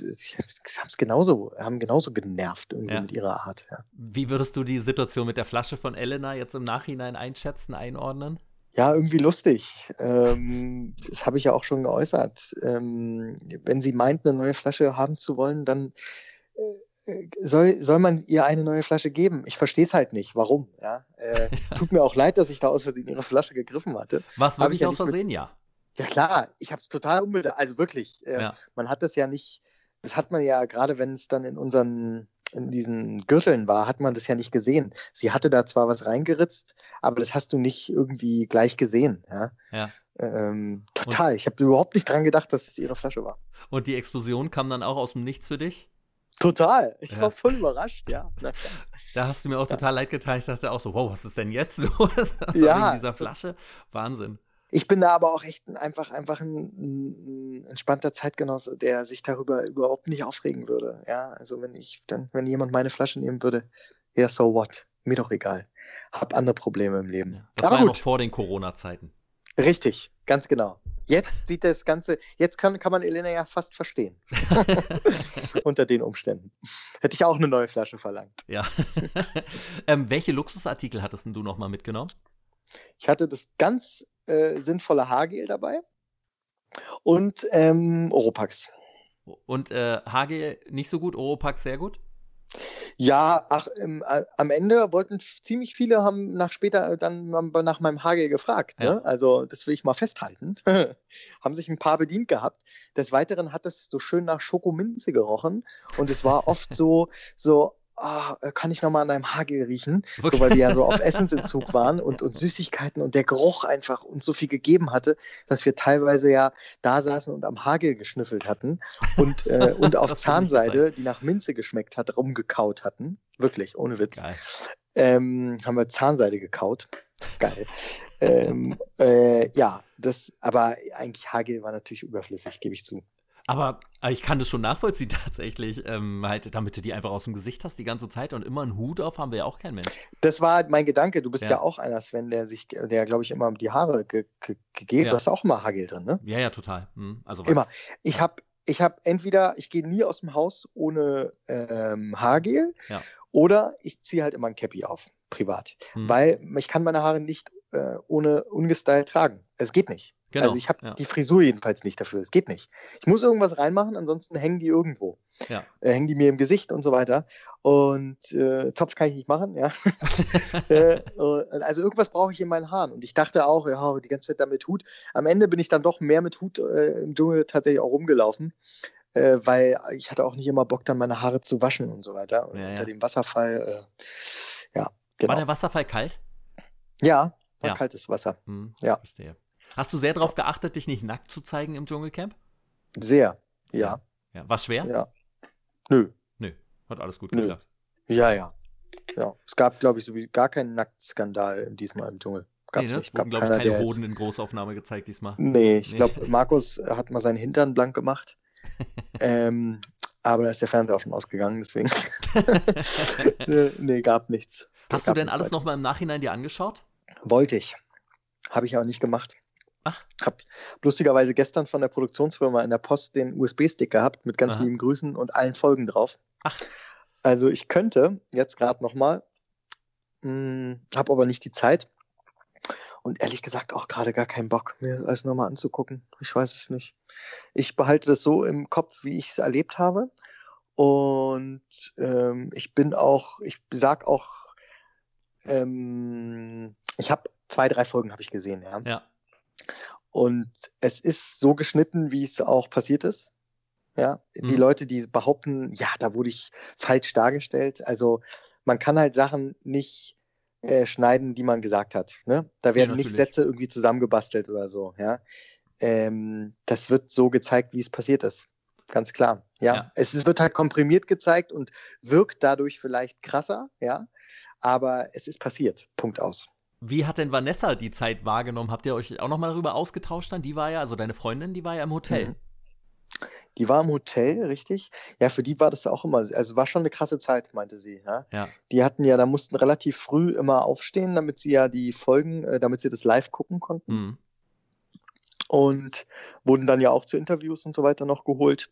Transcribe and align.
die 0.00 0.36
haben 0.36 0.46
es 0.86 0.96
genauso, 0.96 1.52
haben 1.56 1.78
genauso 1.78 2.10
genervt 2.12 2.72
irgendwie 2.72 2.94
Ja. 2.94 3.00
mit 3.00 3.12
ihrer 3.12 3.46
Art. 3.46 3.66
Ja. 3.70 3.78
Wie 3.92 4.28
würdest 4.28 4.56
du 4.56 4.64
die 4.64 4.80
Situation 4.80 5.24
mit 5.26 5.36
der 5.36 5.44
Flasche 5.44 5.76
von 5.76 5.94
Elena 5.94 6.34
jetzt 6.34 6.56
im 6.56 6.64
Nachhinein 6.64 7.14
einschätzen, 7.14 7.74
einordnen? 7.74 8.40
Ja, 8.72 8.92
irgendwie 8.92 9.18
lustig. 9.18 9.92
Ähm, 10.00 10.94
das 11.08 11.26
habe 11.26 11.38
ich 11.38 11.44
ja 11.44 11.52
auch 11.52 11.62
schon 11.62 11.84
geäußert. 11.84 12.54
Ähm, 12.62 13.36
wenn 13.64 13.82
sie 13.82 13.92
meint, 13.92 14.26
eine 14.26 14.36
neue 14.36 14.54
Flasche 14.54 14.96
haben 14.96 15.16
zu 15.16 15.36
wollen, 15.36 15.64
dann 15.64 15.92
äh, 17.06 17.12
äh, 17.12 17.28
soll, 17.40 17.76
soll 17.80 18.00
man 18.00 18.18
ihr 18.26 18.46
eine 18.46 18.64
neue 18.64 18.82
Flasche 18.82 19.12
geben. 19.12 19.44
Ich 19.46 19.56
verstehe 19.56 19.84
es 19.84 19.94
halt 19.94 20.12
nicht. 20.12 20.34
Warum? 20.34 20.68
Ja? 20.80 21.04
Äh, 21.18 21.50
tut 21.76 21.92
mir 21.92 22.02
auch 22.02 22.16
leid, 22.16 22.36
dass 22.36 22.50
ich 22.50 22.58
da 22.58 22.66
aus 22.68 22.82
Versehen 22.82 23.06
ihre 23.06 23.22
Flasche 23.22 23.54
gegriffen 23.54 23.96
hatte. 23.96 24.24
Was 24.36 24.58
Hab 24.58 24.64
wirklich 24.66 24.80
ich 24.80 24.86
aus 24.88 24.96
Versehen, 24.96 25.30
ja. 25.30 25.50
Ja 25.98 26.06
klar, 26.06 26.48
ich 26.58 26.72
habe 26.72 26.80
es 26.82 26.88
total 26.88 27.22
unbedacht. 27.22 27.58
Also 27.58 27.76
wirklich, 27.78 28.24
äh, 28.26 28.40
Ja. 28.40 28.54
man 28.74 28.88
hat 28.88 29.02
das 29.02 29.14
ja 29.16 29.26
nicht, 29.26 29.62
das 30.02 30.16
hat 30.16 30.30
man 30.30 30.40
ja 30.42 30.64
gerade, 30.64 30.98
wenn 30.98 31.12
es 31.12 31.28
dann 31.28 31.44
in 31.44 31.58
unseren, 31.58 32.28
in 32.52 32.70
diesen 32.70 33.18
Gürteln 33.26 33.68
war, 33.68 33.86
hat 33.86 34.00
man 34.00 34.14
das 34.14 34.26
ja 34.26 34.34
nicht 34.34 34.52
gesehen. 34.52 34.94
Sie 35.12 35.32
hatte 35.32 35.50
da 35.50 35.66
zwar 35.66 35.88
was 35.88 36.06
reingeritzt, 36.06 36.74
aber 37.02 37.20
das 37.20 37.34
hast 37.34 37.52
du 37.52 37.58
nicht 37.58 37.90
irgendwie 37.90 38.46
gleich 38.46 38.76
gesehen. 38.76 39.22
Ja? 39.28 39.50
Ja. 39.72 39.90
Ähm, 40.20 40.84
total. 40.94 41.34
ich 41.34 41.46
habe 41.46 41.62
überhaupt 41.62 41.94
nicht 41.94 42.08
dran 42.08 42.24
gedacht, 42.24 42.52
dass 42.52 42.68
es 42.68 42.78
ihre 42.78 42.96
Flasche 42.96 43.24
war. 43.24 43.38
Und 43.70 43.86
die 43.86 43.94
Explosion 43.96 44.50
kam 44.50 44.68
dann 44.68 44.82
auch 44.82 44.96
aus 44.96 45.12
dem 45.12 45.24
Nichts 45.24 45.46
für 45.48 45.58
dich? 45.58 45.90
Total. 46.40 46.96
Ich 47.00 47.12
Ja. 47.12 47.22
war 47.22 47.30
voll 47.32 47.54
überrascht, 47.54 48.08
ja. 48.10 48.30
Da 49.14 49.26
hast 49.26 49.44
du 49.44 49.48
mir 49.48 49.58
auch 49.58 49.66
total 49.66 49.94
leid 49.94 50.10
getan. 50.10 50.38
Ich 50.38 50.44
dachte 50.44 50.70
auch 50.70 50.80
so, 50.80 50.94
wow, 50.94 51.10
was 51.10 51.24
ist 51.24 51.36
denn 51.36 51.50
jetzt 51.50 51.78
los? 51.98 52.10
Also 52.40 52.64
Ja. 52.64 52.90
Wegen 52.92 53.00
dieser 53.00 53.12
Flasche? 53.14 53.56
Wahnsinn. 53.92 54.38
Ich 54.70 54.86
bin 54.86 55.00
da 55.00 55.10
aber 55.10 55.32
auch 55.32 55.44
echt 55.44 55.66
ein, 55.66 55.76
einfach, 55.76 56.10
einfach 56.10 56.40
ein, 56.40 56.72
ein 56.76 57.64
entspannter 57.70 58.12
Zeitgenosse, 58.12 58.76
der 58.76 59.04
sich 59.04 59.22
darüber 59.22 59.64
überhaupt 59.64 60.08
nicht 60.08 60.24
aufregen 60.24 60.68
würde. 60.68 61.02
Ja, 61.06 61.30
also 61.30 61.62
wenn 61.62 61.74
ich 61.74 62.02
dann, 62.06 62.28
wenn 62.32 62.46
jemand 62.46 62.72
meine 62.72 62.90
Flasche 62.90 63.18
nehmen 63.18 63.42
würde, 63.42 63.68
ja, 64.14 64.28
so 64.28 64.52
what? 64.52 64.86
Mir 65.04 65.16
doch 65.16 65.30
egal. 65.30 65.66
Hab 66.12 66.36
andere 66.36 66.54
Probleme 66.54 66.98
im 66.98 67.08
Leben. 67.08 67.34
Ja. 67.34 67.48
Das 67.56 67.66
aber 67.66 67.72
war 67.72 67.80
ja 67.80 67.86
noch 67.86 67.94
gut, 67.94 68.02
vor 68.02 68.18
den 68.18 68.30
Corona-Zeiten. 68.30 69.12
richtig, 69.56 70.12
ganz 70.26 70.48
genau. 70.48 70.78
Jetzt 71.06 71.48
sieht 71.48 71.64
das 71.64 71.86
Ganze, 71.86 72.18
jetzt 72.36 72.58
kann, 72.58 72.78
kann 72.78 72.92
man 72.92 73.02
Elena 73.02 73.30
ja 73.30 73.46
fast 73.46 73.74
verstehen. 73.74 74.20
Unter 75.64 75.86
den 75.86 76.02
Umständen. 76.02 76.52
Hätte 77.00 77.14
ich 77.14 77.24
auch 77.24 77.36
eine 77.36 77.48
neue 77.48 77.68
Flasche 77.68 77.96
verlangt. 77.96 78.42
ja. 78.46 78.66
ähm, 79.86 80.10
welche 80.10 80.32
Luxusartikel 80.32 81.00
hattest 81.00 81.24
denn 81.24 81.32
du 81.32 81.42
nochmal 81.42 81.70
mitgenommen? 81.70 82.12
Ich 82.98 83.08
hatte 83.08 83.26
das 83.26 83.48
ganz 83.56 84.06
äh, 84.28 84.56
sinnvolle 84.58 85.08
Haargel 85.08 85.46
dabei 85.46 85.80
und 87.02 87.46
ähm, 87.52 88.12
Oropax. 88.12 88.70
Und 89.46 89.70
äh, 89.70 90.00
Hage 90.06 90.58
nicht 90.70 90.90
so 90.90 91.00
gut, 91.00 91.14
Oropax 91.14 91.62
sehr 91.62 91.78
gut? 91.78 92.00
Ja, 92.96 93.46
ach, 93.50 93.68
ähm, 93.76 94.02
äh, 94.08 94.24
am 94.38 94.50
Ende 94.50 94.92
wollten 94.92 95.20
ziemlich 95.20 95.74
viele 95.74 96.02
haben 96.02 96.32
nach 96.32 96.50
später 96.50 96.96
dann 96.96 97.28
mal 97.28 97.62
nach 97.62 97.80
meinem 97.80 98.02
Hagel 98.02 98.28
gefragt. 98.28 98.78
Ne? 98.80 98.86
Ja. 98.86 98.98
Also 99.02 99.44
das 99.44 99.66
will 99.66 99.74
ich 99.74 99.84
mal 99.84 99.94
festhalten. 99.94 100.56
haben 101.40 101.54
sich 101.54 101.68
ein 101.68 101.78
paar 101.78 101.98
bedient 101.98 102.28
gehabt. 102.28 102.62
Des 102.96 103.12
Weiteren 103.12 103.52
hat 103.52 103.66
es 103.66 103.88
so 103.90 103.98
schön 103.98 104.24
nach 104.24 104.40
Schokominze 104.40 105.12
gerochen 105.12 105.64
und 105.98 106.10
es 106.10 106.24
war 106.24 106.48
oft 106.48 106.74
so 106.74 107.08
so. 107.36 107.74
Ah, 108.00 108.36
äh, 108.42 108.52
kann 108.52 108.70
ich 108.70 108.82
noch 108.82 108.90
mal 108.90 109.02
an 109.02 109.10
einem 109.10 109.34
Hagel 109.34 109.64
riechen? 109.64 110.04
So, 110.16 110.40
weil 110.40 110.50
wir 110.50 110.56
ja 110.56 110.74
so 110.74 110.84
auf 110.84 111.00
Essensentzug 111.00 111.74
waren 111.74 112.00
und, 112.00 112.22
und 112.22 112.34
Süßigkeiten 112.34 113.02
und 113.02 113.14
der 113.14 113.24
Geruch 113.24 113.64
einfach 113.64 114.04
uns 114.04 114.24
so 114.24 114.32
viel 114.32 114.48
gegeben 114.48 114.92
hatte, 114.92 115.16
dass 115.46 115.64
wir 115.64 115.74
teilweise 115.74 116.30
ja 116.30 116.52
da 116.82 117.02
saßen 117.02 117.32
und 117.34 117.44
am 117.44 117.64
Hagel 117.64 117.94
geschnüffelt 117.94 118.46
hatten 118.46 118.80
und, 119.16 119.46
äh, 119.46 119.72
und 119.78 119.96
auf 119.96 120.14
Zahnseide, 120.16 120.92
die 120.92 121.02
nach 121.02 121.22
Minze 121.22 121.54
geschmeckt 121.54 121.96
hat, 121.96 122.16
rumgekaut 122.16 122.84
hatten. 122.84 123.18
Wirklich, 123.38 123.76
ohne 123.76 123.98
Witz. 123.98 124.16
Ähm, 124.94 125.58
haben 125.64 125.76
wir 125.76 125.88
Zahnseide 125.88 126.40
gekaut. 126.40 126.88
Geil. 127.38 127.66
ähm, 128.20 128.76
äh, 128.98 129.50
ja, 129.56 129.82
das, 129.96 130.32
aber 130.40 130.76
eigentlich 130.94 131.32
Hagel 131.32 131.62
war 131.62 131.72
natürlich 131.72 132.02
überflüssig, 132.02 132.60
gebe 132.60 132.74
ich 132.74 132.84
zu. 132.84 133.02
Aber 133.48 133.80
äh, 134.02 134.12
ich 134.12 134.20
kann 134.22 134.38
das 134.38 134.48
schon 134.48 134.60
nachvollziehen 134.60 135.08
tatsächlich, 135.24 135.82
ähm, 135.86 136.24
halt, 136.26 136.54
damit 136.54 136.76
du 136.76 136.82
die 136.82 136.92
einfach 136.92 137.10
aus 137.10 137.24
dem 137.24 137.32
Gesicht 137.34 137.64
hast 137.64 137.78
die 137.78 137.84
ganze 137.84 138.08
Zeit 138.08 138.32
und 138.34 138.44
immer 138.44 138.62
einen 138.62 138.76
Hut 138.76 139.00
auf 139.00 139.18
haben 139.18 139.32
wir 139.32 139.38
ja 139.38 139.44
auch 139.44 139.58
kein 139.58 139.74
Mensch. 139.74 139.88
Das 140.20 140.40
war 140.40 140.68
mein 140.68 140.84
Gedanke. 140.84 141.22
Du 141.22 141.30
bist 141.30 141.44
ja, 141.44 141.50
Ja. 141.50 141.60
auch 141.60 141.78
einer, 141.78 142.00
Sven, 142.00 142.28
der 142.30 142.46
sich, 142.46 142.68
der, 142.68 143.04
glaube 143.06 143.24
ich, 143.24 143.30
immer 143.30 143.50
die 143.52 143.70
Haare 143.70 144.04
ge 144.04 144.26
ge 144.40 144.56
gegeben. 144.74 145.04
Ja. 145.04 145.10
Du 145.10 145.16
hast 145.16 145.28
auch 145.28 145.42
immer 145.44 145.62
Hagel 145.64 145.86
drin, 145.86 146.04
ne? 146.04 146.20
Ja, 146.24 146.38
ja, 146.38 146.50
total. 146.50 146.88
Hm, 146.94 147.22
also 147.24 147.42
Immer. 147.44 147.66
Ich 148.02 148.20
habe 148.20 148.42
ich 148.66 148.82
hab 148.82 149.00
entweder, 149.04 149.54
ich 149.56 149.70
gehe 149.70 149.86
nie 149.86 150.04
aus 150.04 150.20
dem 150.20 150.34
Haus 150.34 150.68
ohne 150.74 151.32
ähm, 151.48 152.14
Haargel 152.20 152.74
Ja. 152.90 153.02
oder 153.32 153.74
ich 153.82 154.02
ziehe 154.02 154.22
halt 154.22 154.34
immer 154.34 154.48
ein 154.48 154.56
Cappy 154.56 154.84
auf, 154.84 155.08
privat. 155.30 155.76
Hm, 155.94 156.06
Weil 156.06 156.38
ich 156.58 156.68
kann 156.68 156.84
meine 156.84 157.02
Haare 157.02 157.18
nicht 157.18 157.50
äh, 157.72 157.96
ohne 158.06 158.44
ungestylt 158.44 159.08
tragen. 159.08 159.40
Es 159.56 159.72
geht 159.72 159.88
nicht. 159.88 160.14
genau, 160.30 160.46
also 160.46 160.56
ich 160.56 160.68
habe 160.68 160.86
ja. 160.86 160.94
die 160.94 161.04
Frisur 161.04 161.42
jedenfalls 161.42 161.84
nicht 161.84 162.00
dafür. 162.00 162.20
Es 162.20 162.30
geht 162.30 162.48
nicht. 162.48 162.70
Ich 163.00 163.06
muss 163.06 163.22
irgendwas 163.22 163.58
reinmachen, 163.58 163.96
ansonsten 163.96 164.36
hängen 164.36 164.58
die 164.58 164.66
irgendwo. 164.66 165.18
Ja. 165.48 165.64
Äh, 165.80 165.92
hängen 165.92 166.06
die 166.06 166.14
mir 166.14 166.28
im 166.28 166.38
Gesicht 166.38 166.72
und 166.72 166.82
so 166.82 166.92
weiter. 166.92 167.26
Und 167.62 168.32
äh, 168.32 168.72
Topf 168.72 168.94
kann 168.94 169.08
ich 169.08 169.16
nicht 169.16 169.28
machen, 169.28 169.54
ja. 169.54 169.70
äh, 170.68 171.00
also 171.60 171.82
irgendwas 171.82 172.10
brauche 172.10 172.32
ich 172.32 172.40
in 172.40 172.48
meinen 172.48 172.70
Haaren. 172.70 172.92
Und 172.92 173.04
ich 173.04 173.14
dachte 173.14 173.46
auch, 173.46 173.68
ja, 173.68 174.00
die 174.00 174.08
ganze 174.08 174.28
Zeit 174.28 174.40
da 174.40 174.46
mit 174.46 174.66
Hut. 174.66 174.84
Am 175.14 175.26
Ende 175.26 175.48
bin 175.48 175.58
ich 175.58 175.68
dann 175.68 175.82
doch 175.82 176.00
mehr 176.00 176.22
mit 176.22 176.40
Hut 176.40 176.58
äh, 176.58 177.00
im 177.00 177.14
Dschungel 177.14 177.44
tatsächlich 177.44 177.80
auch 177.80 177.90
rumgelaufen. 177.90 178.52
Äh, 179.14 179.38
weil 179.44 179.78
ich 179.96 180.10
hatte 180.10 180.24
auch 180.24 180.36
nicht 180.36 180.46
immer 180.46 180.64
Bock, 180.64 180.84
dann 180.84 180.98
meine 180.98 181.22
Haare 181.22 181.40
zu 181.40 181.60
waschen 181.62 181.90
und 181.90 182.04
so 182.04 182.14
weiter. 182.14 182.48
Und 182.50 182.58
Ja, 182.58 182.64
ja. 182.64 182.70
unter 182.70 182.84
dem 182.84 183.00
Wasserfall, 183.00 183.66
äh, 183.66 184.78
ja, 184.78 184.90
genau. 185.16 185.30
War 185.30 185.36
der 185.36 185.48
Wasserfall 185.48 185.84
kalt? 185.84 186.20
ja, 187.02 187.34
war 187.60 187.70
Ja. 187.70 187.74
kaltes 187.76 188.08
Wasser. 188.08 188.38
Hm, 188.46 188.74
Ja. 188.80 188.96
Verstehe. 188.96 189.36
Hast 189.76 189.92
du 189.92 189.98
sehr 189.98 190.14
darauf 190.14 190.34
geachtet, 190.34 190.76
dich 190.76 190.86
nicht 190.86 191.02
nackt 191.02 191.30
zu 191.30 191.40
zeigen 191.40 191.74
im 191.74 191.86
Dschungelcamp? 191.86 192.34
Sehr. 192.98 193.40
Ja, 193.72 194.00
Ja. 194.32 194.48
War 194.48 194.58
schwer? 194.58 194.86
ja. 194.86 195.08
Nö. 195.90 196.10
Nö. 196.38 196.52
Hat 196.88 197.00
alles 197.00 197.18
gut 197.18 197.32
Nö. 197.32 197.40
geklappt. 197.42 197.66
Ja, 198.08 198.32
ja. 198.32 198.54
Ja, 199.16 199.32
es 199.46 199.56
gab, 199.56 199.80
glaube 199.80 199.98
ich, 199.98 200.04
so 200.04 200.14
wie 200.14 200.26
gar 200.28 200.48
keinen 200.48 200.74
Nacktskandal 200.74 201.68
diesmal 201.70 202.10
im 202.10 202.18
Dschungel. 202.18 202.46
Gab's 202.72 202.86
nee, 202.86 202.92
ne? 202.92 202.98
nicht. 202.98 203.14
Wurden, 203.14 203.16
Gab 203.16 203.30
glaube 203.30 203.44
ich, 203.46 203.50
keiner, 203.62 203.70
keine 203.76 203.84
Hoden 203.84 204.02
in 204.04 204.14
Großaufnahme 204.14 204.74
gezeigt 204.74 205.08
diesmal. 205.08 205.34
Nee, 205.38 205.78
ich 205.78 205.90
Nee. 205.92 205.96
glaube, 205.96 206.26
Markus 206.28 206.80
hat 206.86 207.10
mal 207.10 207.20
seinen 207.20 207.36
Hintern 207.36 207.72
blank 207.74 207.94
gemacht. 207.94 208.36
ähm, 209.20 209.80
aber 210.22 210.42
da 210.44 210.50
ist 210.50 210.60
der 210.60 210.68
Fernseher 210.68 210.96
auch 210.96 211.00
schon 211.00 211.12
ausgegangen, 211.14 211.58
deswegen. 211.60 211.90
nee, 213.78 214.02
gab 214.02 214.30
nichts. 214.30 214.68
Hast 214.90 215.02
du 215.06 215.10
Gab 215.10 215.14
denn 215.14 215.26
nichts 215.26 215.38
alles 215.38 215.50
nochmal 215.50 215.74
im 215.74 215.80
Nachhinein 215.80 216.20
dir 216.20 216.32
angeschaut? 216.32 216.84
Wollte 217.22 217.56
ich. 217.56 217.76
Habe 218.50 218.66
ich 218.66 218.76
aber 218.76 218.84
nicht 218.84 219.00
gemacht. 219.00 219.36
Ach. 219.84 220.04
Hab 220.22 220.42
lustigerweise 220.82 221.34
gestern 221.34 221.66
von 221.66 221.80
der 221.80 221.88
Produktionsfirma 221.88 222.62
in 222.62 222.70
der 222.70 222.78
Post 222.78 223.14
den 223.14 223.38
USB-Stick 223.38 223.90
gehabt 223.90 224.26
mit 224.26 224.36
ganz 224.36 224.56
Aha. 224.56 224.64
lieben 224.64 224.78
Grüßen 224.78 225.16
und 225.16 225.34
allen 225.34 225.54
Folgen 225.54 225.86
drauf. 225.86 226.18
Ach. 226.42 226.58
Also 227.22 227.48
ich 227.48 227.68
könnte 227.68 228.20
jetzt 228.32 228.56
gerade 228.56 228.82
nochmal, 228.82 229.22
hm, 230.22 230.80
habe 230.94 231.12
aber 231.12 231.26
nicht 231.26 231.44
die 231.44 231.52
Zeit 231.52 231.88
und 233.02 233.22
ehrlich 233.22 233.42
gesagt 233.42 233.72
auch 233.72 233.88
gerade 233.88 234.12
gar 234.12 234.26
keinen 234.26 234.48
Bock, 234.48 234.76
mir 234.80 235.02
alles 235.06 235.24
nochmal 235.24 235.46
anzugucken. 235.46 236.06
Ich 236.20 236.34
weiß 236.34 236.54
es 236.56 236.70
nicht. 236.70 236.94
Ich 237.54 237.76
behalte 237.76 238.10
das 238.10 238.22
so 238.22 238.44
im 238.44 238.68
Kopf, 238.68 239.04
wie 239.04 239.16
ich 239.16 239.30
es 239.30 239.38
erlebt 239.38 239.78
habe. 239.78 240.10
Und 240.74 241.62
ähm, 241.96 242.50
ich 242.54 242.74
bin 242.74 242.94
auch, 242.94 243.40
ich 243.40 243.60
sag 243.72 244.06
auch, 244.06 244.47
ähm, 245.44 246.74
ich 246.96 247.10
habe 247.10 247.30
zwei, 247.48 247.68
drei 247.68 247.84
Folgen 247.84 248.12
habe 248.12 248.22
ich 248.22 248.30
gesehen, 248.30 248.62
ja. 248.62 248.80
Ja. 248.84 249.02
Und 250.10 250.50
es 250.80 251.00
ist 251.00 251.38
so 251.38 251.54
geschnitten, 251.54 252.12
wie 252.12 252.24
es 252.24 252.40
auch 252.40 252.70
passiert 252.70 253.04
ist. 253.04 253.30
Ja, 253.96 254.20
mhm. 254.36 254.48
die 254.48 254.56
Leute, 254.56 254.86
die 254.86 255.06
behaupten, 255.06 255.74
ja, 255.74 255.88
da 255.98 256.14
wurde 256.14 256.28
ich 256.30 256.52
falsch 256.76 257.12
dargestellt. 257.12 257.86
Also 257.86 258.20
man 258.64 258.78
kann 258.78 258.98
halt 258.98 259.14
Sachen 259.14 259.56
nicht 259.64 260.16
äh, 260.62 260.86
schneiden, 260.86 261.34
die 261.34 261.42
man 261.42 261.62
gesagt 261.62 261.94
hat. 261.94 262.20
Ne? 262.24 262.48
Da 262.62 262.74
werden 262.74 262.90
ja, 262.90 262.96
nicht 262.96 263.10
Sätze 263.10 263.42
irgendwie 263.42 263.68
zusammengebastelt 263.68 264.48
oder 264.48 264.68
so. 264.68 264.94
Ja, 264.98 265.20
ähm, 265.80 266.54
das 266.66 266.90
wird 266.90 267.10
so 267.10 267.30
gezeigt, 267.30 267.72
wie 267.74 267.80
es 267.80 267.90
passiert 267.90 268.24
ist. 268.24 268.46
Ganz 268.90 269.12
klar. 269.12 269.46
Ja, 269.60 269.74
ja. 269.74 269.90
Es, 269.96 270.24
wird 270.24 270.40
halt 270.40 270.54
komprimiert 270.54 271.06
gezeigt 271.06 271.52
und 271.52 271.72
wirkt 272.00 272.42
dadurch 272.42 272.80
vielleicht 272.80 273.22
krasser. 273.22 273.68
Ja, 273.80 274.08
aber 274.60 275.08
es 275.12 275.28
ist 275.28 275.40
passiert. 275.40 275.88
Punkt 275.96 276.20
aus. 276.20 276.48
Wie 276.80 277.06
hat 277.06 277.18
denn 277.18 277.32
Vanessa 277.32 277.74
die 277.74 277.90
Zeit 277.90 278.24
wahrgenommen? 278.24 278.70
Habt 278.70 278.86
ihr 278.86 278.94
euch 278.94 279.18
auch 279.20 279.28
nochmal 279.28 279.50
darüber 279.50 279.74
ausgetauscht 279.74 280.32
dann? 280.32 280.42
Die 280.42 280.54
war 280.54 280.70
ja, 280.70 280.80
also 280.80 280.94
deine 280.94 281.14
Freundin, 281.14 281.54
die 281.54 281.64
war 281.64 281.74
ja 281.74 281.82
im 281.82 281.92
Hotel. 281.92 282.28
Mhm. 282.28 282.34
Die 283.58 283.68
war 283.68 283.82
im 283.82 283.90
Hotel, 283.90 284.44
richtig. 284.44 284.90
Ja, 285.20 285.28
für 285.30 285.42
die 285.42 285.58
war 285.58 285.70
das 285.70 285.88
auch 285.88 286.04
immer, 286.04 286.18
also 286.18 286.54
war 286.54 286.68
schon 286.68 286.82
eine 286.82 286.90
krasse 286.90 287.18
Zeit, 287.18 287.52
meinte 287.54 287.78
sie. 287.78 288.00
Ja? 288.06 288.26
ja. 288.32 288.48
Die 288.70 288.84
hatten 288.84 289.02
ja, 289.02 289.16
da 289.16 289.26
mussten 289.26 289.56
relativ 289.56 289.96
früh 289.96 290.30
immer 290.30 290.64
aufstehen, 290.64 291.16
damit 291.16 291.40
sie 291.40 291.50
ja 291.50 291.66
die 291.66 291.92
Folgen, 291.92 292.44
äh, 292.44 292.60
damit 292.60 292.80
sie 292.80 292.88
das 292.88 293.02
live 293.02 293.32
gucken 293.32 293.58
konnten. 293.58 293.92
Mhm. 293.92 294.18
Und 295.48 296.06
wurden 296.44 296.68
dann 296.68 296.80
ja 296.80 296.90
auch 296.90 297.04
zu 297.04 297.16
Interviews 297.16 297.66
und 297.66 297.74
so 297.74 297.82
weiter 297.82 298.04
noch 298.04 298.24
geholt. 298.24 298.70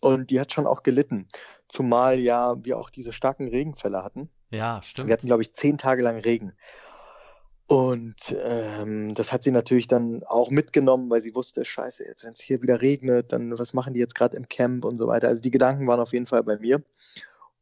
Und 0.00 0.30
die 0.30 0.40
hat 0.40 0.52
schon 0.52 0.66
auch 0.66 0.82
gelitten. 0.82 1.28
Zumal 1.68 2.18
ja 2.18 2.54
wir 2.64 2.78
auch 2.78 2.90
diese 2.90 3.12
starken 3.12 3.48
Regenfälle 3.48 4.02
hatten. 4.02 4.30
Ja, 4.50 4.80
stimmt. 4.82 5.08
Wir 5.08 5.12
hatten, 5.14 5.26
glaube 5.26 5.42
ich, 5.42 5.54
zehn 5.54 5.78
Tage 5.78 6.02
lang 6.02 6.18
Regen. 6.18 6.52
Und 7.68 8.36
ähm, 8.44 9.14
das 9.14 9.32
hat 9.32 9.42
sie 9.42 9.50
natürlich 9.50 9.88
dann 9.88 10.22
auch 10.24 10.50
mitgenommen, 10.50 11.10
weil 11.10 11.20
sie 11.20 11.34
wusste, 11.34 11.64
scheiße, 11.64 12.04
jetzt 12.04 12.24
wenn 12.24 12.32
es 12.32 12.40
hier 12.40 12.62
wieder 12.62 12.80
regnet, 12.80 13.32
dann 13.32 13.58
was 13.58 13.74
machen 13.74 13.92
die 13.92 13.98
jetzt 14.00 14.14
gerade 14.14 14.36
im 14.36 14.48
Camp 14.48 14.84
und 14.84 14.98
so 14.98 15.08
weiter. 15.08 15.28
Also 15.28 15.42
die 15.42 15.50
Gedanken 15.50 15.88
waren 15.88 15.98
auf 15.98 16.12
jeden 16.12 16.26
Fall 16.26 16.44
bei 16.44 16.58
mir. 16.58 16.82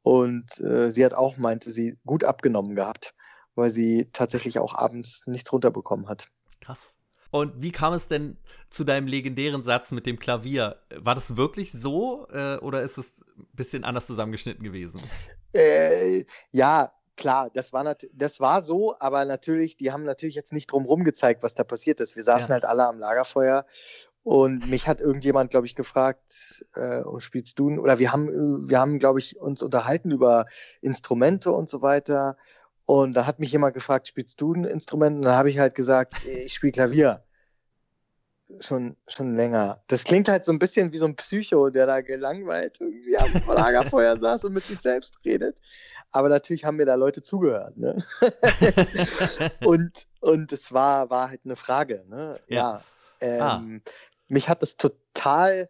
Und 0.03 0.61
äh, 0.61 0.91
sie 0.91 1.05
hat 1.05 1.15
auch, 1.15 1.39
meinte 1.39 1.71
sie, 1.71 1.97
gut 2.05 2.25
abgenommen 2.25 2.75
gehabt, 2.75 3.15
weil 3.55 3.71
sie 3.71 4.11
tatsächlich 4.13 4.59
auch 4.59 4.75
abends 4.75 5.23
nichts 5.27 5.51
runterbekommen 5.51 6.07
hat. 6.07 6.29
Krass. 6.61 6.97
Und 7.35 7.61
wie 7.61 7.73
kam 7.73 7.95
es 7.95 8.07
denn 8.07 8.37
zu 8.71 8.85
deinem 8.85 9.09
legendären 9.09 9.65
Satz 9.65 9.91
mit 9.91 10.07
dem 10.07 10.21
Klavier? 10.21 10.77
War 10.95 11.17
das 11.17 11.37
wirklich 11.37 11.73
so 11.73 12.29
äh, 12.33 12.59
oder 12.59 12.83
ist 12.83 12.97
es 12.97 13.09
ein 13.37 13.49
bisschen 13.55 13.83
anders 13.83 14.07
zusammengeschnitten 14.07 14.63
gewesen? 14.63 15.03
Äh, 15.53 16.27
ja, 16.53 16.93
klar, 17.17 17.51
das 17.53 17.73
war, 17.73 17.97
das 18.13 18.41
war 18.41 18.63
so, 18.63 18.97
aber 19.01 19.25
natürlich, 19.25 19.77
die 19.77 19.91
haben 19.91 20.05
natürlich 20.05 20.37
jetzt 20.37 20.53
nicht 20.53 20.71
drumherum 20.71 21.03
gezeigt, 21.03 21.43
was 21.43 21.57
da 21.57 21.65
passiert 21.65 22.01
ist. 22.01 22.15
Wir 22.15 22.23
saßen 22.23 22.51
ja. 22.51 22.55
halt 22.55 22.65
alle 22.65 22.87
am 22.87 23.01
Lagerfeuer 23.01 23.67
und 24.23 24.71
mich 24.71 24.87
hat 24.87 25.01
irgendjemand, 25.01 25.51
glaube 25.51 25.67
ich, 25.67 25.75
gefragt, 25.75 26.65
äh, 26.77 27.03
oh, 27.03 27.19
spielst 27.19 27.59
du? 27.59 27.69
Oder 27.81 27.99
wir 27.99 28.13
haben, 28.13 28.69
wir 28.69 28.79
haben, 28.79 29.01
glaube 29.01 29.19
ich, 29.19 29.41
uns 29.41 29.61
unterhalten 29.61 30.13
über 30.13 30.47
Instrumente 30.81 31.51
und 31.51 31.69
so 31.69 31.83
weiter. 31.83 32.37
Und 32.87 33.17
da 33.17 33.27
hat 33.27 33.39
mich 33.39 33.53
jemand 33.53 33.75
gefragt, 33.75 34.09
spielst 34.09 34.41
du 34.41 34.53
ein 34.53 34.65
Instrument? 34.65 35.17
Und 35.17 35.23
dann 35.23 35.37
habe 35.37 35.51
ich 35.51 35.59
halt 35.59 35.75
gesagt, 35.75 36.15
ich 36.27 36.55
spiele 36.55 36.73
Klavier. 36.73 37.25
Schon, 38.61 38.97
schon 39.09 39.35
länger. 39.35 39.83
Das 39.89 40.05
klingt 40.05 40.29
halt 40.29 40.45
so 40.45 40.53
ein 40.53 40.59
bisschen 40.59 40.93
wie 40.93 40.99
so 40.99 41.07
ein 41.07 41.17
Psycho, 41.17 41.71
der 41.71 41.87
da 41.87 42.03
gelangweilt 42.03 42.79
irgendwie 42.79 43.17
am 43.17 43.33
Lagerfeuer 43.49 44.19
saß 44.21 44.45
und 44.45 44.53
mit 44.53 44.67
sich 44.67 44.79
selbst 44.79 45.19
redet 45.25 45.59
aber 46.15 46.29
natürlich 46.29 46.65
haben 46.65 46.77
mir 46.77 46.87
da 46.87 46.95
Leute 46.95 47.23
zugehört. 47.23 47.77
Ne? 47.77 47.99
und 49.65 50.07
und 50.21 50.53
es 50.53 50.73
war, 50.73 51.11
war 51.11 51.29
halt 51.29 51.41
eine 51.45 51.57
Frage. 51.57 52.05
Ne? 52.09 52.41
Ja. 52.47 52.83
ja 53.21 53.49
ah. 53.51 53.61
ähm, 53.61 53.83
ah. 53.85 53.91
Mich 54.29 54.49
hat 54.49 54.63
es 54.63 54.77
total, 54.77 55.69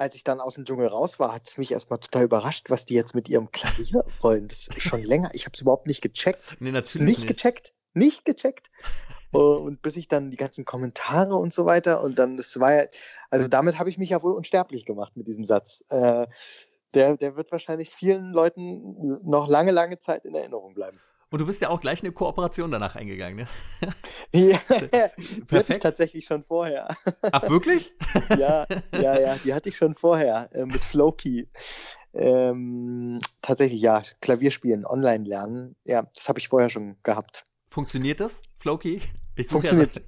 als 0.00 0.14
ich 0.14 0.24
dann 0.24 0.40
aus 0.40 0.54
dem 0.54 0.64
Dschungel 0.64 0.86
raus 0.86 1.20
war, 1.20 1.34
hat 1.34 1.46
es 1.46 1.58
mich 1.58 1.70
erstmal 1.70 1.98
total 1.98 2.24
überrascht, 2.24 2.70
was 2.70 2.86
die 2.86 2.94
jetzt 2.94 3.14
mit 3.14 3.28
ihrem 3.28 3.50
Klavier 3.50 4.04
wollen. 4.20 4.48
Das 4.48 4.68
ist 4.68 4.82
schon 4.82 5.02
länger. 5.02 5.30
Ich 5.34 5.44
habe 5.44 5.52
es 5.54 5.60
überhaupt 5.60 5.86
nicht 5.86 6.00
gecheckt. 6.00 6.56
Nee, 6.58 6.72
natürlich 6.72 7.06
nicht, 7.06 7.18
nicht 7.20 7.28
gecheckt. 7.28 7.74
Nicht 7.92 8.24
gecheckt. 8.24 8.70
und 9.30 9.82
bis 9.82 9.96
ich 9.96 10.08
dann 10.08 10.30
die 10.30 10.38
ganzen 10.38 10.64
Kommentare 10.64 11.36
und 11.36 11.52
so 11.52 11.66
weiter 11.66 12.02
und 12.02 12.18
dann, 12.18 12.38
das 12.38 12.58
war 12.58 12.74
ja, 12.74 12.84
also 13.28 13.46
damit 13.46 13.78
habe 13.78 13.90
ich 13.90 13.98
mich 13.98 14.10
ja 14.10 14.22
wohl 14.22 14.32
unsterblich 14.32 14.86
gemacht 14.86 15.16
mit 15.16 15.28
diesem 15.28 15.44
Satz. 15.44 15.84
Äh, 15.90 16.26
der, 16.94 17.16
der 17.18 17.36
wird 17.36 17.52
wahrscheinlich 17.52 17.90
vielen 17.90 18.32
Leuten 18.32 19.20
noch 19.22 19.48
lange, 19.48 19.70
lange 19.70 20.00
Zeit 20.00 20.24
in 20.24 20.34
Erinnerung 20.34 20.74
bleiben. 20.74 20.98
Und 21.30 21.38
du 21.38 21.46
bist 21.46 21.60
ja 21.60 21.68
auch 21.68 21.80
gleich 21.80 22.02
eine 22.02 22.10
Kooperation 22.10 22.72
danach 22.72 22.96
eingegangen, 22.96 23.36
ne? 23.36 23.46
ja, 24.32 24.58
die 25.48 25.56
hatte 25.56 25.72
ich 25.72 25.78
tatsächlich 25.78 26.24
schon 26.24 26.42
vorher. 26.42 26.88
Ach, 27.30 27.48
wirklich? 27.48 27.92
ja, 28.30 28.66
ja, 28.92 29.18
ja, 29.20 29.36
die 29.36 29.54
hatte 29.54 29.68
ich 29.68 29.76
schon 29.76 29.94
vorher 29.94 30.50
äh, 30.52 30.66
mit 30.66 30.84
Flowkey. 30.84 31.48
Ähm, 32.12 33.20
tatsächlich, 33.42 33.80
ja, 33.80 34.02
Klavierspielen, 34.20 34.84
online 34.84 35.24
lernen. 35.24 35.76
Ja, 35.84 36.02
das 36.16 36.28
habe 36.28 36.40
ich 36.40 36.48
vorher 36.48 36.68
schon 36.68 36.96
gehabt. 37.04 37.46
Funktioniert 37.68 38.18
das, 38.18 38.42
Flowkey? 38.56 39.00
Funktioniert. 39.48 39.94
Ja, 39.96 40.02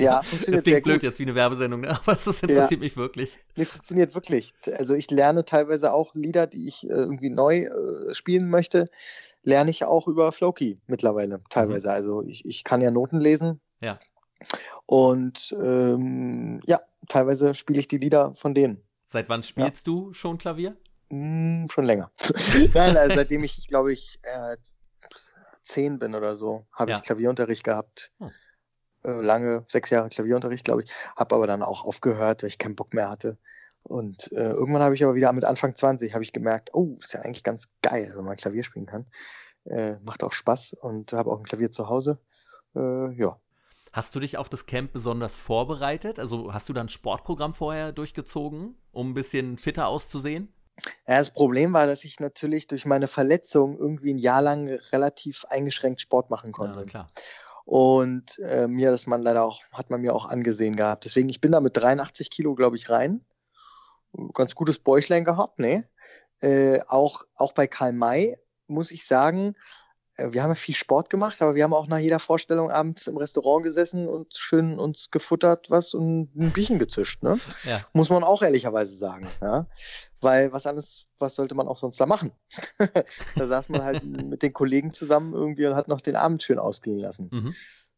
ja, 0.00 0.22
funktioniert 0.22 0.66
das 0.66 0.72
klingt 0.72 0.84
blöd 0.84 1.02
jetzt 1.02 1.18
wie 1.18 1.24
eine 1.24 1.34
Werbesendung, 1.34 1.80
ne? 1.80 1.90
aber 1.90 2.14
das 2.14 2.26
interessiert 2.26 2.70
ja. 2.70 2.78
mich 2.78 2.96
wirklich. 2.96 3.38
Nee, 3.56 3.64
funktioniert 3.64 4.14
wirklich. 4.14 4.52
Also 4.78 4.94
ich 4.94 5.10
lerne 5.10 5.44
teilweise 5.44 5.92
auch 5.92 6.14
Lieder, 6.14 6.46
die 6.46 6.68
ich 6.68 6.84
äh, 6.84 6.92
irgendwie 6.92 7.30
neu 7.30 7.64
äh, 7.64 8.14
spielen 8.14 8.48
möchte, 8.48 8.88
lerne 9.42 9.70
ich 9.70 9.84
auch 9.84 10.06
über 10.06 10.32
Flowkey 10.32 10.80
mittlerweile 10.86 11.42
teilweise. 11.50 11.88
Mhm. 11.88 11.94
Also 11.94 12.22
ich, 12.22 12.44
ich 12.44 12.64
kann 12.64 12.80
ja 12.80 12.90
Noten 12.90 13.18
lesen. 13.18 13.60
Ja. 13.80 13.98
Und 14.86 15.54
ähm, 15.62 16.60
ja, 16.66 16.80
teilweise 17.08 17.54
spiele 17.54 17.80
ich 17.80 17.88
die 17.88 17.98
Lieder 17.98 18.34
von 18.34 18.54
denen. 18.54 18.82
Seit 19.08 19.28
wann 19.28 19.42
spielst 19.42 19.86
ja. 19.86 19.92
du 19.92 20.12
schon 20.12 20.38
Klavier? 20.38 20.76
Hm, 21.10 21.66
schon 21.70 21.84
länger. 21.84 22.10
Nein, 22.74 22.96
also 22.96 23.16
seitdem 23.16 23.42
ich, 23.44 23.66
glaube 23.66 23.92
ich, 23.92 24.18
äh, 24.22 24.56
zehn 25.62 25.98
bin 25.98 26.14
oder 26.14 26.36
so, 26.36 26.66
habe 26.72 26.92
ja. 26.92 26.96
ich 26.96 27.02
Klavierunterricht 27.02 27.64
gehabt. 27.64 28.12
Hm. 28.18 28.30
Äh, 29.02 29.20
lange, 29.22 29.64
sechs 29.66 29.90
Jahre 29.90 30.08
Klavierunterricht, 30.08 30.64
glaube 30.64 30.82
ich, 30.82 30.92
habe 31.16 31.34
aber 31.34 31.46
dann 31.46 31.62
auch 31.62 31.84
aufgehört, 31.84 32.42
weil 32.42 32.48
ich 32.48 32.58
keinen 32.58 32.76
Bock 32.76 32.92
mehr 32.94 33.08
hatte. 33.08 33.38
Und 33.82 34.30
äh, 34.32 34.50
irgendwann 34.50 34.82
habe 34.82 34.94
ich 34.94 35.02
aber 35.02 35.14
wieder 35.14 35.32
mit 35.32 35.44
Anfang 35.44 35.74
20 35.74 36.14
habe 36.14 36.22
ich 36.22 36.32
gemerkt, 36.32 36.70
oh, 36.74 36.96
ist 36.98 37.14
ja 37.14 37.20
eigentlich 37.20 37.44
ganz 37.44 37.68
geil, 37.82 38.12
wenn 38.14 38.24
man 38.24 38.36
Klavier 38.36 38.62
spielen 38.62 38.86
kann. 38.86 39.06
Äh, 39.64 39.98
macht 40.00 40.22
auch 40.22 40.32
Spaß 40.32 40.74
und 40.74 41.12
habe 41.12 41.30
auch 41.30 41.38
ein 41.38 41.44
Klavier 41.44 41.72
zu 41.72 41.88
Hause. 41.88 42.18
Äh, 42.74 43.12
ja. 43.14 43.38
Hast 43.92 44.14
du 44.14 44.20
dich 44.20 44.36
auf 44.36 44.48
das 44.48 44.66
Camp 44.66 44.92
besonders 44.92 45.34
vorbereitet? 45.34 46.18
Also 46.18 46.52
hast 46.52 46.68
du 46.68 46.72
dann 46.72 46.86
ein 46.86 46.90
Sportprogramm 46.90 47.54
vorher 47.54 47.92
durchgezogen, 47.92 48.76
um 48.92 49.10
ein 49.10 49.14
bisschen 49.14 49.58
fitter 49.58 49.88
auszusehen? 49.88 50.52
Ja, 51.06 51.18
das 51.18 51.30
Problem 51.30 51.72
war, 51.72 51.86
dass 51.86 52.04
ich 52.04 52.20
natürlich 52.20 52.68
durch 52.68 52.86
meine 52.86 53.08
Verletzung 53.08 53.76
irgendwie 53.76 54.14
ein 54.14 54.18
Jahr 54.18 54.42
lang 54.42 54.68
relativ 54.92 55.44
eingeschränkt 55.46 56.00
Sport 56.00 56.30
machen 56.30 56.52
konnte. 56.52 56.80
Ja, 56.80 56.86
klar. 56.86 57.06
Und 57.64 58.38
äh, 58.38 58.66
mir 58.66 58.90
das 58.90 59.06
man 59.06 59.22
leider 59.22 59.44
auch, 59.44 59.62
hat 59.72 59.90
man 59.90 60.00
mir 60.00 60.14
auch 60.14 60.26
angesehen 60.26 60.76
gehabt. 60.76 61.04
Deswegen, 61.04 61.28
ich 61.28 61.40
bin 61.40 61.52
da 61.52 61.60
mit 61.60 61.76
83 61.76 62.30
Kilo, 62.30 62.54
glaube 62.54 62.76
ich, 62.76 62.88
rein. 62.88 63.24
Ganz 64.34 64.54
gutes 64.54 64.78
Bäuchlein 64.78 65.24
gehabt, 65.24 65.58
ne? 65.58 65.88
Äh, 66.40 66.80
auch, 66.88 67.24
auch 67.34 67.52
bei 67.52 67.66
Karl 67.66 67.92
May 67.92 68.36
muss 68.66 68.92
ich 68.92 69.04
sagen, 69.04 69.54
äh, 70.20 70.32
wir 70.32 70.42
haben 70.42 70.50
ja 70.50 70.54
viel 70.54 70.74
Sport 70.74 71.10
gemacht, 71.10 71.40
aber 71.42 71.54
wir 71.54 71.64
haben 71.64 71.74
auch 71.74 71.86
nach 71.86 71.98
jeder 71.98 72.18
Vorstellung 72.18 72.70
abends 72.70 73.06
im 73.06 73.16
Restaurant 73.16 73.62
gesessen 73.62 74.08
und 74.08 74.34
schön 74.36 74.78
uns 74.78 75.10
gefuttert 75.10 75.70
was 75.70 75.94
und 75.94 76.34
ein 76.36 76.52
Bierchen 76.52 76.78
gezischt, 76.78 77.22
ne? 77.22 77.38
Ja. 77.64 77.80
Muss 77.92 78.10
man 78.10 78.24
auch 78.24 78.42
ehrlicherweise 78.42 78.96
sagen, 78.96 79.28
ja. 79.40 79.66
Weil 80.20 80.52
was 80.52 80.66
alles, 80.66 81.06
was 81.18 81.34
sollte 81.34 81.54
man 81.54 81.68
auch 81.68 81.78
sonst 81.78 82.00
da 82.00 82.06
machen? 82.06 82.32
da 83.36 83.46
saß 83.46 83.68
man 83.68 83.84
halt 83.84 84.04
mit 84.04 84.42
den 84.42 84.52
Kollegen 84.52 84.92
zusammen 84.92 85.34
irgendwie 85.34 85.66
und 85.66 85.76
hat 85.76 85.88
noch 85.88 86.00
den 86.00 86.16
Abend 86.16 86.42
schön 86.42 86.58
ausgehen 86.58 86.98
lassen. 86.98 87.28
Mhm. 87.32 87.54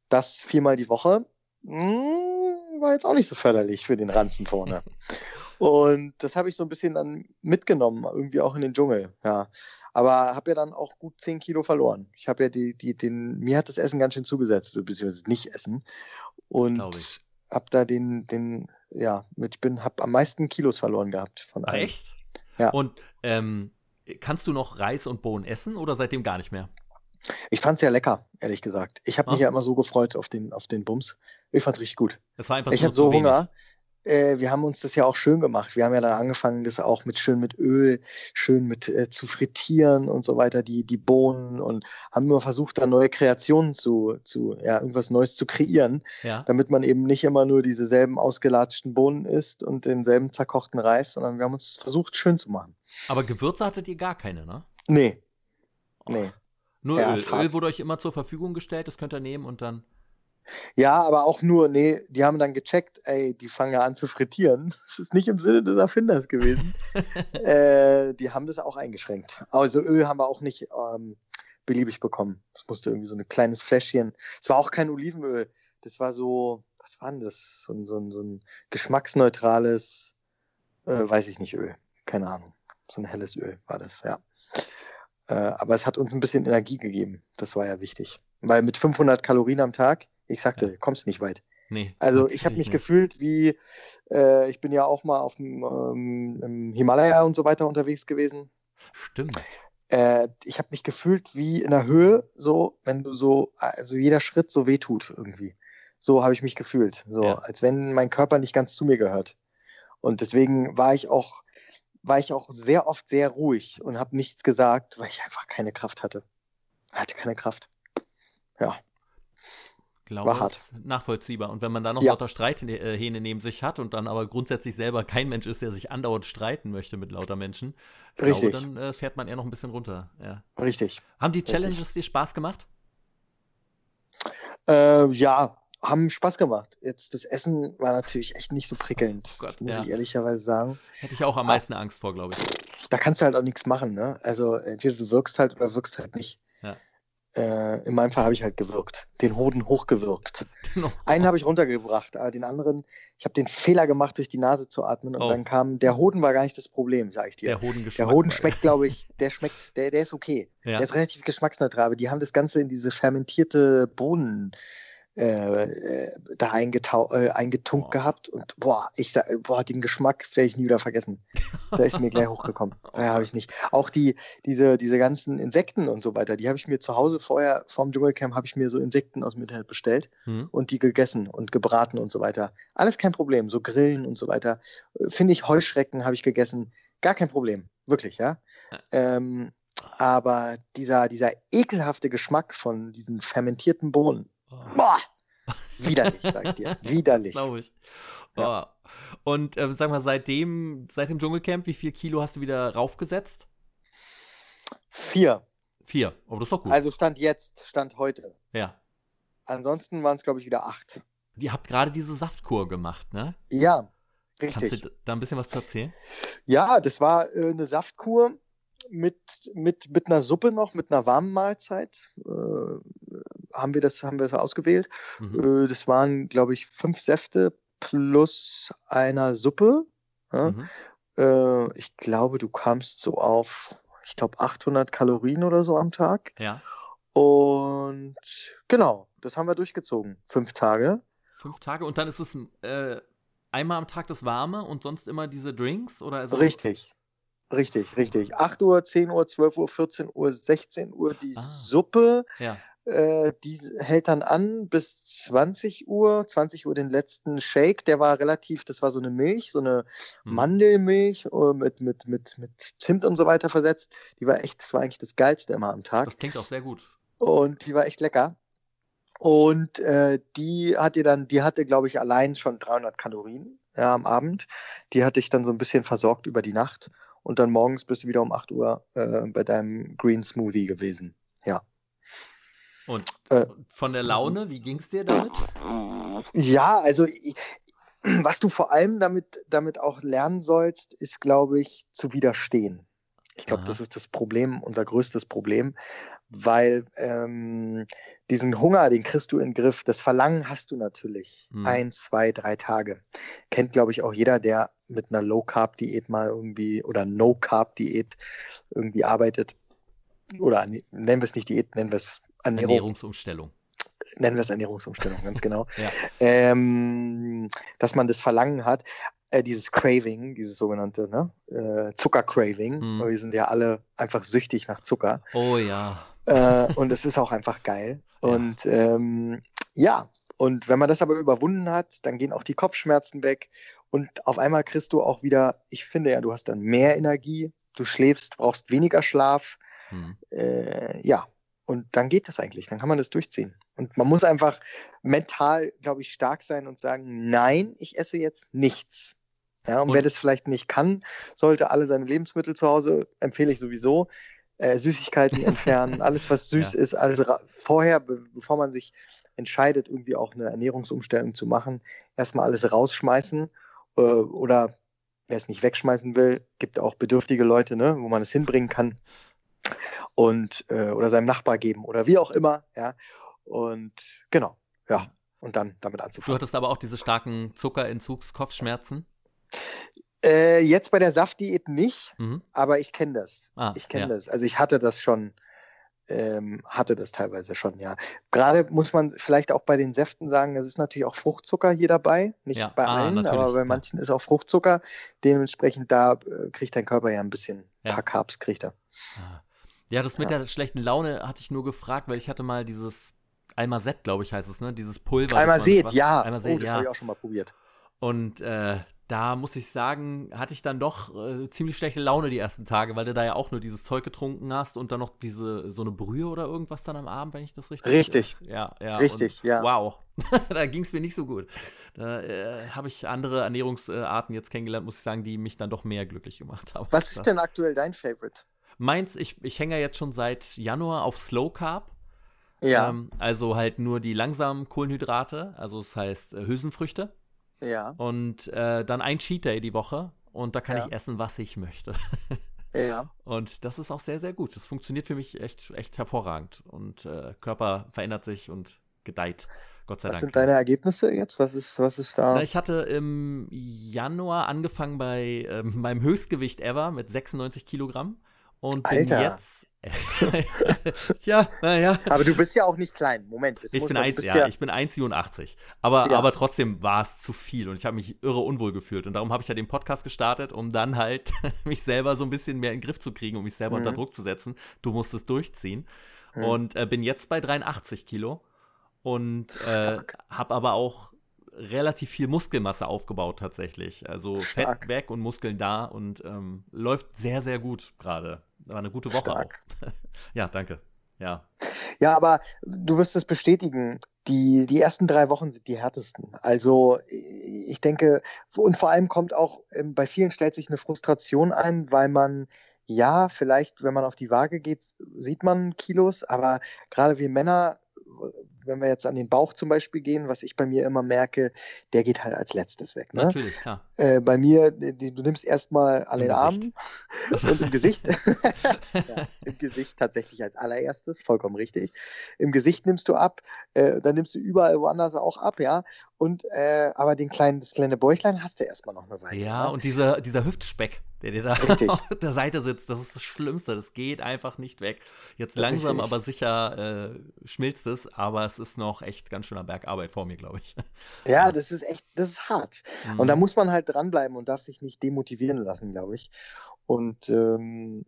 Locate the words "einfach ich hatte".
32.57-32.95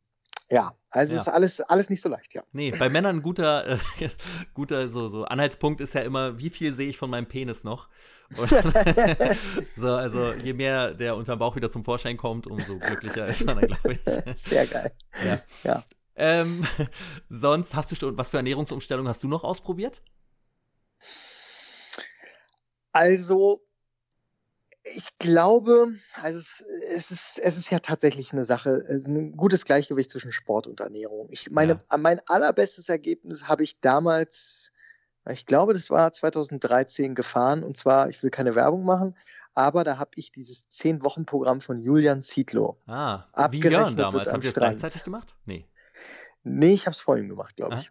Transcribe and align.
ja, 0.50 0.74
also 0.90 1.14
ja. 1.14 1.20
ist 1.20 1.28
alles, 1.28 1.60
alles 1.60 1.90
nicht 1.90 2.00
so 2.00 2.08
leicht, 2.08 2.34
ja. 2.34 2.42
Nee, 2.52 2.70
bei 2.72 2.88
Männern 2.88 3.16
ein 3.16 3.22
guter, 3.22 3.66
äh, 3.66 3.78
guter 4.54 4.88
so, 4.88 5.08
so 5.08 5.24
Anhaltspunkt 5.24 5.80
ist 5.80 5.94
ja 5.94 6.02
immer, 6.02 6.38
wie 6.38 6.50
viel 6.50 6.74
sehe 6.74 6.88
ich 6.88 6.98
von 6.98 7.10
meinem 7.10 7.26
Penis 7.26 7.64
noch? 7.64 7.88
so, 9.76 9.92
also 9.92 10.32
je 10.32 10.52
mehr 10.52 10.94
der 10.94 11.16
unterm 11.16 11.38
Bauch 11.38 11.56
wieder 11.56 11.70
zum 11.70 11.84
Vorschein 11.84 12.16
kommt, 12.16 12.46
umso 12.46 12.78
glücklicher 12.78 13.26
ist 13.26 13.44
man 13.44 13.60
dann, 13.60 13.68
glaube 13.68 13.92
ich. 13.92 14.38
Sehr 14.38 14.66
geil. 14.66 14.92
Ja. 15.24 15.40
ja. 15.62 15.84
Ähm, 16.16 16.66
sonst 17.28 17.74
hast 17.74 17.90
du 17.90 17.96
schon, 17.96 18.16
was 18.16 18.30
für 18.30 18.38
Ernährungsumstellung 18.38 19.08
hast 19.08 19.22
du 19.22 19.28
noch 19.28 19.44
ausprobiert? 19.44 20.02
Also, 22.92 23.60
ich 24.84 25.08
glaube, 25.18 25.94
also 26.22 26.38
es, 26.38 26.64
es, 26.94 27.10
ist, 27.10 27.38
es 27.42 27.56
ist 27.56 27.70
ja 27.70 27.78
tatsächlich 27.78 28.32
eine 28.32 28.44
Sache, 28.44 28.84
ein 28.88 29.36
gutes 29.36 29.64
Gleichgewicht 29.64 30.10
zwischen 30.10 30.30
Sport 30.30 30.66
und 30.66 30.80
Ernährung. 30.80 31.28
Ich 31.30 31.50
meine, 31.50 31.80
ja. 31.90 31.98
mein 31.98 32.20
allerbestes 32.26 32.88
Ergebnis 32.88 33.48
habe 33.48 33.64
ich 33.64 33.80
damals, 33.80 34.63
ich 35.30 35.46
glaube, 35.46 35.72
das 35.72 35.90
war 35.90 36.12
2013 36.12 37.14
gefahren 37.14 37.62
und 37.62 37.76
zwar, 37.76 38.08
ich 38.10 38.22
will 38.22 38.30
keine 38.30 38.54
Werbung 38.54 38.84
machen, 38.84 39.16
aber 39.54 39.84
da 39.84 39.98
habe 39.98 40.10
ich 40.16 40.32
dieses 40.32 40.68
10-Wochen-Programm 40.70 41.60
von 41.60 41.80
Julian 41.80 42.22
Zietlow. 42.22 42.76
Ah, 43.32 43.48
wie 43.52 43.60
Jörn 43.60 43.96
damals. 43.96 44.32
Habt 44.32 44.44
ihr 44.44 44.50
das 44.50 44.54
gleichzeitig 44.54 45.04
gemacht? 45.04 45.34
Nee. 45.46 45.68
Nee, 46.42 46.74
ich 46.74 46.86
habe 46.86 46.92
es 46.92 47.00
vor 47.00 47.16
ihm 47.16 47.28
gemacht, 47.28 47.56
glaube 47.56 47.78
ich. 47.78 47.90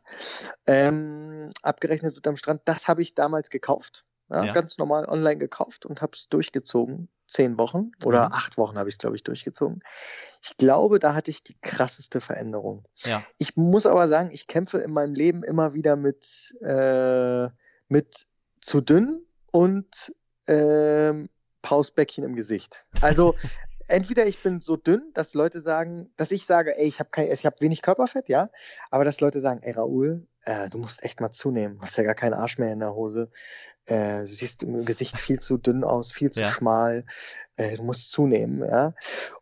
Ähm, 0.68 1.52
abgerechnet 1.64 2.16
wird 2.16 2.28
am 2.28 2.36
Strand. 2.36 2.62
Das 2.66 2.88
habe 2.88 3.02
ich 3.02 3.16
damals 3.16 3.50
gekauft. 3.50 4.06
Ja, 4.30 4.46
ja. 4.46 4.54
Ganz 4.54 4.78
normal 4.78 5.06
online 5.06 5.38
gekauft 5.38 5.86
und 5.86 6.02
habe 6.02 6.14
es 6.16 6.30
durchgezogen. 6.30 7.10
Zehn 7.28 7.58
Wochen 7.58 7.92
oder 8.06 8.28
mhm. 8.28 8.34
acht 8.34 8.58
Wochen 8.58 8.78
habe 8.78 8.90
ich 8.90 8.96
es, 8.96 9.00
glaube 9.00 9.16
ich, 9.16 9.24
durchgezogen. 9.24 9.82
Ich 10.44 10.58
glaube, 10.58 11.00
da 11.00 11.16
hatte 11.16 11.32
ich 11.32 11.44
die 11.44 11.58
krasseste 11.62 12.22
Veränderung. 12.22 12.86
Ja. 12.98 13.24
Ich 13.38 13.56
muss 13.56 13.86
aber 13.86 14.08
sagen, 14.08 14.30
ich 14.32 14.46
kämpfe 14.48 14.80
in 14.80 14.92
meinem 14.92 15.14
Leben 15.14 15.42
immer 15.42 15.74
wieder 15.74 15.96
mit, 15.96 16.54
äh, 16.62 17.50
mit 17.88 18.28
zu 18.62 18.82
dünn 18.82 19.26
und 19.52 20.14
ähm, 20.48 21.30
Pausbäckchen 21.62 22.24
im 22.24 22.36
Gesicht. 22.36 22.88
Also 23.02 23.36
entweder 23.88 24.26
ich 24.28 24.42
bin 24.44 24.60
so 24.60 24.76
dünn, 24.76 25.12
dass 25.14 25.34
Leute 25.34 25.62
sagen, 25.62 26.12
dass 26.18 26.32
ich 26.32 26.46
sage, 26.46 26.78
ey, 26.78 26.88
ich 26.88 27.00
habe 27.00 27.10
kein, 27.10 27.32
ich 27.32 27.46
habe 27.46 27.56
wenig 27.60 27.82
Körperfett, 27.82 28.30
ja, 28.30 28.50
aber 28.92 29.06
dass 29.06 29.22
Leute 29.22 29.42
sagen, 29.42 29.62
ey 29.64 29.72
Raoul, 29.72 30.28
äh, 30.44 30.70
du 30.70 30.78
musst 30.78 31.04
echt 31.04 31.22
mal 31.22 31.32
zunehmen, 31.32 31.78
du 31.78 31.82
hast 31.82 31.98
ja 31.98 32.04
gar 32.04 32.16
keinen 32.16 32.34
Arsch 32.34 32.58
mehr 32.58 32.72
in 32.72 32.80
der 32.80 32.94
Hose, 32.94 33.32
äh, 33.86 34.26
siehst 34.26 34.64
im 34.64 34.86
Gesicht 34.86 35.20
viel 35.20 35.40
zu 35.40 35.58
dünn 35.58 35.84
aus, 35.84 36.12
viel 36.12 36.32
zu 36.32 36.42
ja. 36.42 36.48
schmal, 36.48 37.06
äh, 37.58 37.78
du 37.78 37.84
musst 37.84 38.12
zunehmen, 38.12 38.66
ja. 38.66 38.94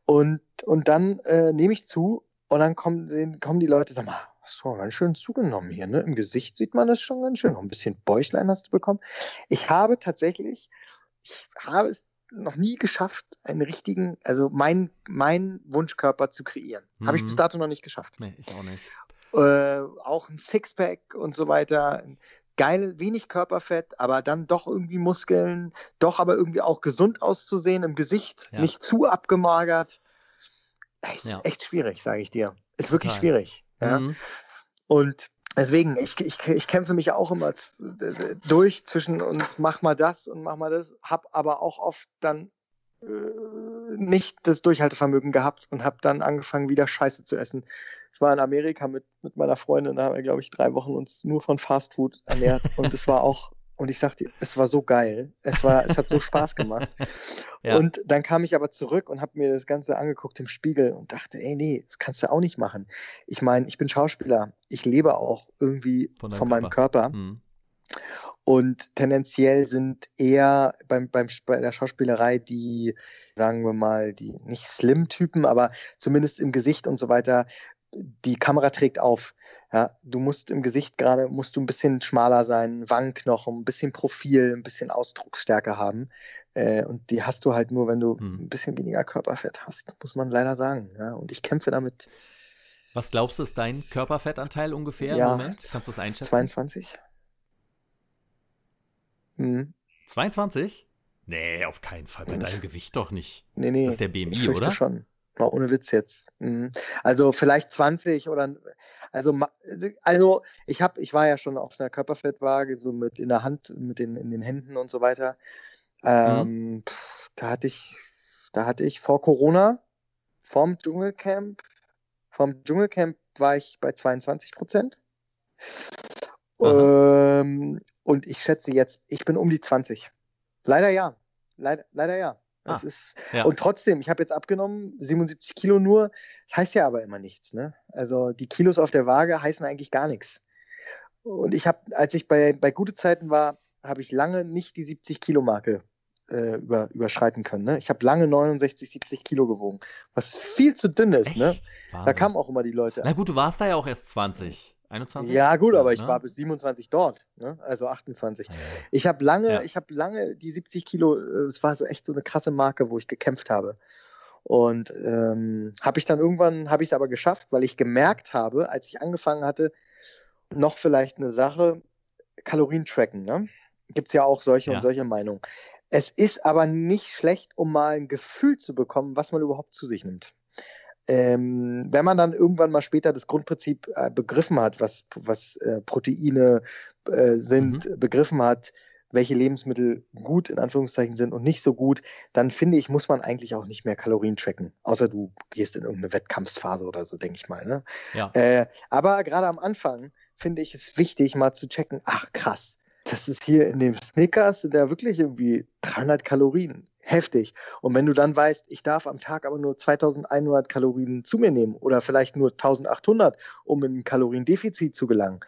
Und, 0.06 0.42
und 0.64 0.88
dann 0.88 1.20
äh, 1.20 1.54
nehme 1.54 1.74
ich 1.74 1.88
zu 1.88 2.24
und 2.48 2.60
dann 2.60 2.76
kommen, 2.76 3.40
kommen 3.40 3.60
die 3.60 3.68
Leute, 3.68 3.94
sag 3.94 4.06
mal, 4.06 4.20
hast 4.42 4.62
du 4.64 4.74
ganz 4.74 4.94
schön 4.94 5.16
zugenommen 5.16 5.70
hier, 5.70 5.88
ne? 5.88 6.00
Im 6.02 6.16
Gesicht 6.16 6.58
sieht 6.58 6.74
man 6.74 6.88
das 6.88 7.02
schon 7.02 7.22
ganz 7.22 7.40
schön. 7.40 7.54
Noch 7.54 7.62
ein 7.62 7.68
bisschen 7.68 7.96
Bäuchlein 8.04 8.50
hast 8.50 8.68
du 8.68 8.72
bekommen. 8.72 9.00
Ich 9.50 9.70
habe 9.70 10.00
tatsächlich, 10.00 10.70
ich 11.24 11.48
habe 11.60 11.90
es 11.90 12.04
noch 12.32 12.56
nie 12.56 12.76
geschafft, 12.76 13.26
einen 13.44 13.62
richtigen, 13.62 14.18
also 14.24 14.50
mein, 14.50 14.90
mein 15.08 15.60
Wunschkörper 15.66 16.32
zu 16.32 16.44
kreieren. 16.44 16.84
Mhm. 17.00 17.08
Habe 17.08 17.18
ich 17.18 17.24
bis 17.24 17.34
mhm. 17.34 17.38
dato 17.38 17.58
noch 17.58 17.68
nicht 17.68 17.84
geschafft. 17.84 18.20
Nee, 18.20 18.34
ich 18.38 18.48
auch 18.50 18.64
nicht. 18.64 18.86
Äh, 19.34 19.82
auch 20.04 20.30
ein 20.30 20.40
Sixpack 20.40 21.14
und 21.14 21.36
so 21.36 21.48
weiter. 21.48 22.04
Geile, 22.62 23.00
wenig 23.00 23.28
Körperfett, 23.28 24.00
aber 24.00 24.22
dann 24.22 24.46
doch 24.46 24.68
irgendwie 24.68 25.00
Muskeln, 25.00 25.74
doch 25.98 26.20
aber 26.20 26.36
irgendwie 26.36 26.62
auch 26.62 26.82
gesund 26.82 27.24
auszusehen 27.24 27.82
im 27.82 27.96
Gesicht, 27.96 28.50
ja. 28.52 28.60
nicht 28.60 28.84
zu 28.84 29.08
abgemagert. 29.08 30.00
Ist 31.16 31.26
ja. 31.26 31.40
echt 31.42 31.64
schwierig, 31.64 32.04
sage 32.04 32.22
ich 32.22 32.30
dir. 32.30 32.56
Ist 32.78 32.90
Total. 32.90 32.92
wirklich 32.92 33.14
schwierig. 33.14 33.66
Ja? 33.82 34.00
Mhm. 34.00 34.16
Und 34.86 35.32
deswegen, 35.58 35.98
ich, 35.98 36.20
ich, 36.20 36.38
ich 36.48 36.68
kämpfe 36.68 36.94
mich 36.94 37.12
auch 37.12 37.32
immer 37.32 37.52
durch 38.48 38.86
zwischen 38.86 39.24
und 39.24 39.58
mach 39.58 39.82
mal 39.82 39.96
das 39.96 40.28
und 40.28 40.44
mach 40.44 40.56
mal 40.56 40.70
das, 40.70 40.96
hab 41.02 41.26
aber 41.32 41.64
auch 41.64 41.80
oft 41.80 42.10
dann 42.20 42.52
nicht 43.98 44.38
das 44.44 44.62
Durchhaltevermögen 44.62 45.32
gehabt 45.32 45.68
und 45.72 45.84
habe 45.84 45.98
dann 46.02 46.22
angefangen, 46.22 46.70
wieder 46.70 46.88
Scheiße 46.88 47.24
zu 47.24 47.36
essen. 47.36 47.66
Ich 48.14 48.22
war 48.22 48.32
in 48.34 48.40
Amerika 48.40 48.88
mit, 48.88 49.06
mit 49.22 49.38
meiner 49.38 49.56
Freundin, 49.56 49.96
da 49.96 50.04
haben 50.04 50.16
wir, 50.16 50.22
glaube 50.22 50.42
ich, 50.42 50.52
drei 50.52 50.74
Wochen 50.74 50.94
uns 50.94 51.24
nur 51.24 51.42
von 51.42 51.58
Fastfood 51.58 52.22
ernährt 52.26 52.62
und 52.78 52.94
es 52.94 53.08
war 53.08 53.24
auch 53.24 53.52
und 53.78 53.90
ich 53.90 53.98
sagte, 53.98 54.30
es 54.40 54.58
war 54.58 54.68
so 54.68 54.84
geil. 54.84 55.34
Es 55.42 55.64
war, 55.64 55.84
es 55.84 55.98
hat 55.98 56.08
so 56.08 56.20
Spaß 56.20 56.54
gemacht. 56.54 56.96
ja. 57.64 57.78
Und 57.78 58.00
dann 58.06 58.22
kam 58.22 58.44
ich 58.44 58.54
aber 58.54 58.70
zurück 58.70 59.10
und 59.10 59.22
habe 59.22 59.40
mir 59.40 59.52
das 59.52 59.66
Ganze 59.66 59.98
angeguckt 59.98 60.40
im 60.40 60.46
Spiegel 60.46 60.92
und 60.92 61.12
dachte, 61.12 61.40
ey, 61.40 61.56
nee, 61.56 61.84
das 61.88 61.98
kannst 61.98 62.22
du 62.22 62.30
auch 62.30 62.42
nicht 62.42 62.60
machen. 62.60 62.86
Ich 63.26 63.42
meine, 63.42 63.68
ich 63.68 63.80
bin 63.80 63.90
Schauspieler. 63.90 64.54
Ich 64.70 64.86
lebe 64.86 65.18
auch 65.18 65.50
irgendwie 65.60 66.14
von, 66.20 66.32
von 66.32 66.48
meinem 66.48 66.70
Körper. 66.70 67.10
Körper. 67.10 67.18
Mhm. 67.18 67.42
Und 68.44 68.96
tendenziell 68.96 69.66
sind 69.66 70.08
eher 70.18 70.74
beim, 70.88 71.10
beim, 71.10 71.28
bei 71.46 71.60
der 71.60 71.72
Schauspielerei 71.72 72.40
die, 72.40 72.96
sagen 73.36 73.64
wir 73.64 73.74
mal, 73.74 74.14
die 74.14 74.40
nicht 74.46 74.66
Slim-Typen, 74.66 75.46
aber 75.46 75.72
zumindest 76.00 76.40
im 76.40 76.52
Gesicht 76.52 76.88
und 76.88 77.00
so 77.00 77.08
weiter, 77.08 77.46
die 77.94 78.36
Kamera 78.36 78.70
trägt 78.70 79.00
auf. 79.00 79.36
Ja, 79.72 79.92
du 80.04 80.20
musst 80.20 80.50
im 80.50 80.64
Gesicht 80.64 80.98
gerade 80.98 81.28
musst 81.28 81.56
du 81.56 81.62
ein 81.62 81.66
bisschen 81.66 82.02
schmaler 82.02 82.44
sein, 82.46 82.90
Wangenknochen, 82.90 83.60
ein 83.60 83.66
bisschen 83.66 83.94
Profil, 83.94 84.54
ein 84.56 84.64
bisschen 84.64 84.92
Ausdrucksstärke 84.92 85.78
haben. 85.78 86.10
Äh, 86.54 86.84
und 86.84 87.10
die 87.10 87.24
hast 87.24 87.46
du 87.46 87.54
halt 87.54 87.72
nur, 87.72 87.88
wenn 87.88 88.00
du 88.00 88.18
hm. 88.18 88.44
ein 88.44 88.50
bisschen 88.50 88.78
weniger 88.78 89.04
Körperfett 89.04 89.66
hast, 89.66 89.94
muss 90.02 90.16
man 90.16 90.30
leider 90.30 90.56
sagen. 90.56 90.92
Ja, 90.98 91.14
und 91.14 91.32
ich 91.32 91.42
kämpfe 91.42 91.72
damit. 91.72 92.10
Was 92.94 93.12
glaubst 93.12 93.40
du, 93.40 93.44
ist 93.44 93.58
dein 93.58 93.88
Körperfettanteil 93.90 94.74
ungefähr 94.74 95.16
ja, 95.16 95.32
im 95.32 95.38
Moment? 95.38 95.58
Kannst 95.72 95.88
du 95.88 95.92
das 95.92 96.00
einschätzen? 96.00 96.30
22. 96.30 96.98
Hm. 99.42 99.74
22? 100.08 100.88
Nee, 101.26 101.66
auf 101.66 101.82
keinen 101.82 102.08
Fall. 102.08 102.26
Bei 102.26 102.38
deinem 102.38 102.62
Gewicht 102.62 102.96
doch 102.96 103.12
nicht. 103.12 103.46
Nee, 103.56 103.72
nee. 103.72 103.86
Das 103.86 103.94
ist 103.94 104.02
der 104.02 104.10
BMI, 104.10 104.34
ich 104.34 104.50
oder? 104.50 104.72
schon. 104.72 105.06
Mal 105.38 105.48
ohne 105.48 105.70
Witz 105.70 105.92
jetzt. 105.92 106.28
Mhm. 106.40 106.72
Also 107.04 107.32
vielleicht 107.32 107.72
20 107.72 108.28
oder 108.28 108.54
also 109.14 109.40
also 110.02 110.42
ich 110.68 110.82
habe 110.82 111.00
ich 111.00 111.14
war 111.14 111.28
ja 111.28 111.38
schon 111.38 111.58
auf 111.58 111.80
einer 111.80 111.90
Körperfettwaage 111.90 112.78
so 112.78 112.92
mit 112.92 113.18
in 113.18 113.30
der 113.30 113.44
Hand 113.44 113.74
mit 113.78 114.00
den 114.00 114.18
in 114.18 114.30
den 114.30 114.42
Händen 114.42 114.76
und 114.76 114.90
so 114.90 115.00
weiter. 115.00 115.38
Mhm. 116.04 116.10
Ähm, 116.10 116.48
mhm. 116.48 116.84
pff, 116.88 117.32
da 117.36 117.52
hatte 117.52 117.68
ich 117.68 117.96
da 118.52 118.66
hatte 118.66 118.84
ich 118.84 119.00
vor 119.00 119.22
Corona 119.22 119.82
vorm 120.42 120.78
Dschungelcamp 120.78 121.62
vom 122.30 122.64
Dschungelcamp 122.64 123.18
war 123.38 123.56
ich 123.56 123.78
bei 123.80 123.94
22 123.94 124.52
Prozent. 124.52 124.98
Ähm, 126.62 127.80
und 128.04 128.28
ich 128.28 128.40
schätze 128.40 128.74
jetzt, 128.74 129.04
ich 129.08 129.26
bin 129.26 129.38
um 129.38 129.50
die 129.50 129.62
20. 129.62 130.12
Leider 130.66 130.90
ja. 130.90 131.16
Leider, 131.58 131.86
leider 131.92 132.18
ja. 132.18 132.38
Ah, 132.64 132.80
ist, 132.84 133.16
ja. 133.32 133.44
Und 133.44 133.58
trotzdem, 133.58 134.02
ich 134.02 134.10
habe 134.10 134.22
jetzt 134.22 134.32
abgenommen, 134.32 134.96
77 135.00 135.56
Kilo 135.56 135.80
nur. 135.80 136.12
Das 136.48 136.58
heißt 136.58 136.76
ja 136.76 136.86
aber 136.86 137.02
immer 137.02 137.18
nichts. 137.18 137.54
Ne? 137.54 137.74
Also 137.90 138.34
die 138.34 138.48
Kilos 138.48 138.78
auf 138.78 138.92
der 138.92 139.08
Waage 139.08 139.42
heißen 139.42 139.66
eigentlich 139.66 139.90
gar 139.90 140.08
nichts. 140.08 140.42
Und 141.24 141.56
ich 141.56 141.66
habe, 141.66 141.80
als 141.96 142.14
ich 142.14 142.28
bei, 142.28 142.54
bei 142.54 142.72
gute 142.72 142.94
Zeiten 142.94 143.30
war, 143.30 143.58
habe 143.84 144.02
ich 144.02 144.12
lange 144.12 144.46
nicht 144.46 144.78
die 144.78 144.84
70 144.84 145.20
Kilo 145.20 145.42
Marke 145.42 145.84
äh, 146.30 146.56
über, 146.56 146.90
überschreiten 146.92 147.44
können. 147.44 147.64
Ne? 147.64 147.78
Ich 147.80 147.90
habe 147.90 148.06
lange 148.06 148.28
69, 148.28 148.90
70 148.90 149.24
Kilo 149.24 149.48
gewogen, 149.48 149.80
was 150.14 150.36
viel 150.36 150.76
zu 150.76 150.88
dünn 150.88 151.14
ist. 151.14 151.38
Ne? 151.38 151.56
Da 151.92 152.14
kamen 152.14 152.36
auch 152.36 152.50
immer 152.50 152.64
die 152.64 152.72
Leute. 152.72 153.02
Na 153.04 153.14
gut, 153.14 153.30
du 153.30 153.36
warst 153.36 153.60
da 153.62 153.68
ja 153.68 153.76
auch 153.76 153.88
erst 153.88 154.10
20. 154.10 154.76
21? 154.92 155.34
Ja, 155.34 155.56
gut, 155.56 155.76
aber 155.76 155.94
ich 155.94 156.02
ne? 156.02 156.08
war 156.08 156.20
bis 156.20 156.36
27 156.36 156.90
dort, 156.90 157.26
ne? 157.38 157.58
also 157.62 157.88
28. 157.88 158.48
Ja. 158.48 158.54
Ich 158.92 159.08
habe 159.08 159.24
lange, 159.24 159.54
ja. 159.54 159.62
ich 159.62 159.76
habe 159.76 159.94
lange 159.94 160.36
die 160.36 160.52
70 160.52 160.86
Kilo, 160.86 161.18
äh, 161.18 161.48
es 161.48 161.64
war 161.64 161.76
so 161.76 161.86
echt 161.86 162.06
so 162.06 162.14
eine 162.14 162.22
krasse 162.22 162.52
Marke, 162.52 162.90
wo 162.90 162.98
ich 162.98 163.08
gekämpft 163.08 163.50
habe. 163.50 163.78
Und 164.44 164.92
ähm, 164.92 165.74
habe 165.82 166.00
ich 166.00 166.06
dann 166.06 166.20
irgendwann, 166.20 166.70
habe 166.70 166.84
ich 166.84 166.90
es 166.90 166.94
aber 166.94 167.08
geschafft, 167.08 167.48
weil 167.52 167.64
ich 167.64 167.78
gemerkt 167.78 168.34
habe, 168.34 168.70
als 168.70 168.88
ich 168.88 169.02
angefangen 169.02 169.46
hatte, 169.46 169.72
noch 170.54 170.78
vielleicht 170.78 171.18
eine 171.18 171.32
Sache, 171.32 171.82
Kalorien 172.44 172.86
tracken, 172.86 173.24
ne? 173.24 173.48
Gibt 173.90 174.10
es 174.10 174.14
ja 174.14 174.24
auch 174.24 174.42
solche 174.42 174.72
ja. 174.72 174.78
und 174.78 174.82
solche 174.82 175.04
Meinungen. 175.04 175.42
Es 175.90 176.10
ist 176.10 176.46
aber 176.46 176.66
nicht 176.66 177.08
schlecht, 177.08 177.52
um 177.58 177.72
mal 177.72 177.96
ein 177.96 178.08
Gefühl 178.08 178.58
zu 178.58 178.74
bekommen, 178.74 179.16
was 179.16 179.32
man 179.32 179.42
überhaupt 179.42 179.74
zu 179.74 179.88
sich 179.88 180.06
nimmt. 180.06 180.34
Ähm, 181.12 181.88
wenn 181.90 182.06
man 182.06 182.18
dann 182.18 182.32
irgendwann 182.32 182.72
mal 182.72 182.82
später 182.82 183.12
das 183.12 183.28
Grundprinzip 183.28 183.88
äh, 183.96 184.10
begriffen 184.10 184.58
hat, 184.60 184.80
was, 184.80 185.06
was 185.16 185.58
äh, 185.58 185.82
Proteine 185.82 186.62
äh, 187.10 187.34
sind, 187.36 187.86
mhm. 187.86 188.00
begriffen 188.00 188.42
hat, 188.42 188.72
welche 189.12 189.36
Lebensmittel 189.36 190.06
gut 190.24 190.50
in 190.50 190.58
Anführungszeichen 190.58 191.18
sind 191.18 191.34
und 191.34 191.44
nicht 191.44 191.62
so 191.62 191.74
gut, 191.74 192.02
dann 192.32 192.50
finde 192.50 192.78
ich, 192.78 192.88
muss 192.88 193.10
man 193.10 193.20
eigentlich 193.20 193.56
auch 193.56 193.66
nicht 193.66 193.84
mehr 193.84 193.98
Kalorien 193.98 194.38
tracken. 194.38 194.72
Außer 194.84 195.10
du 195.10 195.34
gehst 195.50 195.76
in 195.76 195.84
irgendeine 195.84 196.14
Wettkampfphase 196.14 196.86
oder 196.86 197.04
so, 197.04 197.18
denke 197.18 197.36
ich 197.36 197.50
mal. 197.50 197.66
Ne? 197.66 197.84
Ja. 198.14 198.32
Äh, 198.34 198.68
aber 198.90 199.26
gerade 199.26 199.48
am 199.48 199.60
Anfang 199.60 200.12
finde 200.38 200.62
ich 200.62 200.74
es 200.74 200.98
wichtig, 200.98 201.36
mal 201.36 201.52
zu 201.52 201.68
checken, 201.68 202.00
ach 202.06 202.32
krass, 202.32 202.78
das 203.04 203.28
ist 203.28 203.44
hier 203.44 203.68
in 203.68 203.80
dem 203.80 203.98
Snickers, 203.98 204.62
sind 204.62 204.76
ja 204.76 204.90
wirklich 204.90 205.20
irgendwie 205.20 205.66
300 205.82 206.24
Kalorien 206.24 206.88
heftig. 207.04 207.54
Und 207.82 207.96
wenn 207.96 208.06
du 208.06 208.14
dann 208.14 208.36
weißt, 208.36 208.66
ich 208.70 208.84
darf 208.84 209.08
am 209.08 209.20
Tag 209.20 209.46
aber 209.46 209.58
nur 209.58 209.78
2100 209.78 210.70
Kalorien 210.70 211.24
zu 211.24 211.38
mir 211.38 211.52
nehmen 211.52 211.76
oder 211.76 212.02
vielleicht 212.02 212.36
nur 212.36 212.52
1800, 212.52 213.38
um 213.64 213.84
in 213.84 214.00
ein 214.00 214.04
Kaloriendefizit 214.04 214.96
zu 214.96 215.08
gelangen, 215.08 215.40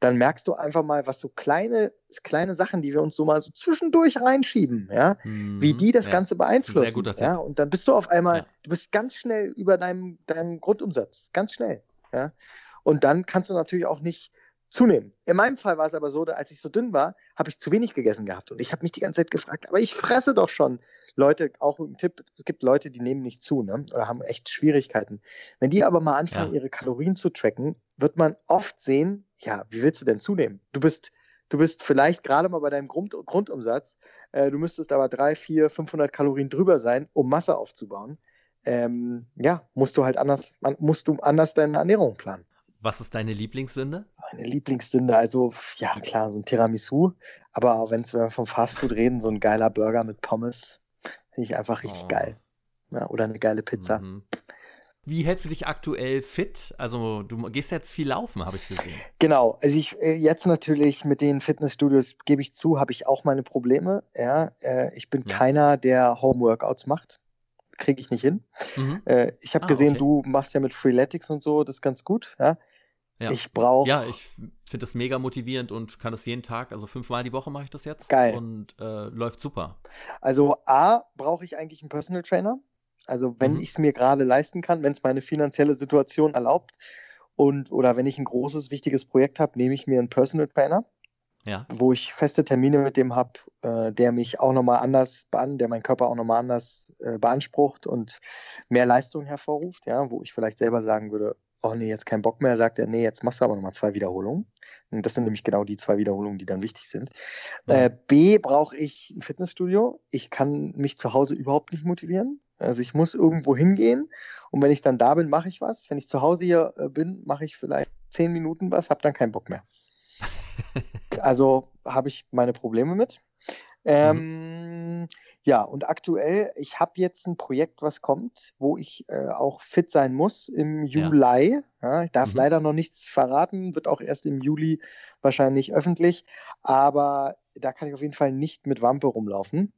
dann 0.00 0.16
merkst 0.16 0.48
du 0.48 0.54
einfach 0.54 0.82
mal, 0.82 1.06
was 1.06 1.20
so 1.20 1.28
kleine, 1.28 1.92
kleine 2.24 2.54
Sachen, 2.54 2.82
die 2.82 2.92
wir 2.92 3.02
uns 3.02 3.14
so 3.14 3.24
mal 3.24 3.40
so 3.40 3.52
zwischendurch 3.52 4.20
reinschieben, 4.20 4.88
ja, 4.92 5.16
mhm. 5.22 5.62
wie 5.62 5.74
die 5.74 5.92
das 5.92 6.06
ja, 6.06 6.12
Ganze 6.12 6.34
beeinflussen. 6.36 7.14
Ja, 7.18 7.36
und 7.36 7.58
dann 7.58 7.70
bist 7.70 7.86
du 7.86 7.94
auf 7.94 8.08
einmal, 8.08 8.38
ja. 8.38 8.46
du 8.64 8.70
bist 8.70 8.90
ganz 8.90 9.16
schnell 9.16 9.52
über 9.52 9.78
deinem, 9.78 10.18
deinem 10.26 10.60
Grundumsatz, 10.60 11.30
ganz 11.32 11.52
schnell. 11.52 11.82
Ja. 12.12 12.32
Und 12.82 13.04
dann 13.04 13.26
kannst 13.26 13.48
du 13.50 13.54
natürlich 13.54 13.86
auch 13.86 14.00
nicht 14.00 14.32
zunehmen. 14.72 15.12
In 15.26 15.36
meinem 15.36 15.58
Fall 15.58 15.76
war 15.76 15.86
es 15.86 15.94
aber 15.94 16.08
so, 16.08 16.24
als 16.24 16.50
ich 16.50 16.60
so 16.60 16.70
dünn 16.70 16.92
war, 16.94 17.14
habe 17.36 17.50
ich 17.50 17.58
zu 17.58 17.70
wenig 17.70 17.92
gegessen 17.92 18.24
gehabt. 18.24 18.50
Und 18.50 18.60
ich 18.60 18.72
habe 18.72 18.82
mich 18.82 18.92
die 18.92 19.00
ganze 19.00 19.18
Zeit 19.18 19.30
gefragt, 19.30 19.68
aber 19.68 19.78
ich 19.78 19.94
fresse 19.94 20.34
doch 20.34 20.48
schon. 20.48 20.80
Leute, 21.14 21.52
auch 21.58 21.78
ein 21.78 21.98
Tipp, 21.98 22.24
es 22.38 22.44
gibt 22.46 22.62
Leute, 22.62 22.90
die 22.90 23.00
nehmen 23.00 23.20
nicht 23.20 23.42
zu 23.42 23.62
ne? 23.62 23.84
oder 23.92 24.08
haben 24.08 24.22
echt 24.22 24.48
Schwierigkeiten. 24.48 25.20
Wenn 25.60 25.68
die 25.68 25.84
aber 25.84 26.00
mal 26.00 26.16
anfangen, 26.16 26.54
ja. 26.54 26.60
ihre 26.60 26.70
Kalorien 26.70 27.16
zu 27.16 27.28
tracken, 27.28 27.76
wird 27.98 28.16
man 28.16 28.34
oft 28.46 28.80
sehen, 28.80 29.26
ja, 29.36 29.66
wie 29.68 29.82
willst 29.82 30.00
du 30.00 30.06
denn 30.06 30.20
zunehmen? 30.20 30.60
Du 30.72 30.80
bist, 30.80 31.12
du 31.50 31.58
bist 31.58 31.82
vielleicht 31.82 32.24
gerade 32.24 32.48
mal 32.48 32.60
bei 32.60 32.70
deinem 32.70 32.88
Grund, 32.88 33.14
Grundumsatz, 33.26 33.98
äh, 34.32 34.50
du 34.50 34.56
müsstest 34.56 34.90
aber 34.90 35.10
drei, 35.10 35.34
vier, 35.34 35.68
500 35.68 36.10
Kalorien 36.10 36.48
drüber 36.48 36.78
sein, 36.78 37.10
um 37.12 37.28
Masse 37.28 37.58
aufzubauen. 37.58 38.16
Ähm, 38.64 39.26
ja, 39.36 39.68
musst 39.74 39.98
du 39.98 40.04
halt 40.06 40.16
anders, 40.16 40.56
musst 40.78 41.08
du 41.08 41.18
anders 41.20 41.52
deine 41.52 41.76
Ernährung 41.76 42.16
planen. 42.16 42.46
Was 42.82 43.00
ist 43.00 43.14
deine 43.14 43.32
Lieblingssünde? 43.32 44.06
Meine 44.32 44.48
Lieblingssünde, 44.48 45.16
also 45.16 45.52
ja 45.76 46.00
klar, 46.00 46.32
so 46.32 46.38
ein 46.38 46.44
Tiramisu. 46.44 47.12
Aber 47.52 47.86
wenn 47.90 48.04
wir 48.12 48.28
vom 48.28 48.44
Fastfood 48.44 48.90
reden, 48.92 49.20
so 49.20 49.28
ein 49.28 49.38
geiler 49.38 49.70
Burger 49.70 50.02
mit 50.02 50.20
Pommes, 50.20 50.80
finde 51.30 51.48
ich 51.48 51.56
einfach 51.56 51.84
richtig 51.84 52.02
oh. 52.04 52.08
geil. 52.08 52.36
Ja, 52.90 53.08
oder 53.08 53.24
eine 53.24 53.38
geile 53.38 53.62
Pizza. 53.62 54.00
Mhm. 54.00 54.24
Wie 55.04 55.24
hältst 55.24 55.44
du 55.44 55.48
dich 55.48 55.66
aktuell 55.66 56.22
fit? 56.22 56.74
Also 56.76 57.22
du 57.22 57.50
gehst 57.50 57.70
jetzt 57.70 57.90
viel 57.90 58.08
laufen, 58.08 58.44
habe 58.44 58.56
ich 58.56 58.66
gesehen. 58.66 58.94
Genau, 59.20 59.58
also 59.62 59.78
ich 59.78 60.00
äh, 60.00 60.14
jetzt 60.14 60.46
natürlich 60.46 61.04
mit 61.04 61.20
den 61.20 61.40
Fitnessstudios 61.40 62.16
gebe 62.24 62.42
ich 62.42 62.52
zu, 62.54 62.80
habe 62.80 62.90
ich 62.90 63.06
auch 63.06 63.22
meine 63.22 63.44
Probleme. 63.44 64.02
Ja, 64.16 64.50
äh, 64.60 64.96
ich 64.96 65.08
bin 65.08 65.24
ja. 65.26 65.36
keiner, 65.36 65.76
der 65.76 66.20
Homeworkouts 66.20 66.86
macht. 66.86 67.20
Kriege 67.78 68.00
ich 68.00 68.10
nicht 68.10 68.22
hin. 68.22 68.42
Mhm. 68.76 69.02
Äh, 69.04 69.32
ich 69.40 69.54
habe 69.54 69.64
ah, 69.64 69.68
gesehen, 69.68 69.90
okay. 69.90 69.98
du 69.98 70.22
machst 70.26 70.54
ja 70.54 70.60
mit 70.60 70.74
Freeletics 70.74 71.30
und 71.30 71.42
so, 71.42 71.62
das 71.64 71.80
ganz 71.80 72.04
gut. 72.04 72.36
Ja. 72.38 72.58
Ja. 73.22 73.30
Ich 73.30 73.52
brauche. 73.52 73.88
Ja, 73.88 74.04
ich 74.04 74.28
finde 74.64 74.86
das 74.86 74.94
mega 74.94 75.18
motivierend 75.18 75.70
und 75.72 75.98
kann 75.98 76.12
das 76.12 76.24
jeden 76.24 76.42
Tag, 76.42 76.72
also 76.72 76.86
fünfmal 76.86 77.24
die 77.24 77.32
Woche 77.32 77.50
mache 77.50 77.64
ich 77.64 77.70
das 77.70 77.84
jetzt. 77.84 78.08
Geil. 78.08 78.34
Und 78.34 78.74
äh, 78.80 79.08
läuft 79.08 79.40
super. 79.40 79.78
Also 80.20 80.56
A, 80.66 81.04
brauche 81.16 81.44
ich 81.44 81.56
eigentlich 81.56 81.82
einen 81.82 81.88
Personal 81.88 82.22
Trainer. 82.22 82.58
Also 83.06 83.36
wenn 83.38 83.54
mhm. 83.54 83.60
ich 83.60 83.70
es 83.70 83.78
mir 83.78 83.92
gerade 83.92 84.24
leisten 84.24 84.60
kann, 84.60 84.82
wenn 84.82 84.92
es 84.92 85.02
meine 85.02 85.20
finanzielle 85.20 85.74
Situation 85.74 86.34
erlaubt 86.34 86.72
und 87.36 87.72
oder 87.72 87.96
wenn 87.96 88.06
ich 88.06 88.18
ein 88.18 88.24
großes, 88.24 88.70
wichtiges 88.70 89.04
Projekt 89.04 89.40
habe, 89.40 89.58
nehme 89.58 89.74
ich 89.74 89.86
mir 89.86 89.98
einen 89.98 90.08
Personal 90.08 90.48
Trainer, 90.48 90.84
ja. 91.44 91.66
wo 91.68 91.92
ich 91.92 92.12
feste 92.12 92.44
Termine 92.44 92.78
mit 92.78 92.96
dem 92.96 93.14
habe, 93.14 93.32
äh, 93.62 93.92
der 93.92 94.12
mich 94.12 94.40
auch 94.40 94.52
nochmal 94.52 94.78
anders 94.78 95.26
bean, 95.30 95.58
der 95.58 95.68
meinen 95.68 95.82
Körper 95.82 96.06
auch 96.08 96.14
nochmal 96.14 96.40
anders 96.40 96.92
äh, 97.00 97.18
beansprucht 97.18 97.86
und 97.86 98.20
mehr 98.68 98.86
Leistung 98.86 99.24
hervorruft, 99.24 99.86
ja, 99.86 100.10
wo 100.10 100.22
ich 100.22 100.32
vielleicht 100.32 100.58
selber 100.58 100.82
sagen 100.82 101.10
würde, 101.10 101.36
oh 101.62 101.74
nee, 101.74 101.88
jetzt 101.88 102.06
kein 102.06 102.22
Bock 102.22 102.42
mehr, 102.42 102.56
sagt 102.56 102.78
er, 102.78 102.86
nee, 102.86 103.02
jetzt 103.02 103.22
machst 103.24 103.40
du 103.40 103.44
aber 103.44 103.54
nochmal 103.54 103.72
zwei 103.72 103.94
Wiederholungen. 103.94 104.46
Und 104.90 105.06
das 105.06 105.14
sind 105.14 105.24
nämlich 105.24 105.44
genau 105.44 105.64
die 105.64 105.76
zwei 105.76 105.96
Wiederholungen, 105.96 106.38
die 106.38 106.46
dann 106.46 106.62
wichtig 106.62 106.88
sind. 106.88 107.10
Ja. 107.66 107.84
Äh, 107.84 107.96
B 108.06 108.38
brauche 108.38 108.76
ich 108.76 109.14
ein 109.16 109.22
Fitnessstudio. 109.22 110.00
Ich 110.10 110.30
kann 110.30 110.72
mich 110.76 110.96
zu 110.98 111.12
Hause 111.12 111.34
überhaupt 111.34 111.72
nicht 111.72 111.84
motivieren. 111.84 112.40
Also 112.58 112.82
ich 112.82 112.94
muss 112.94 113.14
irgendwo 113.14 113.56
hingehen 113.56 114.08
und 114.50 114.62
wenn 114.62 114.70
ich 114.70 114.82
dann 114.82 114.98
da 114.98 115.14
bin, 115.14 115.28
mache 115.28 115.48
ich 115.48 115.60
was. 115.60 115.90
Wenn 115.90 115.98
ich 115.98 116.08
zu 116.08 116.20
Hause 116.22 116.44
hier 116.44 116.74
äh, 116.76 116.88
bin, 116.88 117.22
mache 117.24 117.44
ich 117.44 117.56
vielleicht 117.56 117.90
zehn 118.08 118.32
Minuten 118.32 118.70
was, 118.70 118.90
habe 118.90 119.02
dann 119.02 119.12
keinen 119.12 119.32
Bock 119.32 119.48
mehr. 119.48 119.64
also 121.20 121.68
habe 121.84 122.08
ich 122.08 122.26
meine 122.30 122.52
Probleme 122.52 122.94
mit. 122.94 123.20
Ähm, 123.84 125.00
mhm. 125.00 125.08
Ja, 125.44 125.62
und 125.62 125.88
aktuell, 125.88 126.52
ich 126.54 126.78
habe 126.78 126.92
jetzt 126.96 127.26
ein 127.26 127.36
Projekt, 127.36 127.82
was 127.82 128.00
kommt, 128.00 128.54
wo 128.58 128.76
ich 128.76 129.04
äh, 129.08 129.28
auch 129.28 129.60
fit 129.60 129.90
sein 129.90 130.14
muss 130.14 130.48
im 130.48 130.84
Juli. 130.84 131.54
Ja. 131.54 131.62
Ja, 131.82 132.02
ich 132.04 132.12
darf 132.12 132.32
mhm. 132.32 132.36
leider 132.36 132.60
noch 132.60 132.72
nichts 132.72 133.06
verraten, 133.06 133.74
wird 133.74 133.88
auch 133.88 134.00
erst 134.00 134.24
im 134.26 134.40
Juli 134.40 134.80
wahrscheinlich 135.20 135.74
öffentlich, 135.74 136.24
aber 136.62 137.36
da 137.56 137.72
kann 137.72 137.88
ich 137.88 137.94
auf 137.94 138.02
jeden 138.02 138.14
Fall 138.14 138.30
nicht 138.30 138.68
mit 138.68 138.82
Wampe 138.82 139.08
rumlaufen. 139.08 139.72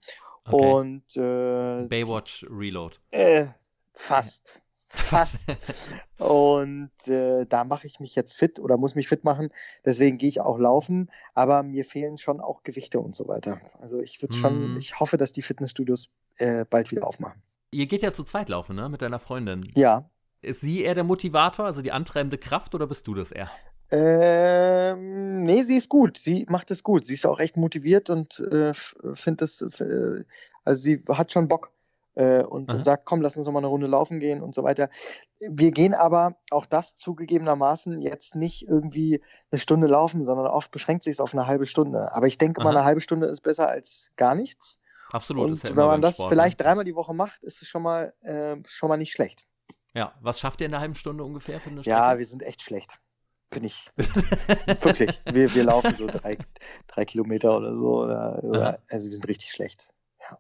Okay. 0.45 0.73
Und 0.73 1.17
äh, 1.17 1.87
Baywatch 1.87 2.47
Reload. 2.51 2.99
Äh, 3.11 3.47
fast. 3.95 4.64
Fast. 4.95 5.49
und 6.18 6.90
äh, 7.07 7.45
da 7.47 7.64
mache 7.64 7.86
ich 7.86 8.01
mich 8.01 8.14
jetzt 8.14 8.36
fit 8.36 8.61
oder 8.61 8.76
muss 8.76 8.95
mich 8.95 9.09
fit 9.09 9.24
machen. 9.24 9.51
Deswegen 9.84 10.18
gehe 10.18 10.28
ich 10.28 10.40
auch 10.40 10.59
laufen. 10.59 11.11
Aber 11.34 11.62
mir 11.62 11.84
fehlen 11.84 12.18
schon 12.18 12.40
auch 12.40 12.62
Gewichte 12.62 13.01
und 13.01 13.14
so 13.14 13.28
weiter. 13.28 13.61
Also 13.78 14.01
ich 14.01 14.22
würde 14.22 14.36
schon, 14.36 14.74
mm. 14.74 14.76
ich 14.78 15.01
hoffe, 15.01 15.16
dass 15.16 15.32
die 15.32 15.42
Fitnessstudios 15.42 16.11
äh, 16.38 16.64
bald 16.68 16.90
wieder 16.90 17.07
aufmachen. 17.07 17.42
Ihr 17.70 17.86
geht 17.86 18.03
ja 18.03 18.14
zu 18.14 18.24
zweit 18.24 18.49
laufen, 18.49 18.76
ne? 18.76 18.88
Mit 18.88 19.03
deiner 19.03 19.18
Freundin. 19.18 19.68
Ja. 19.74 20.09
Ist 20.42 20.61
sie 20.61 20.82
eher 20.82 20.95
der 20.95 21.05
Motivator, 21.05 21.66
also 21.66 21.82
die 21.82 21.92
antreibende 21.92 22.38
Kraft, 22.38 22.74
oder 22.74 22.86
bist 22.86 23.07
du 23.07 23.14
das 23.14 23.32
eher? 23.32 23.51
Ähm, 23.90 25.42
nee, 25.42 25.62
sie 25.62 25.76
ist 25.76 25.88
gut. 25.88 26.18
Sie 26.18 26.47
macht 26.49 26.70
es 26.70 26.82
gut. 26.82 27.05
Sie 27.07 27.14
ist 27.14 27.26
auch 27.26 27.40
echt 27.40 27.57
motiviert 27.57 28.11
und 28.11 28.40
äh, 28.40 28.72
findet 28.74 29.42
es, 29.42 29.62
äh, 29.80 30.24
also 30.64 30.82
sie 30.82 31.03
hat 31.09 31.32
schon 31.32 31.49
Bock 31.49 31.72
und, 32.17 32.73
und, 32.73 32.85
sagt, 32.85 33.05
komm, 33.05 33.21
lass 33.21 33.37
uns 33.37 33.47
noch 33.47 33.53
mal 33.53 33.59
eine 33.59 33.67
Runde 33.67 33.87
laufen 33.87 34.21
gehen 34.21 34.43
und 34.43 34.55
so 34.55 34.62
weiter. 34.62 34.89
Wir 35.51 35.73
gehen 35.73 35.95
aber 35.95 36.37
auch 36.51 36.67
das 36.67 36.97
zugegebenermaßen 36.97 38.01
jetzt 38.01 38.37
nicht 38.37 38.69
irgendwie 38.69 39.23
eine 39.51 39.59
Stunde 39.59 39.87
laufen, 39.87 40.25
sondern 40.25 40.47
oft 40.47 40.71
beschränkt 40.71 41.03
sich 41.03 41.15
es 41.15 41.21
auf 41.21 41.35
eine 41.35 41.47
halbe 41.47 41.67
Stunde. 41.67 42.12
Aber 42.12 42.27
ich 42.27 42.39
denke 42.39 42.61
Aha. 42.61 42.65
mal, 42.69 42.77
eine 42.77 42.85
halbe 42.85 43.01
Stunde 43.01 43.27
ist 43.27 43.41
besser 43.41 43.69
als 43.69 44.12
gar 44.17 44.35
nichts. 44.35 44.81
Absolut. 45.11 45.51
Und 45.51 45.62
ja 45.62 45.77
wenn 45.77 45.87
man 45.87 46.03
das 46.03 46.15
Sport, 46.15 46.31
ne? 46.31 46.37
vielleicht 46.37 46.61
dreimal 46.61 46.85
die 46.85 46.95
Woche 46.95 47.15
macht, 47.15 47.43
ist 47.43 47.62
es 47.62 47.69
schon 47.69 47.83
mal, 47.83 48.15
äh, 48.21 48.57
schon 48.67 48.89
mal 48.89 48.97
nicht 48.97 49.12
schlecht. 49.12 49.47
Ja, 49.93 50.15
was 50.21 50.41
schafft 50.41 50.61
ihr 50.61 50.67
in 50.67 50.75
einer 50.75 50.81
halben 50.81 50.97
Stunde 50.97 51.25
ungefähr 51.25 51.61
für 51.61 51.71
eine 51.71 51.83
Strecke? 51.83 51.97
Ja, 51.97 52.19
wir 52.19 52.27
sind 52.27 52.43
echt 52.43 52.62
schlecht 52.62 52.99
bin 53.55 53.65
ich. 53.65 53.91
Wirklich. 53.97 55.23
Wir, 55.25 55.55
wir 55.55 55.65
laufen 55.65 55.95
so 55.95 56.07
drei, 56.07 56.37
drei 56.89 57.05
Kilometer 57.05 57.57
oder 57.57 57.75
so. 57.75 58.03
Oder, 58.03 58.43
oder, 58.45 58.83
also 58.91 59.07
wir 59.07 59.12
sind 59.12 59.27
richtig 59.29 59.53
schlecht. 59.53 59.95
Ja. 60.21 60.39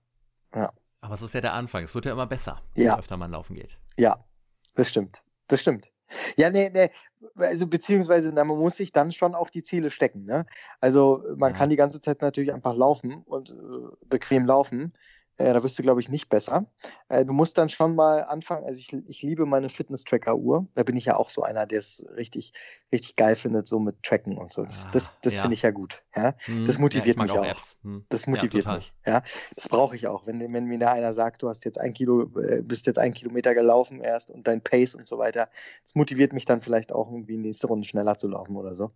ja. 0.54 0.72
Aber 1.04 1.14
es 1.14 1.20
ist 1.20 1.34
ja 1.34 1.42
der 1.42 1.52
Anfang. 1.52 1.84
Es 1.84 1.94
wird 1.94 2.06
ja 2.06 2.12
immer 2.12 2.26
besser, 2.26 2.62
ja. 2.74 2.94
je 2.94 2.98
öfter 2.98 3.18
man 3.18 3.30
laufen 3.30 3.54
geht. 3.54 3.78
Ja, 3.98 4.24
das 4.74 4.88
stimmt. 4.88 5.22
Das 5.48 5.60
stimmt. 5.60 5.90
Ja, 6.36 6.48
nee, 6.48 6.70
nee, 6.72 6.88
also 7.36 7.66
beziehungsweise 7.66 8.32
na, 8.32 8.42
man 8.44 8.58
muss 8.58 8.76
sich 8.76 8.90
dann 8.90 9.12
schon 9.12 9.34
auch 9.34 9.50
die 9.50 9.62
Ziele 9.62 9.90
stecken. 9.90 10.24
Ne? 10.24 10.46
Also 10.80 11.22
man 11.36 11.52
ja. 11.52 11.58
kann 11.58 11.68
die 11.68 11.76
ganze 11.76 12.00
Zeit 12.00 12.22
natürlich 12.22 12.54
einfach 12.54 12.74
laufen 12.74 13.22
und 13.26 13.50
äh, 13.50 13.54
bequem 14.06 14.46
laufen. 14.46 14.94
Äh, 15.36 15.52
da 15.52 15.62
wirst 15.62 15.78
du, 15.78 15.82
glaube 15.82 16.00
ich, 16.00 16.08
nicht 16.08 16.28
besser. 16.28 16.66
Äh, 17.08 17.24
du 17.24 17.32
musst 17.32 17.58
dann 17.58 17.68
schon 17.68 17.94
mal 17.96 18.22
anfangen. 18.22 18.64
Also 18.64 18.78
ich, 18.78 18.92
ich 19.06 19.22
liebe 19.22 19.46
meine 19.46 19.68
Fitness-Tracker-Uhr. 19.68 20.68
Da 20.74 20.82
bin 20.84 20.96
ich 20.96 21.06
ja 21.06 21.16
auch 21.16 21.30
so 21.30 21.42
einer, 21.42 21.66
der 21.66 21.80
es 21.80 22.06
richtig, 22.16 22.52
richtig 22.92 23.16
geil 23.16 23.34
findet, 23.34 23.66
so 23.66 23.80
mit 23.80 24.02
Tracken 24.02 24.38
und 24.38 24.52
so. 24.52 24.64
Das, 24.64 24.86
ah, 24.86 24.90
das, 24.92 25.14
das 25.22 25.36
ja. 25.36 25.42
finde 25.42 25.54
ich 25.54 25.62
ja 25.62 25.70
gut. 25.72 26.04
Ja? 26.14 26.34
Hm, 26.44 26.66
das 26.66 26.78
motiviert 26.78 27.16
ja, 27.16 27.22
mich 27.22 27.32
auch. 27.32 27.62
Hm. 27.82 28.04
Das 28.08 28.26
motiviert 28.26 28.66
ja, 28.66 28.76
mich. 28.76 28.92
Ja? 29.06 29.22
Das 29.56 29.68
brauche 29.68 29.96
ich 29.96 30.06
auch. 30.06 30.26
Wenn, 30.26 30.40
wenn 30.52 30.66
mir 30.66 30.78
da 30.78 30.92
einer 30.92 31.14
sagt, 31.14 31.42
du 31.42 31.48
hast 31.48 31.64
jetzt 31.64 31.80
ein 31.80 31.94
Kilo, 31.94 32.30
äh, 32.38 32.62
bist 32.62 32.86
jetzt 32.86 32.98
ein 32.98 33.12
Kilometer 33.12 33.54
gelaufen 33.54 34.00
erst 34.00 34.30
und 34.30 34.46
dein 34.46 34.62
Pace 34.62 34.94
und 34.94 35.08
so 35.08 35.18
weiter, 35.18 35.48
das 35.82 35.94
motiviert 35.94 36.32
mich 36.32 36.44
dann 36.44 36.60
vielleicht 36.60 36.92
auch 36.92 37.10
irgendwie 37.10 37.36
nächste 37.36 37.66
Runde 37.66 37.88
schneller 37.88 38.18
zu 38.18 38.28
laufen 38.28 38.56
oder 38.56 38.74
so. 38.74 38.92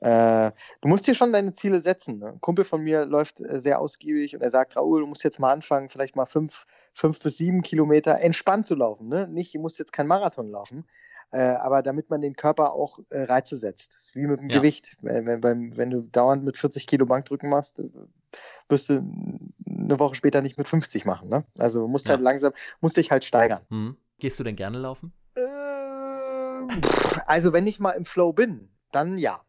Äh, 0.00 0.52
du 0.80 0.88
musst 0.88 1.06
dir 1.06 1.14
schon 1.14 1.32
deine 1.32 1.52
Ziele 1.52 1.80
setzen. 1.80 2.18
Ne? 2.18 2.28
Ein 2.28 2.40
Kumpel 2.40 2.64
von 2.64 2.82
mir 2.82 3.04
läuft 3.04 3.40
äh, 3.40 3.60
sehr 3.60 3.80
ausgiebig 3.80 4.34
und 4.34 4.42
er 4.42 4.50
sagt, 4.50 4.76
Raoul, 4.76 5.00
du 5.00 5.06
musst 5.06 5.24
jetzt 5.24 5.38
mal 5.38 5.52
anfangen, 5.52 5.90
vielleicht 5.90 6.16
mal 6.16 6.24
fünf, 6.24 6.66
fünf 6.94 7.22
bis 7.22 7.36
sieben 7.36 7.62
Kilometer 7.62 8.20
entspannt 8.20 8.66
zu 8.66 8.74
laufen. 8.74 9.08
Ne? 9.08 9.28
Nicht, 9.28 9.54
du 9.54 9.60
musst 9.60 9.78
jetzt 9.78 9.92
kein 9.92 10.06
Marathon 10.06 10.50
laufen, 10.50 10.86
äh, 11.32 11.40
aber 11.40 11.82
damit 11.82 12.08
man 12.08 12.22
den 12.22 12.34
Körper 12.34 12.72
auch 12.72 12.98
äh, 13.10 13.24
Reize 13.24 13.58
setzt. 13.58 13.94
Das 13.94 14.04
ist 14.04 14.16
wie 14.16 14.26
mit 14.26 14.40
dem 14.40 14.48
ja. 14.48 14.56
Gewicht. 14.56 14.96
Wenn, 15.02 15.42
wenn, 15.42 15.76
wenn, 15.76 15.90
du 15.90 16.00
dauernd 16.00 16.44
mit 16.44 16.56
40 16.56 16.86
Kilo 16.86 17.04
Bankdrücken 17.04 17.50
machst, 17.50 17.82
wirst 18.70 18.88
du 18.88 19.04
eine 19.66 19.98
Woche 19.98 20.14
später 20.14 20.40
nicht 20.40 20.56
mit 20.56 20.66
50 20.66 21.04
machen. 21.04 21.28
Ne? 21.28 21.44
Also 21.58 21.86
musst 21.88 22.06
ja. 22.06 22.12
halt 22.12 22.22
langsam, 22.22 22.54
musst 22.80 22.96
dich 22.96 23.10
halt 23.10 23.24
steigern. 23.24 23.66
Mhm. 23.68 23.96
Gehst 24.18 24.40
du 24.40 24.44
denn 24.44 24.56
gerne 24.56 24.78
laufen? 24.78 25.12
Äh, 25.34 25.42
also 27.26 27.52
wenn 27.52 27.66
ich 27.66 27.80
mal 27.80 27.92
im 27.92 28.06
Flow 28.06 28.32
bin, 28.32 28.70
dann 28.92 29.18
ja. 29.18 29.42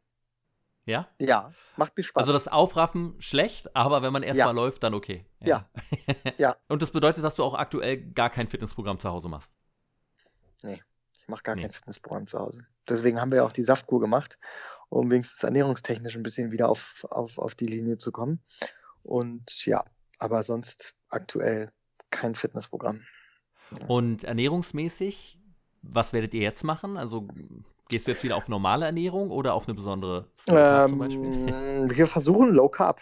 Ja? 0.91 1.07
Ja, 1.19 1.53
macht 1.77 1.97
mir 1.97 2.03
Spaß. 2.03 2.21
Also 2.21 2.33
das 2.33 2.47
Aufraffen 2.47 3.15
schlecht, 3.19 3.75
aber 3.75 4.01
wenn 4.01 4.13
man 4.13 4.23
erstmal 4.23 4.47
ja. 4.47 4.51
läuft, 4.51 4.83
dann 4.83 4.93
okay. 4.93 5.25
Ja. 5.39 5.69
ja. 6.37 6.55
Und 6.67 6.81
das 6.81 6.91
bedeutet, 6.91 7.23
dass 7.23 7.35
du 7.35 7.43
auch 7.43 7.55
aktuell 7.55 7.97
gar 8.11 8.29
kein 8.29 8.47
Fitnessprogramm 8.47 8.99
zu 8.99 9.09
Hause 9.09 9.29
machst? 9.29 9.51
Nee, 10.63 10.81
ich 11.17 11.27
mache 11.27 11.43
gar 11.43 11.55
nee. 11.55 11.63
kein 11.63 11.71
Fitnessprogramm 11.71 12.27
zu 12.27 12.39
Hause. 12.39 12.65
Deswegen 12.87 13.19
haben 13.19 13.31
wir 13.31 13.37
ja 13.37 13.45
auch 13.45 13.51
die 13.51 13.63
Saftkur 13.63 13.99
gemacht, 13.99 14.37
um 14.89 15.09
wenigstens 15.09 15.43
ernährungstechnisch 15.43 16.15
ein 16.15 16.23
bisschen 16.23 16.51
wieder 16.51 16.69
auf, 16.69 17.07
auf, 17.09 17.37
auf 17.37 17.55
die 17.55 17.67
Linie 17.67 17.97
zu 17.97 18.11
kommen. 18.11 18.43
Und 19.03 19.65
ja, 19.65 19.83
aber 20.19 20.43
sonst 20.43 20.95
aktuell 21.09 21.71
kein 22.09 22.35
Fitnessprogramm. 22.35 23.01
Und 23.87 24.23
ernährungsmäßig, 24.23 25.39
was 25.81 26.13
werdet 26.13 26.33
ihr 26.33 26.41
jetzt 26.41 26.63
machen? 26.63 26.97
Also 26.97 27.27
Gehst 27.91 28.07
du 28.07 28.11
jetzt 28.11 28.23
wieder 28.23 28.37
auf 28.37 28.47
normale 28.47 28.85
Ernährung 28.85 29.31
oder 29.31 29.53
auf 29.53 29.67
eine 29.67 29.75
besondere 29.75 30.29
ähm, 30.47 30.89
zum 30.91 30.97
Beispiel? 30.97 31.89
Wir 31.89 32.07
versuchen 32.07 32.53
Low 32.53 32.69
Carb. 32.69 33.01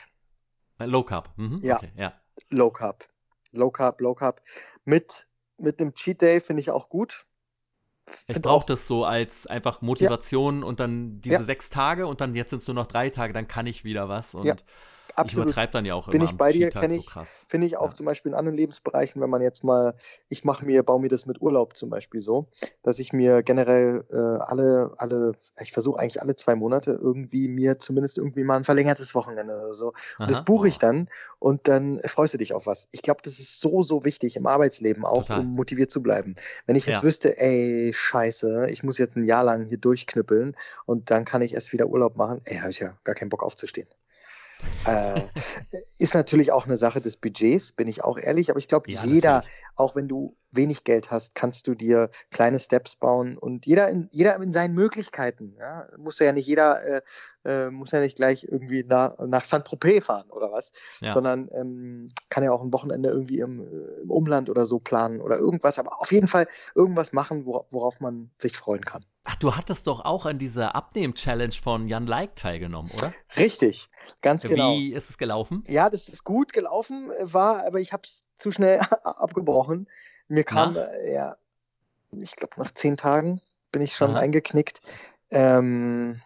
Äh, 0.80 0.86
Low 0.86 1.04
Carb, 1.04 1.30
mhm. 1.36 1.60
ja. 1.62 1.76
Okay, 1.76 1.92
ja. 1.96 2.14
Low 2.50 2.72
Carb. 2.72 3.06
Low 3.52 3.70
Carb, 3.70 4.02
Low 4.02 4.16
Carb. 4.16 4.42
Mit, 4.86 5.28
mit 5.60 5.80
einem 5.80 5.94
Cheat 5.94 6.24
Day 6.24 6.42
finde 6.42 6.62
ich 6.62 6.72
auch 6.72 6.90
gut. 6.90 7.28
Find 8.08 8.38
ich 8.38 8.42
brauche 8.42 8.66
das 8.66 8.88
so 8.88 9.06
als 9.06 9.46
einfach 9.46 9.84
Motivation 9.84 10.62
ja. 10.62 10.66
und 10.66 10.80
dann 10.80 11.22
diese 11.22 11.36
ja. 11.36 11.44
sechs 11.44 11.70
Tage 11.70 12.08
und 12.08 12.20
dann 12.20 12.34
jetzt 12.34 12.50
sind 12.50 12.64
es 12.64 12.68
nur 12.68 12.74
noch 12.74 12.88
drei 12.88 13.12
Tage, 13.12 13.32
dann 13.32 13.48
kann 13.48 13.68
ich 13.68 13.84
wieder 13.84 14.10
was. 14.10 14.34
Und 14.34 14.46
ja. 14.46 14.56
Absolut. 15.20 15.48
Ich 15.48 15.52
übertreibe 15.52 15.74
dann 15.74 15.86
ja 15.86 15.96
auch 15.96 16.10
Bin 16.10 16.22
ich 16.22 16.34
bei 16.34 16.52
dir, 16.52 16.70
kenne 16.70 16.96
ich, 16.96 17.10
so 17.10 17.22
finde 17.48 17.68
ich 17.68 17.78
auch 17.78 17.90
ja. 17.90 17.94
zum 17.94 18.06
Beispiel 18.06 18.32
in 18.32 18.38
anderen 18.38 18.58
Lebensbereichen, 18.58 19.22
wenn 19.22 19.30
man 19.30 19.42
jetzt 19.42 19.64
mal, 19.64 19.96
ich 20.30 20.44
mache 20.44 20.66
mir, 20.66 20.84
baue 20.84 21.00
mir 21.02 21.10
das 21.10 21.26
mit 21.26 21.42
Urlaub 21.42 21.76
zum 21.76 21.90
Beispiel 21.90 22.22
so, 22.22 22.48
dass 22.84 23.00
ich 23.00 23.14
mir 23.14 23.44
generell 23.44 24.06
äh, 24.12 24.16
alle, 24.16 24.94
alle, 24.98 25.34
ich 25.62 25.72
versuche 25.72 26.00
eigentlich 26.00 26.22
alle 26.22 26.36
zwei 26.36 26.56
Monate 26.56 26.92
irgendwie 26.92 27.48
mir 27.48 27.80
zumindest 27.80 28.18
irgendwie 28.18 28.44
mal 28.44 28.58
ein 28.58 28.64
verlängertes 28.64 29.16
Wochenende 29.16 29.56
oder 29.58 29.74
so. 29.74 29.94
Und 30.18 30.30
das 30.30 30.44
buche 30.46 30.68
ich 30.68 30.80
dann 30.80 31.10
und 31.40 31.68
dann 31.68 32.00
freust 32.00 32.34
du 32.34 32.38
dich 32.38 32.54
auf 32.54 32.66
was. 32.66 32.88
Ich 32.92 33.02
glaube, 33.02 33.22
das 33.24 33.40
ist 33.40 33.60
so, 33.60 33.82
so 33.82 34.06
wichtig 34.06 34.36
im 34.36 34.48
Arbeitsleben 34.48 35.06
auch, 35.06 35.22
Total. 35.22 35.42
um 35.42 35.56
motiviert 35.56 35.92
zu 35.92 36.02
bleiben. 36.02 36.36
Wenn 36.66 36.76
ich 36.76 36.86
jetzt 36.86 37.00
ja. 37.00 37.04
wüsste, 37.04 37.38
ey, 37.40 37.92
scheiße, 37.94 38.68
ich 38.70 38.84
muss 38.84 38.98
jetzt 38.98 39.16
ein 39.18 39.24
Jahr 39.24 39.44
lang 39.44 39.66
hier 39.66 39.78
durchknüppeln 39.78 40.56
und 40.86 41.12
dann 41.12 41.26
kann 41.26 41.42
ich 41.42 41.54
erst 41.54 41.74
wieder 41.74 41.88
Urlaub 41.88 42.18
machen, 42.18 42.42
ey, 42.46 42.58
habe 42.58 42.70
ich 42.70 42.80
ja 42.80 42.98
gar 43.04 43.16
keinen 43.16 43.30
Bock 43.30 43.44
aufzustehen. 43.44 43.88
Äh, 44.86 45.28
ist 46.00 46.16
natürlich 46.16 46.52
auch 46.52 46.66
eine 46.66 46.78
Sache 46.78 47.02
des 47.02 47.18
Budgets, 47.18 47.74
bin 47.74 47.88
ich 47.88 48.04
auch 48.04 48.18
ehrlich, 48.18 48.50
aber 48.50 48.60
ich 48.60 48.68
glaube, 48.68 48.90
Ja, 48.92 49.04
jeder, 49.04 49.32
natürlich. 49.36 49.54
auch 49.76 49.96
wenn 49.96 50.08
du 50.08 50.36
wenig 50.52 50.84
Geld 50.84 51.12
hast, 51.12 51.36
kannst 51.36 51.68
du 51.68 51.76
dir 51.76 52.10
kleine 52.32 52.60
Steps 52.60 52.96
bauen 52.96 53.38
und 53.38 53.66
jeder 53.68 53.90
in, 53.90 54.10
jeder 54.12 54.36
in 54.38 54.52
seinen 54.52 54.74
Möglichkeiten. 54.74 55.56
Ja? 55.60 55.88
Muss 55.98 56.18
ja 56.20 56.32
nicht 56.32 56.48
jeder, 56.48 56.84
äh, 56.86 57.02
äh, 57.46 57.70
muss 57.70 57.92
ja 57.92 58.00
nicht 58.00 58.16
gleich 58.16 58.46
irgendwie 58.46 58.84
nach, 58.84 59.18
nach 59.20 59.44
Saint-Tropez 59.44 60.06
fahren 60.06 60.30
oder 60.32 60.52
was, 60.52 60.72
Ja. 61.02 61.12
sondern 61.12 61.50
ähm, 61.54 62.12
kann 62.30 62.44
ja 62.44 62.52
auch 62.52 62.64
ein 62.64 62.74
Wochenende 62.74 63.10
irgendwie 63.10 63.40
im, 63.40 63.60
äh, 63.60 64.02
im 64.02 64.10
Umland 64.10 64.50
oder 64.50 64.66
so 64.66 64.80
planen 64.80 65.22
oder 65.22 65.38
irgendwas, 65.38 65.78
aber 65.78 66.02
auf 66.02 66.12
jeden 66.12 66.28
Fall 66.28 66.48
irgendwas 66.74 67.14
machen, 67.14 67.46
wora- 67.46 67.66
worauf 67.70 68.00
man 68.00 68.32
sich 68.40 68.58
freuen 68.58 68.84
kann. 68.86 69.06
Ach, 69.32 69.36
du 69.36 69.56
hattest 69.56 69.86
doch 69.86 70.04
auch 70.06 70.26
an 70.26 70.40
dieser 70.40 70.74
Abnehm-Challenge 70.74 71.54
von 71.54 71.88
Jan 71.88 72.08
Like 72.08 72.36
teilgenommen, 72.36 72.90
oder? 72.90 73.14
Richtig, 73.38 73.88
ganz 74.24 74.42
genau. 74.42 74.74
Wie 74.74 74.92
ist 74.92 75.12
es 75.12 75.20
gelaufen? 75.20 75.64
Ja, 75.68 75.92
das 75.92 76.10
ist 76.10 76.24
gut 76.24 76.52
gelaufen, 76.52 77.10
war, 77.22 77.64
aber 77.68 77.80
ich 77.80 77.94
habe 77.94 78.02
es 78.06 78.26
zu 78.38 78.52
schnell 78.52 78.80
abgebrochen. 79.04 79.88
Mir 80.30 80.44
kam, 80.44 80.78
äh, 80.78 81.14
ja, 81.14 81.38
ich 82.12 82.36
glaube, 82.36 82.56
nach 82.58 82.72
zehn 82.72 82.98
Tagen 82.98 83.40
bin 83.72 83.84
ich 83.84 83.96
schon 83.96 84.16
Aha. 84.16 84.20
eingeknickt. 84.20 84.82
Ähm, 85.30 86.22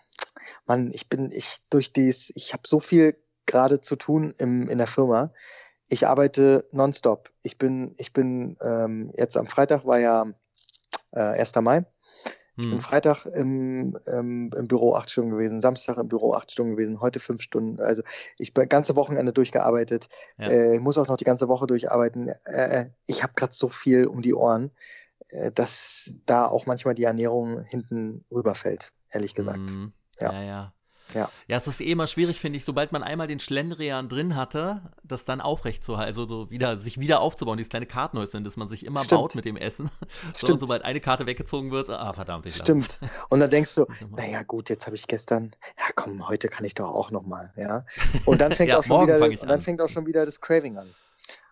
Mann, 0.66 0.89
ich 0.93 1.10
bin, 1.10 1.30
ich 1.30 1.58
durch 1.70 1.91
dies, 1.91 2.32
ich 2.36 2.54
habe 2.54 2.64
so 2.66 2.80
viel 2.80 3.22
gerade 3.45 3.82
zu 3.82 3.97
tun 3.97 4.34
im, 4.38 4.70
in 4.70 4.78
der 4.78 4.88
Firma. 4.88 5.34
Ich 5.89 6.08
arbeite 6.08 6.70
nonstop. 6.72 7.32
Ich 7.41 7.58
bin, 7.58 7.95
ich 7.97 8.14
bin, 8.14 8.56
ähm, 8.62 9.12
jetzt 9.18 9.36
am 9.36 9.47
Freitag 9.47 9.86
war 9.86 9.99
ja 9.99 10.26
äh, 11.12 11.20
1. 11.20 11.56
Mai. 11.56 11.86
Ich 12.56 12.66
bin 12.66 12.74
Hm. 12.74 12.82
Freitag 12.82 13.26
im, 13.26 13.97
im, 14.06 14.51
im 14.56 14.68
Büro 14.68 14.93
acht 14.93 15.10
Stunden 15.10 15.32
gewesen, 15.32 15.60
Samstag 15.60 15.97
im 15.97 16.08
Büro 16.08 16.34
acht 16.34 16.51
Stunden 16.51 16.76
gewesen, 16.76 17.01
heute 17.01 17.20
fünf 17.20 17.41
Stunden. 17.41 17.80
Also 17.82 18.04
ich 18.38 18.54
bin 18.54 18.70
ganze 18.70 18.95
Wochenende 18.95 19.34
durchgearbeitet, 19.34 20.08
Ja. 20.38 20.49
äh, 20.49 20.80
muss 20.80 20.97
auch 20.97 21.08
noch 21.08 21.18
die 21.18 21.24
ganze 21.26 21.47
Woche 21.47 21.66
durcharbeiten. 21.66 22.30
Äh, 22.45 22.91
ich 23.08 23.24
habe 23.24 23.34
gerade 23.36 23.54
so 23.54 23.70
viel 23.70 24.06
um 24.06 24.22
die 24.22 24.36
Ohren, 24.36 24.70
äh, 25.30 25.51
dass 25.51 26.14
da 26.26 26.45
auch 26.45 26.66
manchmal 26.68 26.93
die 26.93 27.06
Ernährung 27.06 27.64
hinten 27.64 28.24
rüberfällt, 28.32 28.93
ehrlich 29.10 29.34
gesagt. 29.34 29.58
Mhm. 29.60 29.93
Ja. 30.20 30.32
Ja, 30.32 30.43
ja. 30.43 30.74
Ja. 31.14 31.30
Ja, 31.47 31.57
es 31.57 31.68
ist 31.68 31.82
eh 31.82 31.91
immer 31.91 32.07
schwierig, 32.07 32.39
finde 32.39 32.57
ich, 32.57 32.66
sobald 32.66 32.91
man 32.91 33.03
einmal 33.03 33.28
den 33.28 33.39
Schlendrian 33.39 34.09
drin 34.09 34.36
hatte, 34.36 34.82
das 35.03 35.26
dann 35.26 35.41
aufrechtzuerhalten, 35.41 36.07
also 36.07 36.26
so 36.26 36.49
wieder, 36.49 36.78
sich 36.78 36.99
wieder 36.99 37.20
aufzubauen, 37.22 37.57
dieses 37.57 37.70
kleine 37.70 37.86
Kartenhäuschen, 37.86 38.43
das 38.43 38.57
man 38.57 38.70
sich 38.70 38.86
immer 38.86 39.03
Stimmt. 39.03 39.22
baut 39.22 39.36
mit 39.36 39.45
dem 39.45 39.57
Essen. 39.57 39.89
So, 40.36 40.53
und 40.53 40.59
sobald 40.59 40.84
eine 40.84 40.99
Karte 40.99 41.26
weggezogen 41.26 41.72
wird, 41.72 41.89
ah, 41.89 42.14
verdammt, 42.14 42.45
ich 42.45 42.57
lass 42.57 42.66
Stimmt. 42.66 42.97
es. 43.01 43.09
Und 43.30 43.39
dann 43.39 43.49
denkst 43.49 43.76
du, 43.76 43.86
naja 44.16 44.43
gut, 44.43 44.70
jetzt 44.70 44.86
habe 44.86 44.95
ich 44.95 45.07
gestern, 45.07 45.51
ja 45.78 45.86
komm, 45.95 46.28
heute 46.28 46.47
kann 46.49 46.66
ich 46.66 46.74
doch 46.74 46.89
auch 46.89 47.11
nochmal, 47.11 47.51
ja. 47.55 47.86
Und 48.26 48.41
dann 48.41 48.51
fängt 48.55 48.70
Ja, 48.70 48.80
auch 48.80 48.84
schon 48.84 49.03
wieder, 49.07 49.22
und 49.24 49.41
dann 49.43 49.49
an. 49.51 49.61
fängt 49.61 49.82
auch 49.82 49.89
schon 49.89 50.05
wieder 50.05 50.26
das 50.26 50.41
Craving 50.41 50.78
an. 50.78 50.89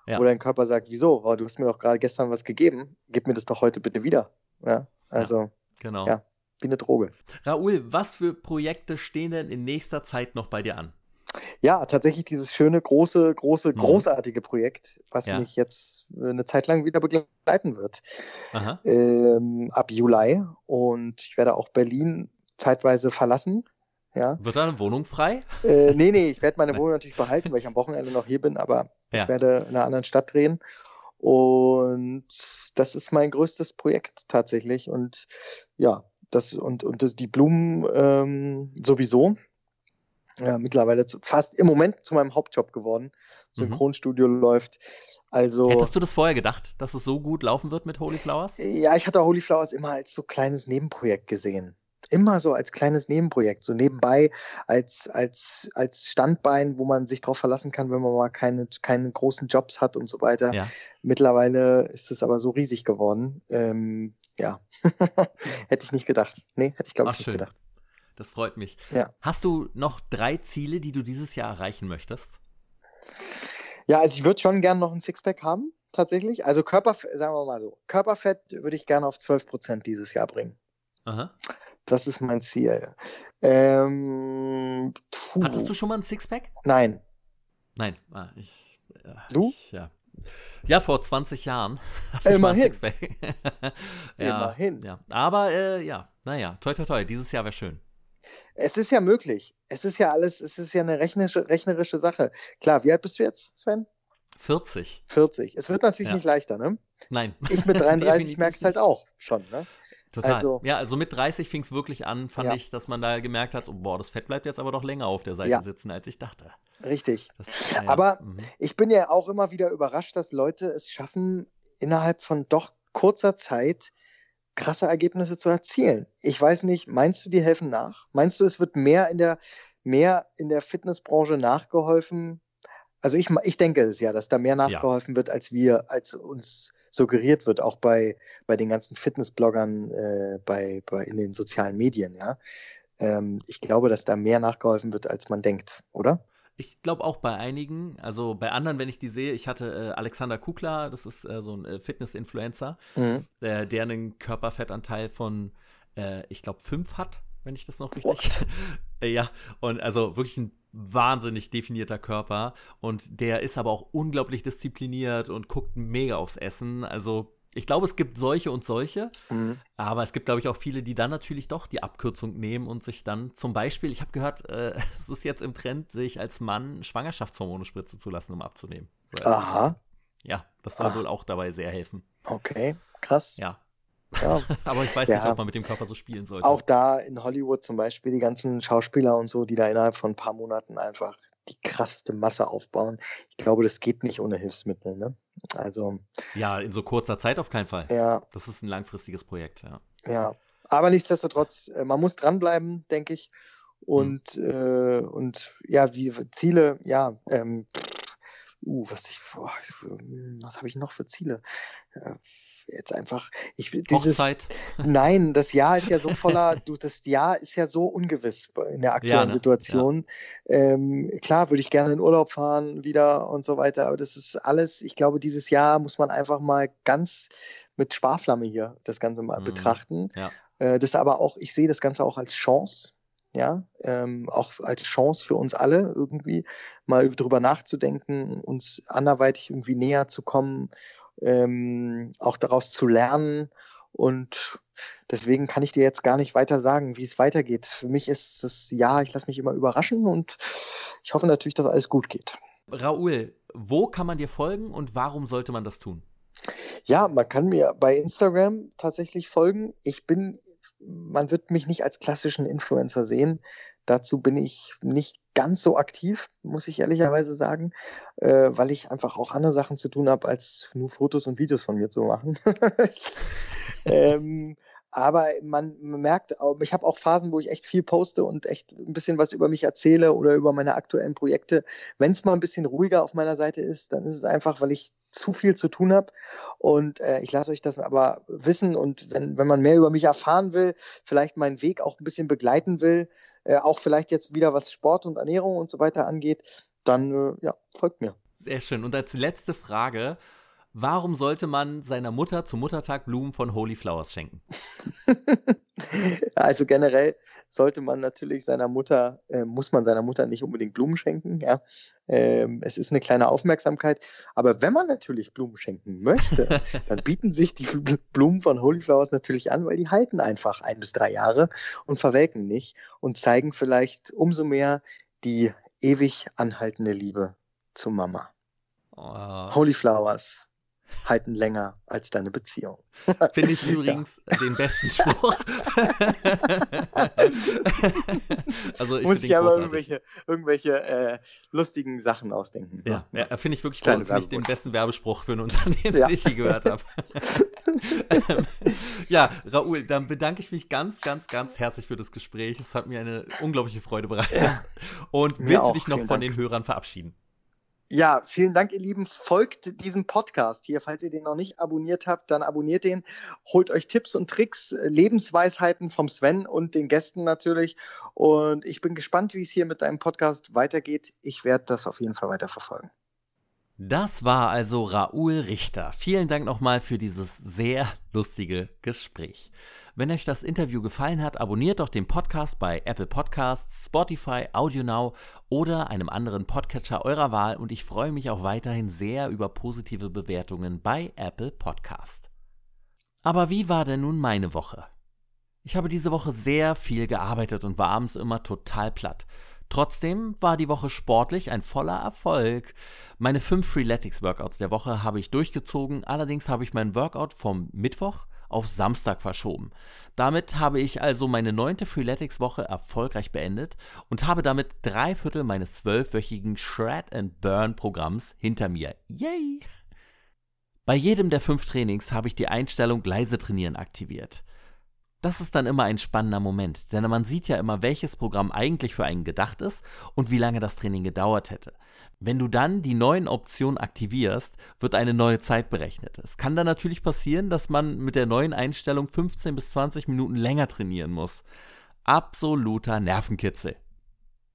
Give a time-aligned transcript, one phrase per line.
[0.07, 0.17] Ja.
[0.19, 1.23] Wo dein Körper sagt, wieso?
[1.23, 4.03] Oh, du hast mir doch gerade gestern was gegeben, gib mir das doch heute bitte
[4.03, 4.31] wieder.
[4.65, 6.05] Ja, also Genau.
[6.05, 6.23] Ja.
[6.63, 7.11] Wie eine Droge.
[7.43, 10.93] Raoul, was für Projekte stehen denn in nächster Zeit noch bei dir an?
[11.61, 13.77] Ja, tatsächlich dieses schöne, große, große, Mhm.
[13.77, 15.39] großartige Projekt, was Ja.
[15.39, 18.01] mich jetzt äh, eine Zeit lang wieder begleiten wird.
[18.83, 20.43] Ähm, ab Juli.
[20.65, 23.63] Und ich werde auch Berlin zeitweise verlassen.
[24.13, 24.37] Ja.
[24.41, 25.43] Wird da eine Wohnung frei?
[25.63, 26.73] Äh, nee, nee, ich werde meine.
[26.77, 29.23] Wohnung natürlich behalten, weil ich am Wochenende noch hier bin, aber Ja.
[29.23, 30.59] ich werde in einer anderen Stadt drehen.
[31.17, 32.25] Und
[32.75, 34.89] das ist mein größtes Projekt tatsächlich.
[34.89, 35.27] Und
[35.77, 39.35] ja, das und, und das, die Blumen ähm, sowieso.
[40.39, 43.11] Ja, mittlerweile zu, fast im Moment zu meinem Hauptjob geworden.
[43.51, 44.79] Synchronstudio läuft.
[45.29, 45.65] Also.
[45.65, 45.71] Mhm.
[45.71, 48.53] Hättest du das vorher gedacht, dass es so gut laufen wird mit Holy Flowers?
[48.57, 51.75] Ja, ich hatte Holy Flowers immer als so kleines Nebenprojekt gesehen.
[52.11, 54.29] Immer so als kleines Nebenprojekt, so nebenbei
[54.67, 59.11] als, als, als Standbein, wo man sich darauf verlassen kann, wenn man mal keine, keine
[59.11, 60.53] großen Jobs hat und so weiter.
[60.53, 60.67] Ja.
[61.01, 63.41] Mittlerweile ist es aber so riesig geworden.
[63.49, 64.59] Ähm, ja,
[65.69, 66.43] hätte ich nicht gedacht.
[66.55, 67.33] Nee, hätte ich glaube ich nicht schön.
[67.33, 67.55] gedacht.
[68.15, 68.77] Das freut mich.
[68.91, 69.09] Ja.
[69.21, 72.39] Hast du noch drei Ziele, die du dieses Jahr erreichen möchtest?
[73.87, 76.45] Ja, also ich würde schon gern noch ein Sixpack haben, tatsächlich.
[76.45, 80.57] Also Körperfett, sagen wir mal so, Körperfett würde ich gerne auf 12% dieses Jahr bringen.
[81.05, 81.33] Aha.
[81.85, 82.93] Das ist mein Ziel.
[83.41, 84.93] Ähm.
[85.41, 86.49] Hattest du schon mal ein Sixpack?
[86.63, 87.01] Nein.
[87.75, 87.97] Nein.
[88.11, 89.49] Ah, ich, äh, Du?
[89.49, 89.89] Ich, ja.
[90.65, 91.79] ja, vor 20 Jahren.
[92.25, 92.63] Immerhin.
[92.63, 92.95] Sixpack.
[94.17, 94.81] ja, Immerhin.
[94.83, 94.99] Ja.
[95.09, 97.79] Aber äh, ja, naja, toi toi toi, dieses Jahr wäre schön.
[98.53, 99.55] Es ist ja möglich.
[99.67, 102.31] Es ist ja alles, es ist ja eine rechnerische, rechnerische Sache.
[102.59, 103.87] Klar, wie alt bist du jetzt, Sven?
[104.37, 105.03] 40.
[105.07, 105.55] 40.
[105.57, 106.15] Es wird natürlich Ja.
[106.15, 106.77] nicht leichter, ne?
[107.09, 107.35] Nein.
[107.49, 109.65] Ich mit 33 Definitiv merke es halt auch schon, ne?
[110.11, 110.33] Total.
[110.35, 112.53] Also- ja, also mit 30 fing es wirklich an, fand Ja.
[112.55, 115.07] ich, dass man da gemerkt hat, oh, boah, das Fett bleibt jetzt aber doch länger
[115.07, 115.63] auf der Seite Ja.
[115.63, 116.51] sitzen, als ich dachte.
[116.83, 117.29] Richtig.
[117.37, 118.37] Das, naja, Aber mhm.
[118.59, 121.47] Ich bin ja auch immer wieder überrascht, dass Leute es schaffen,
[121.79, 123.91] innerhalb von doch kurzer Zeit
[124.55, 126.07] krasse Ergebnisse zu erzielen.
[126.21, 128.07] Ich weiß nicht, meinst du, die helfen nach?
[128.11, 129.39] Meinst du, es wird mehr in der,
[129.83, 132.41] mehr in der Fitnessbranche nachgeholfen?
[133.01, 136.73] Also ich, ich denke es ja, dass da mehr nachgeholfen wird, als wir, als uns
[136.91, 142.13] suggeriert wird, auch bei, bei den ganzen Fitnessbloggern, äh, bei, bei in den sozialen Medien,
[142.13, 142.37] ja.
[142.99, 146.23] Ähm, ich glaube, dass da mehr nachgeholfen wird, als man denkt, oder?
[146.57, 149.97] Ich glaube auch bei einigen, also bei anderen, wenn ich die sehe, ich hatte äh,
[149.97, 153.25] Alexander Kukla, das ist äh, so ein äh, Fitness-Influencer, Mhm.
[153.41, 155.53] der einen Körperfettanteil von,
[155.95, 158.45] äh, ich glaube, 5 hat, wenn ich das noch richtig.
[159.03, 159.31] Äh, ja,
[159.61, 162.53] und also wirklich ein wahnsinnig definierter Körper.
[162.79, 166.83] Und der ist aber auch unglaublich diszipliniert und guckt mega aufs Essen.
[166.83, 169.11] Also ich glaube, es gibt solche und solche.
[169.29, 169.59] Mhm.
[169.75, 172.83] Aber es gibt, glaube ich, auch viele, die dann natürlich doch die Abkürzung nehmen und
[172.83, 176.39] sich dann zum Beispiel, ich habe gehört, äh, es ist jetzt im Trend, sich als
[176.39, 178.87] Mann Schwangerschaftshormone spritzen zu lassen, um abzunehmen.
[179.17, 179.75] So als, Aha,
[180.23, 180.95] Ja, das soll Ah.
[180.95, 182.03] wohl auch dabei sehr helfen.
[182.25, 183.35] okay, krass.
[183.37, 183.59] Ja.
[184.21, 185.15] Ja, Aber ich weiß Ja.
[185.21, 186.47] nicht, ob man mit dem Körper so spielen sollte.
[186.47, 190.11] auch da in Hollywood zum Beispiel die ganzen Schauspieler und so, die da innerhalb von
[190.11, 191.17] ein paar Monaten einfach
[191.49, 192.99] die krasseste Masse aufbauen.
[193.29, 194.95] Ich glaube, das geht nicht ohne Hilfsmittel.
[194.95, 195.15] Ne?
[195.55, 195.99] Also,
[196.35, 197.85] Ja, in so kurzer Zeit auf keinen Fall.
[197.89, 199.81] ja, Das ist ein langfristiges Projekt, ja.
[200.05, 200.35] ja.
[200.65, 203.29] Aber nichtsdestotrotz, äh, man muss dranbleiben, denke ich.
[203.81, 204.49] Und, mhm.
[204.49, 207.65] äh, und ja, wie Ziele, ja, ähm,
[208.63, 209.51] uh, was ich, boah,
[210.43, 211.41] was habe ich noch für Ziele?
[211.93, 212.13] Äh,
[212.71, 214.47] jetzt einfach, ich dieses, Hochzeit.
[214.77, 218.81] Nein, das Jahr ist ja so voller, du, das Jahr ist ja so ungewiss in
[218.81, 219.31] der aktuellen ja, ne?
[219.31, 220.05] Situation.
[220.47, 220.55] Ja.
[220.55, 224.35] Ähm, klar würde ich gerne in Urlaub fahren wieder und so weiter, aber das ist
[224.35, 227.29] alles, ich glaube, dieses Jahr muss man einfach mal ganz
[227.77, 229.45] mit Sparflamme hier das Ganze mal mhm.
[229.45, 230.09] betrachten.
[230.15, 230.31] Ja.
[230.59, 232.89] Äh, das aber auch, ich sehe das Ganze auch als Chance
[233.33, 236.43] ja, ähm, auch als Chance für uns alle irgendwie
[236.85, 240.69] mal drüber nachzudenken, uns anderweitig irgendwie näher zu kommen,
[241.21, 243.49] ähm, auch daraus zu lernen.
[243.93, 244.59] Und
[245.09, 247.65] deswegen kann ich dir jetzt gar nicht weiter sagen, wie es weitergeht.
[247.65, 250.37] Für mich ist es ja, ich lasse mich immer überraschen und
[251.03, 252.37] ich hoffe natürlich, dass alles gut geht.
[252.71, 256.03] Raoul, wo kann man dir folgen und warum sollte man das tun?
[256.85, 259.73] Ja, man kann mir bei Instagram tatsächlich folgen.
[259.83, 260.39] Ich bin,
[260.79, 263.39] man wird mich nicht als klassischen Influencer sehen.
[263.85, 267.71] Dazu bin ich nicht ganz so aktiv, muss ich ehrlicherweise sagen,
[268.17, 271.63] äh, weil ich einfach auch andere Sachen zu tun habe, als nur Fotos und Videos
[271.63, 272.35] von mir zu machen.
[273.85, 274.55] ähm,
[274.91, 278.91] aber man merkt, ich habe auch Phasen, wo ich echt viel poste und echt ein
[278.91, 281.63] bisschen was über mich erzähle oder über meine aktuellen Projekte.
[281.97, 284.71] Wenn es mal ein bisschen ruhiger auf meiner Seite ist, dann ist es einfach, weil
[284.71, 286.11] ich zu viel zu tun habe.
[286.57, 288.75] Und äh, ich lasse euch das aber wissen.
[288.75, 290.73] Und wenn, wenn man mehr über mich erfahren will,
[291.03, 293.09] vielleicht meinen Weg auch ein bisschen begleiten will,
[293.43, 296.43] äh, auch vielleicht jetzt wieder was Sport und Ernährung und so weiter angeht,
[296.83, 298.15] dann äh, ja, folgt mir.
[298.39, 298.83] Sehr schön.
[298.83, 300.17] Und als letzte Frage,
[300.73, 304.41] warum sollte man seiner Mutter zum Muttertag Blumen von Holy Flowers schenken?
[306.35, 307.15] also generell
[307.49, 311.39] sollte man natürlich seiner Mutter, äh, muss man seiner Mutter nicht unbedingt Blumen schenken.
[311.41, 311.61] Ja?
[312.07, 313.99] Ähm, es ist eine kleine Aufmerksamkeit.
[314.35, 316.47] Aber wenn man natürlich Blumen schenken möchte,
[316.87, 317.67] dann bieten sich die
[318.13, 321.49] Blumen von Holy Flowers natürlich an, weil die halten einfach ein bis drei Jahre
[321.85, 324.81] und verwelken nicht und zeigen vielleicht umso mehr
[325.23, 327.35] die ewig anhaltende Liebe
[327.73, 328.29] zu Mama.
[328.95, 329.55] Oh.
[329.55, 330.47] Holy Flowers
[331.05, 332.77] halten länger als deine Beziehung.
[333.33, 334.37] Finde ich übrigens ja.
[334.37, 335.35] den besten Spruch.
[338.77, 341.19] also ich Muss ich aber irgendwelche, irgendwelche äh,
[341.51, 342.81] lustigen Sachen ausdenken.
[342.85, 343.27] Ja, ja.
[343.29, 346.23] ja finde ich wirklich Kleine Finde ich den besten Werbespruch für ein Unternehmen, den ich
[346.23, 346.83] je gehört habe.
[349.09, 352.59] ja, Raoul, dann bedanke ich mich ganz, ganz, ganz herzlich für das Gespräch.
[352.59, 354.61] Es hat mir eine unglaubliche Freude bereitet.
[355.11, 356.21] Und willst du dich noch von Dank.
[356.21, 357.15] den Hörern verabschieden?
[357.91, 359.05] Ja, vielen Dank, ihr Lieben.
[359.05, 360.79] Folgt diesem Podcast hier.
[360.79, 363.03] Falls ihr den noch nicht abonniert habt, dann abonniert den.
[363.51, 367.75] Holt euch Tipps und Tricks, Lebensweisheiten vom Sven und den Gästen natürlich.
[368.13, 371.13] Und ich bin gespannt, wie es hier mit deinem Podcast weitergeht.
[371.21, 372.89] Ich werde das auf jeden Fall weiter verfolgen.
[373.77, 375.91] Das war also Raoul Richter.
[375.91, 379.51] Vielen Dank nochmal für dieses sehr lustige Gespräch.
[379.95, 385.17] Wenn euch das Interview gefallen hat, abonniert doch den Podcast bei Apple Podcasts, Spotify, AudioNow
[385.51, 390.09] oder einem anderen Podcatcher eurer Wahl und ich freue mich auch weiterhin sehr über positive
[390.09, 392.31] Bewertungen bei Apple Podcast.
[393.21, 394.85] Aber wie war denn nun meine Woche?
[395.63, 399.27] Ich habe diese Woche sehr viel gearbeitet und war abends immer total platt.
[399.67, 402.73] Trotzdem war die Woche sportlich ein voller Erfolg.
[403.17, 408.25] Meine fünf Freeletics-Workouts der Woche habe ich durchgezogen, allerdings habe ich mein Workout vom Mittwoch
[408.51, 409.71] auf Samstag verschoben.
[410.15, 413.77] Damit habe ich also meine neunte Freeletics-Woche erfolgreich beendet
[414.09, 418.95] und habe damit drei Viertel meines zwölfwöchigen Shred and Burn-Programms hinter mir.
[419.07, 419.59] Yay!
[420.85, 424.43] Bei jedem der fünf Trainings habe ich die Einstellung leise trainieren aktiviert.
[425.21, 428.95] Das ist dann immer ein spannender Moment, denn man sieht ja immer, welches Programm eigentlich
[428.95, 429.85] für einen gedacht ist
[430.15, 431.73] und wie lange das Training gedauert hätte.
[432.19, 436.17] Wenn du dann die neuen Optionen aktivierst, wird eine neue Zeit berechnet.
[436.23, 440.35] Es kann dann natürlich passieren, dass man mit der neuen Einstellung 15 bis 20 Minuten
[440.35, 441.43] länger trainieren muss.
[442.03, 443.75] Absoluter Nervenkitzel.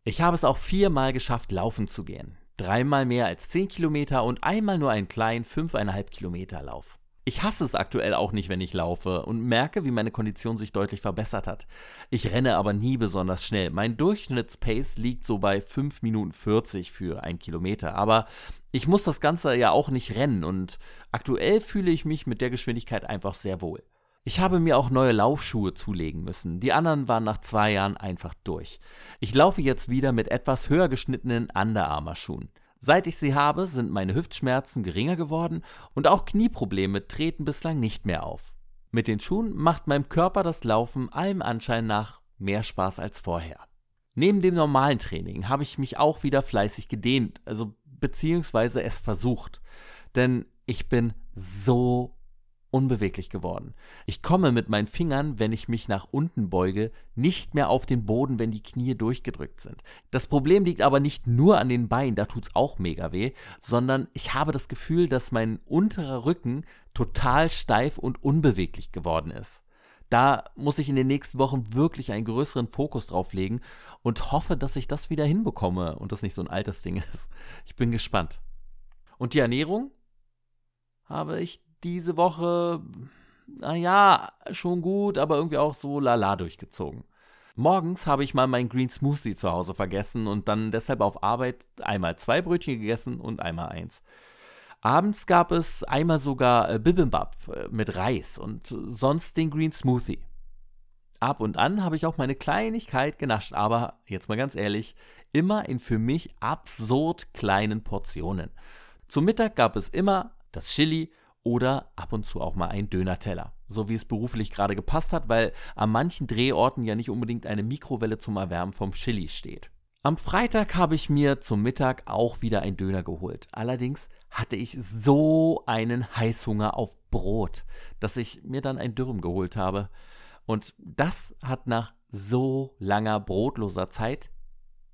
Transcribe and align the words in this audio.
Ich 0.03 0.21
habe 0.21 0.35
es 0.35 0.45
auch 0.45 0.57
viermal 0.57 1.13
geschafft, 1.13 1.53
laufen 1.53 1.87
zu 1.87 2.05
gehen. 2.05 2.39
Dreimal 2.57 3.05
mehr 3.07 3.27
als 3.27 3.49
10 3.49 3.69
Kilometer 3.69 4.25
und 4.25 4.43
einmal 4.43 4.79
nur 4.79 4.91
einen 4.91 5.09
kleinen 5.09 5.45
5,5 5.45 6.05
Kilometer 6.11 6.63
Lauf. 6.63 6.99
Ich 7.28 7.43
hasse 7.43 7.65
es 7.65 7.74
aktuell 7.74 8.15
auch 8.15 8.31
nicht, 8.31 8.48
wenn 8.48 8.61
ich 8.61 8.73
laufe 8.73 9.27
und 9.27 9.43
merke, 9.43 9.85
wie 9.85 9.90
meine 9.90 10.12
Kondition 10.12 10.59
sich 10.59 10.70
deutlich 10.70 11.01
verbessert 11.01 11.48
hat. 11.48 11.66
Ich 12.09 12.31
renne 12.31 12.57
aber 12.57 12.73
nie 12.73 12.98
besonders 12.98 13.44
schnell. 13.44 13.70
Mein 13.70 13.97
Durchschnittspace 13.97 14.97
liegt 14.97 15.27
so 15.27 15.39
bei 15.39 15.61
5 15.61 16.03
Minuten 16.03 16.31
40 16.31 16.93
für 16.93 17.24
ein 17.24 17.40
Kilometer. 17.40 17.97
Aber 17.97 18.28
ich 18.70 18.86
muss 18.86 19.03
das 19.03 19.20
Ganze 19.20 19.57
ja 19.57 19.73
auch 19.73 19.90
nicht 19.90 20.15
rennen 20.15 20.44
und 20.44 20.78
aktuell 21.11 21.61
fühle 21.61 21.90
ich 21.90 22.05
mich 22.05 22.28
mit 22.28 22.40
der 22.40 22.51
Geschwindigkeit 22.51 23.05
einfach 23.05 23.35
sehr 23.35 23.61
wohl. 23.61 23.82
Ich 24.23 24.39
habe 24.39 24.61
mir 24.61 24.78
auch 24.78 24.90
neue 24.90 25.11
Laufschuhe 25.11 25.74
zulegen 25.74 26.23
müssen. 26.23 26.61
Die 26.61 26.73
anderen 26.73 27.09
waren 27.09 27.24
nach 27.24 27.39
zwei 27.39 27.73
Jahren 27.73 27.97
einfach 27.97 28.35
durch. 28.44 28.78
Ich 29.19 29.35
laufe 29.35 29.62
jetzt 29.62 29.89
wieder 29.89 30.12
mit 30.12 30.28
etwas 30.28 30.70
höher 30.70 30.89
geschnittenen 30.89 31.48
Under 31.53 31.89
Armour 31.89 32.15
Schuhen. 32.15 32.51
Seit 32.87 33.09
ich 33.09 33.17
sie 33.17 33.35
habe, 33.35 33.67
sind 33.67 33.91
meine 33.91 34.15
Hüftschmerzen 34.15 34.85
geringer 34.85 35.17
geworden 35.17 35.65
und 35.95 36.07
auch 36.07 36.25
Knieprobleme 36.25 37.09
treten 37.09 37.45
bislang 37.45 37.81
nicht 37.81 38.07
mehr 38.07 38.23
auf. 38.23 38.55
Mit 38.93 39.09
den 39.09 39.19
Schuhen 39.19 39.57
macht 39.57 39.89
meinem 39.89 40.09
Körper 40.09 40.45
das 40.45 40.63
Laufen 40.63 41.13
allem 41.13 41.43
Anschein 41.43 41.89
nach 41.89 42.21
mehr 42.39 42.63
Spaß 42.63 43.01
als 43.01 43.19
vorher. 43.19 43.59
Neben 44.15 44.41
dem 44.41 44.55
normalen 44.55 45.01
Training 45.01 45.49
habe 45.49 45.65
ich 45.65 45.79
mich 45.79 45.99
auch 45.99 46.23
wieder 46.23 46.43
fleißig 46.43 46.87
gedehnt, 46.87 47.41
also 47.45 47.75
beziehungsweise 47.85 48.85
es 48.85 49.01
versucht. 49.01 49.61
Denn 50.15 50.47
ich 50.65 50.89
bin 50.89 51.13
so 51.35 52.16
unbeweglich 52.77 53.31
geworden. 53.31 53.74
Ich 54.05 54.20
komme 54.20 54.53
mit 54.53 54.69
meinen 54.69 54.86
Fingern, 54.86 55.39
wenn 55.39 55.53
ich 55.53 55.66
mich 55.66 55.89
nach 55.89 56.07
unten 56.11 56.51
beuge, 56.51 56.93
nicht 57.15 57.55
mehr 57.55 57.70
auf 57.70 57.86
den 57.86 58.05
Boden, 58.05 58.39
wenn 58.39 58.51
die 58.51 58.62
Knie 58.62 58.94
durchgedrückt 58.94 59.62
sind. 59.62 59.82
Das 60.11 60.27
Problem 60.27 60.65
liegt 60.65 60.82
aber 60.82 61.01
nicht 61.01 61.27
nur 61.27 61.59
an 61.59 61.70
den 61.70 61.89
Beinen, 61.89 62.15
da 62.15 62.27
tut's 62.27 62.51
auch 62.53 62.78
mega 62.78 63.12
weh, 63.12 63.32
sondern 63.61 64.09
ich 64.12 64.35
habe 64.35 64.53
das 64.53 64.69
Gefühl, 64.69 65.09
dass 65.09 65.32
mein 65.32 65.59
unterer 65.65 66.27
Rücken 66.27 66.65
total 66.93 67.48
steif 67.48 67.97
und 67.97 68.23
unbeweglich 68.23 68.93
geworden 68.93 69.31
ist. 69.31 69.62
Da 70.11 70.44
muss 70.55 70.78
ich 70.78 70.89
in 70.89 70.97
den 70.97 71.09
nächsten 71.09 71.39
Wochen 71.39 71.74
wirklich 71.74 72.12
einen 72.12 72.27
größeren 72.27 72.69
Fokus 72.69 73.07
drauf 73.07 73.32
legen 73.32 73.61
und 74.03 74.31
hoffe, 74.31 74.57
dass 74.57 74.77
ich 74.77 74.86
das 74.86 75.11
wieder 75.11 75.24
hinbekomme 75.24 75.97
und 75.97 76.12
das 76.12 76.23
nicht 76.23 76.35
so 76.35 76.43
ein 76.43 76.48
altes 76.48 76.82
Ding 76.82 76.97
ist. 77.12 77.28
Ich 77.65 77.74
bin 77.74 77.90
gespannt. 77.90 78.40
Und 79.19 79.35
die 79.35 79.40
Ernährung 79.40 79.90
habe 81.05 81.40
ich 81.40 81.66
diese 81.85 82.16
Woche, 82.16 82.81
naja, 83.47 84.32
schon 84.51 84.82
gut, 84.82 85.19
aber 85.19 85.36
irgendwie 85.36 85.59
auch 85.59 85.74
so 85.74 86.01
lala 86.01 86.36
durchgezogen. 86.36 87.05
Morgens 87.55 88.07
habe 88.07 88.23
ich 88.23 88.35
mal 88.35 88.47
meinen 88.47 88.69
Green 88.69 88.90
Smoothie 88.90 89.35
zu 89.35 89.51
Hause 89.51 89.74
vergessen 89.74 90.27
und 90.27 90.47
dann 90.47 90.70
deshalb 90.70 91.01
auf 91.01 91.23
Arbeit 91.23 91.65
einmal 91.81 92.16
zwei 92.16 92.43
Brötchen 92.43 92.81
gegessen 92.81 93.19
und 93.19 93.40
einmal 93.40 93.70
eins. 93.70 94.03
Abends 94.82 95.27
gab 95.27 95.53
es 95.53 95.82
einmal 95.82 96.19
sogar 96.19 96.70
äh, 96.70 96.78
Bibimbap 96.78 97.36
äh, 97.48 97.69
mit 97.70 97.97
Reis 97.97 98.39
und 98.39 98.66
sonst 98.66 99.36
den 99.36 99.51
Green 99.51 99.73
Smoothie. 99.73 100.20
Ab 101.19 101.40
und 101.40 101.57
an 101.57 101.82
habe 101.82 101.97
ich 101.97 102.05
auch 102.05 102.19
meine 102.19 102.35
Kleinigkeit 102.35 103.19
genascht, 103.19 103.55
aber 103.55 104.01
jetzt 104.07 104.28
mal 104.28 104.36
ganz 104.36 104.55
ehrlich, 104.55 104.94
immer 105.32 105.69
in 105.69 105.78
für 105.78 105.98
mich 105.98 106.35
absurd 106.40 107.32
kleinen 107.32 107.82
Portionen. 107.82 108.51
Zum 109.09 109.24
Mittag 109.24 109.57
gab 109.57 109.77
es 109.77 109.89
immer 109.89 110.32
das 110.53 110.66
Chili 110.66 111.11
oder 111.47 111.93
ab 111.94 112.12
und 112.12 112.27
zu 112.27 112.40
auch 112.40 112.56
mal 112.56 112.66
ein 112.66 112.90
Dönerteller. 112.90 113.52
So 113.68 113.89
wie 113.89 113.94
es 113.94 114.05
beruflich 114.05 114.51
gerade 114.51 114.74
gepasst 114.74 115.12
hat, 115.12 115.28
weil 115.28 115.52
an 115.77 115.90
manchen 115.90 116.27
Drehorten 116.27 116.85
ja 116.85 116.97
nicht 116.97 117.09
unbedingt 117.09 117.47
eine 117.47 117.62
Mikrowelle 117.62 118.18
zum 118.18 118.36
Erwärmen 118.36 118.73
vom 118.73 118.90
Chili 118.90 119.28
steht. 119.28 119.70
Am 120.02 120.16
Freitag 120.16 120.74
habe 120.74 120.97
ich 120.97 121.09
mir 121.09 121.40
zum 121.40 121.62
Mittag 121.62 122.02
auch 122.06 122.43
wieder 122.43 122.62
ein 122.62 122.77
Döner 122.77 123.05
geholt. 123.05 123.47
Allerdings 123.52 124.09
hatte 124.28 124.56
ich 124.56 124.77
so 124.81 125.62
einen 125.66 126.16
Heißhunger 126.16 126.77
auf 126.77 126.97
Brot, 127.10 127.64
dass 128.01 128.16
ich 128.16 128.43
mir 128.43 128.60
dann 128.60 128.78
ein 128.78 128.97
Dürüm 128.97 129.20
geholt 129.20 129.56
habe. 129.56 129.89
Und 130.47 130.74
das 130.78 131.32
hat 131.43 131.68
nach 131.68 131.93
so 132.10 132.74
langer 132.81 133.20
brotloser 133.20 133.89
Zeit 133.89 134.32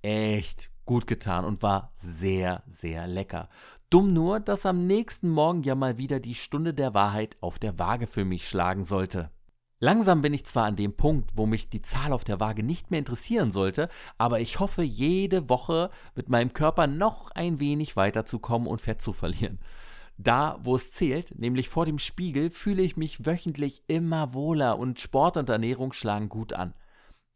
echt 0.03 0.71
gut 0.85 1.07
getan 1.07 1.47
und 1.47 1.63
war 1.63 1.93
sehr, 1.97 2.63
sehr 2.69 3.07
lecker. 3.07 3.49
Dumm 3.93 4.15
nur, 4.15 4.41
dass 4.41 4.65
am 4.65 4.87
nächsten 4.87 5.29
Morgen 5.29 5.65
ja 5.65 5.75
mal 5.75 5.99
wieder 5.99 6.19
die 6.19 6.35
Stunde 6.35 6.73
der 6.73 6.95
Wahrheit 6.95 7.37
auf 7.43 7.59
der 7.59 7.79
Waage 7.79 8.07
für 8.07 8.25
mich 8.25 8.49
schlagen 8.49 8.87
sollte. 8.87 9.31
Langsam 9.81 10.23
bin 10.23 10.33
ich 10.33 10.47
zwar 10.47 10.65
an 10.65 10.77
dem 10.77 10.97
Punkt, 10.97 11.33
wo 11.35 11.45
mich 11.45 11.69
die 11.69 11.83
Zahl 11.83 12.15
auf 12.15 12.25
der 12.25 12.41
Waage 12.41 12.63
nicht 12.63 12.91
mehr 12.91 13.01
interessieren 13.01 13.53
sollte, 13.53 13.91
aber 14.17 14.41
ich 14.41 14.61
hoffe 14.61 14.83
jede 14.83 15.51
Woche 15.51 15.91
mit 16.15 16.31
meinem 16.31 16.55
Körper 16.55 16.87
noch 16.87 17.33
ein 17.33 17.61
wenig 17.61 17.95
weiterzukommen 17.95 18.67
und 18.67 18.81
Fett 18.81 19.03
zu 19.03 19.13
verlieren. 19.13 19.59
Da, 20.17 20.59
wo 20.63 20.75
es 20.75 20.91
zählt, 20.93 21.39
nämlich 21.39 21.69
vor 21.69 21.85
dem 21.85 21.99
Spiegel, 21.99 22.49
fühle 22.49 22.83
ich 22.83 22.97
mich 22.97 23.27
wöchentlich 23.27 23.83
immer 23.89 24.33
wohler 24.33 24.79
und 24.79 25.01
Sport 25.01 25.37
und 25.37 25.51
Ernährung 25.51 25.93
schlagen 25.93 26.31
gut 26.31 26.55
an. 26.55 26.73